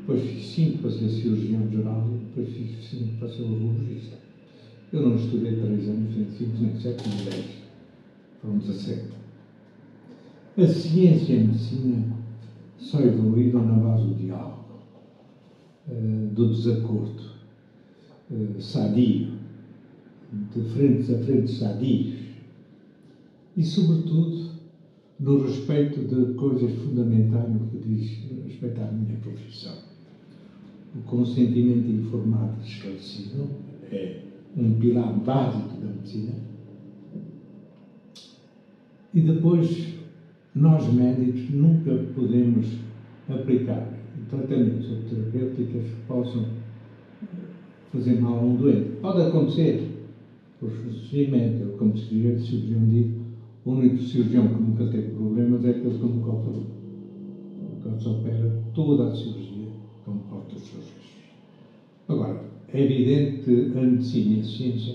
Depois 0.00 0.22
fiz 0.22 0.46
5 0.46 0.78
para 0.78 0.90
ser 0.90 1.08
cirurgião 1.08 1.70
geral 1.70 2.06
depois 2.36 2.54
fiz 2.54 2.90
5 2.90 3.18
para 3.18 3.28
ser 3.28 3.42
urologista. 3.42 4.16
Eu 4.92 5.08
não 5.08 5.16
estudei 5.16 5.56
3 5.56 5.88
anos, 5.88 6.16
nem 6.16 6.30
5, 6.30 6.50
nem 6.60 6.80
7, 6.80 7.08
nem 7.08 7.24
10. 7.24 7.44
Foram 8.42 8.58
17. 8.58 9.02
A 10.58 10.66
ciência 10.66 11.34
e 11.34 11.40
a 11.40 11.44
medicina 11.44 12.16
só 12.78 13.00
evoluíram 13.00 13.64
na 13.64 13.74
base 13.74 14.06
do 14.06 14.14
diálogo, 14.14 14.64
do 16.32 16.48
desacordo, 16.50 17.22
sadio, 18.60 19.32
de 20.54 20.62
frentes 20.70 21.10
a 21.10 21.18
frentes 21.18 21.58
sadios 21.58 22.14
e, 23.56 23.64
sobretudo, 23.64 24.45
no 25.18 25.42
respeito 25.42 26.00
de 26.00 26.34
coisas 26.34 26.72
fundamentais 26.82 27.48
no 27.48 27.60
que 27.68 27.78
diz 27.78 28.18
respeito 28.44 28.80
à 28.80 28.90
minha 28.92 29.18
profissão. 29.18 29.74
O 30.94 31.00
consentimento 31.00 31.88
informado 31.88 32.54
e 32.62 32.68
esclarecido 32.68 33.48
é 33.90 34.20
um 34.56 34.74
pilar 34.74 35.12
básico 35.20 35.80
da 35.80 35.88
medicina. 35.88 36.34
E 39.14 39.20
depois 39.20 39.94
nós 40.54 40.92
médicos 40.92 41.50
nunca 41.50 41.94
podemos 42.14 42.66
aplicar 43.28 43.88
tratamentos 44.30 44.90
ou 44.90 45.02
terapêuticas 45.02 45.82
que 45.82 46.06
possam 46.06 46.46
fazer 47.92 48.20
mal 48.20 48.38
a 48.38 48.42
um 48.42 48.56
doente. 48.56 48.96
Pode 49.00 49.22
acontecer, 49.22 49.90
por 50.60 50.70
procedimento, 50.70 51.76
como 51.78 51.96
se 51.96 52.14
o 52.14 52.40
cirurgião 52.40 52.88
diz, 52.88 53.15
o 53.66 53.72
único 53.72 54.00
cirurgião 54.00 54.46
que 54.46 54.62
nunca 54.62 54.86
teve 54.86 55.10
problemas 55.10 55.64
é 55.64 55.70
aquele 55.70 55.98
que 55.98 56.04
nunca 56.04 56.30
operou. 56.30 56.66
Quando 57.82 58.00
se 58.00 58.08
opera, 58.08 58.62
toda 58.72 59.08
a 59.08 59.14
cirurgia 59.16 59.68
comporta 60.04 60.54
os 60.54 60.62
seus 60.62 60.84
riscos. 60.84 61.16
Agora, 62.08 62.44
é 62.72 62.80
evidente 62.80 63.42
que 63.42 63.76
a 63.76 63.82
medicina 63.82 64.36
e 64.36 64.40
a 64.40 64.44
ciência 64.44 64.94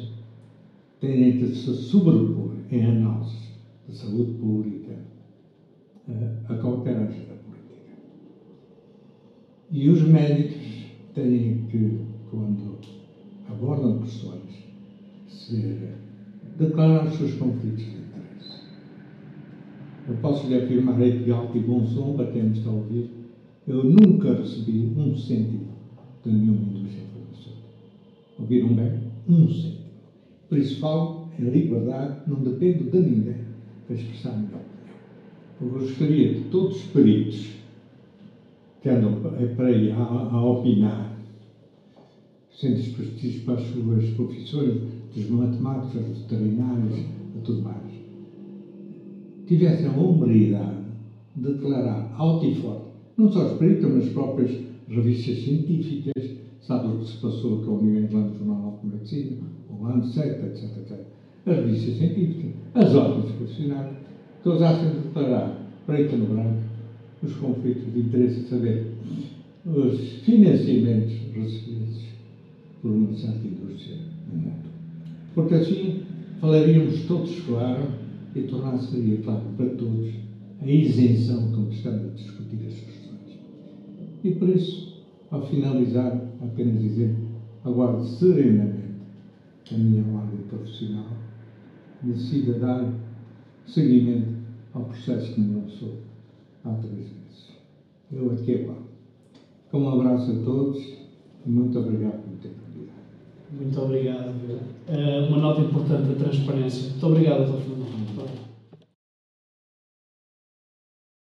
têm 1.01 1.38
de 1.38 1.53
se 1.53 1.74
sobrepor 1.74 2.51
em 2.72 2.86
análises 2.86 3.51
de 3.89 3.93
saúde 3.95 4.32
pública, 4.39 4.97
a 6.47 6.55
cautelargem 6.55 7.26
da 7.26 7.34
política. 7.36 7.91
E 9.69 9.89
os 9.89 10.01
médicos 10.03 10.86
têm 11.13 11.65
que, 11.69 11.99
quando 12.30 12.78
abordam 13.49 13.99
questões, 13.99 14.63
ser, 15.28 15.97
declarar 16.57 17.07
os 17.07 17.17
seus 17.17 17.34
conflitos 17.34 17.84
de. 17.84 18.01
Eu 20.12 20.18
posso 20.18 20.45
lhe 20.47 20.55
afirmar 20.55 20.99
aí 20.99 21.20
de 21.20 21.32
alto 21.32 21.57
e 21.57 21.62
bom 21.62 21.86
som, 21.86 22.18
para 22.18 22.30
quem 22.34 22.43
me 22.43 22.57
está 22.57 22.70
a 22.70 22.74
ouvir, 22.74 23.09
eu 23.66 23.82
nunca 23.86 24.34
recebi 24.34 24.91
um 24.97 25.16
cêntimo 25.16 25.70
de 26.26 26.32
nenhuma 26.34 26.64
indústria 26.64 27.05
farmacêutica. 27.14 27.66
Ouviram 28.38 28.74
bem? 28.74 28.91
Um 29.30 29.47
cêntimo. 29.47 29.86
Por 30.49 30.57
isso 30.57 30.82
falo 30.82 31.30
em 31.39 31.45
liberdade, 31.45 32.24
não 32.28 32.43
dependo 32.43 32.91
de 32.91 32.99
ninguém 32.99 33.38
para 33.88 33.95
expressar 33.95 34.32
a 34.32 34.38
minha 34.38 34.49
opinião. 34.49 34.66
Eu 35.62 35.70
gostaria 35.80 36.34
de 36.34 36.41
todos 36.49 36.76
os 36.76 36.84
peritos 36.91 37.49
que 38.82 38.89
andam 38.89 39.22
para 39.55 39.68
aí 39.68 39.91
a, 39.91 39.95
a 39.95 40.45
opinar, 40.45 41.18
sendo 42.51 42.97
prestígios 42.97 43.43
para 43.43 43.53
as 43.53 43.64
suas 43.64 44.09
profissões, 44.09 44.82
dos 45.16 45.30
matemáticos, 45.30 46.05
dos 46.05 46.18
veterinários 46.24 46.99
e 46.99 47.39
tudo 47.45 47.62
mais, 47.62 47.90
tivessem 49.52 49.88
a 49.88 49.91
hombridade 49.91 50.78
de 51.36 51.52
declarar 51.52 52.10
alto 52.16 52.45
e 52.45 52.56
forte, 52.56 52.86
não 53.18 53.30
só 53.30 53.52
os 53.52 53.58
peritos, 53.58 53.91
mas 53.91 54.08
as 54.08 54.14
próprias 54.14 54.52
revistas 54.88 55.43
científicas, 55.43 56.38
sabe 56.62 56.88
o 56.88 56.99
que 56.99 57.08
se 57.08 57.18
passou 57.18 57.62
com 57.64 57.72
o 57.72 57.84
New 57.84 58.02
England 58.02 58.32
Journal 58.38 58.80
of 58.82 58.88
Medicine, 58.88 59.39
o 59.70 59.84
Lancet, 59.84 60.39
etc, 60.45 60.78
etc. 60.78 60.99
As 61.45 61.56
revistas 61.58 61.97
científicas, 61.97 62.52
as 62.76 62.95
ordens 62.95 63.32
profissionais, 63.36 63.97
que 64.41 64.49
ousassem 64.49 64.89
declarar, 64.89 65.58
preto 65.86 66.16
no 66.16 66.28
branco, 66.28 66.62
os 67.22 67.34
conflitos 67.36 67.93
de 67.93 67.99
interesse, 67.99 68.47
saber 68.47 68.88
os 69.66 69.99
financiamentos 70.24 71.14
recebidos 71.34 72.06
por 72.82 72.91
uma 72.91 73.14
certa 73.14 73.45
indústria 73.45 73.97
no 74.32 74.39
mundo. 74.39 74.56
Porque 75.36 75.56
assim 75.56 76.04
falaríamos 76.39 77.02
todos 77.04 77.38
claro 77.41 78.01
e 78.36 78.41
tornar-se 78.43 79.17
claro 79.23 79.41
para 79.57 79.69
todos 79.71 80.13
a 80.61 80.67
isenção 80.67 81.51
com 81.51 81.65
que 81.65 81.75
estamos 81.75 82.05
a 82.05 82.13
discutir 82.13 82.67
as 82.67 82.73
questões. 82.73 83.39
E 84.23 84.32
por 84.32 84.49
isso, 84.49 85.03
ao 85.32 85.45
finalizar, 85.47 86.21
apenas 86.41 86.79
dizer, 86.79 87.15
aguardo 87.63 88.03
serenamente 88.03 88.91
a 89.71 89.77
minha 89.77 90.03
ordem 90.13 90.39
profissional, 90.49 91.07
decida 92.03 92.59
dar 92.59 92.93
seguimento 93.65 94.34
ao 94.73 94.84
processo 94.84 95.34
que 95.34 95.41
me 95.41 95.61
lançou 95.61 95.97
há 96.65 96.69
três 96.73 96.97
meses. 96.97 97.51
Eu 98.11 98.32
aqui 98.32 98.65
lá. 98.67 98.75
Então, 99.67 99.82
um 99.82 99.89
abraço 99.89 100.32
a 100.32 100.43
todos 100.43 100.77
e 101.45 101.49
muito 101.49 101.79
obrigado 101.79 102.21
por 102.23 102.38
ter 102.39 102.49
convidado. 102.49 103.01
Muito 103.51 103.82
obrigado. 103.82 104.34
Uh, 104.88 105.27
uma 105.29 105.38
nota 105.38 105.61
importante 105.61 106.09
da 106.09 106.15
transparência. 106.15 106.89
Muito 106.89 107.07
obrigado, 107.07 107.45
Dr. 107.45 107.80
Fernando. 108.12 108.51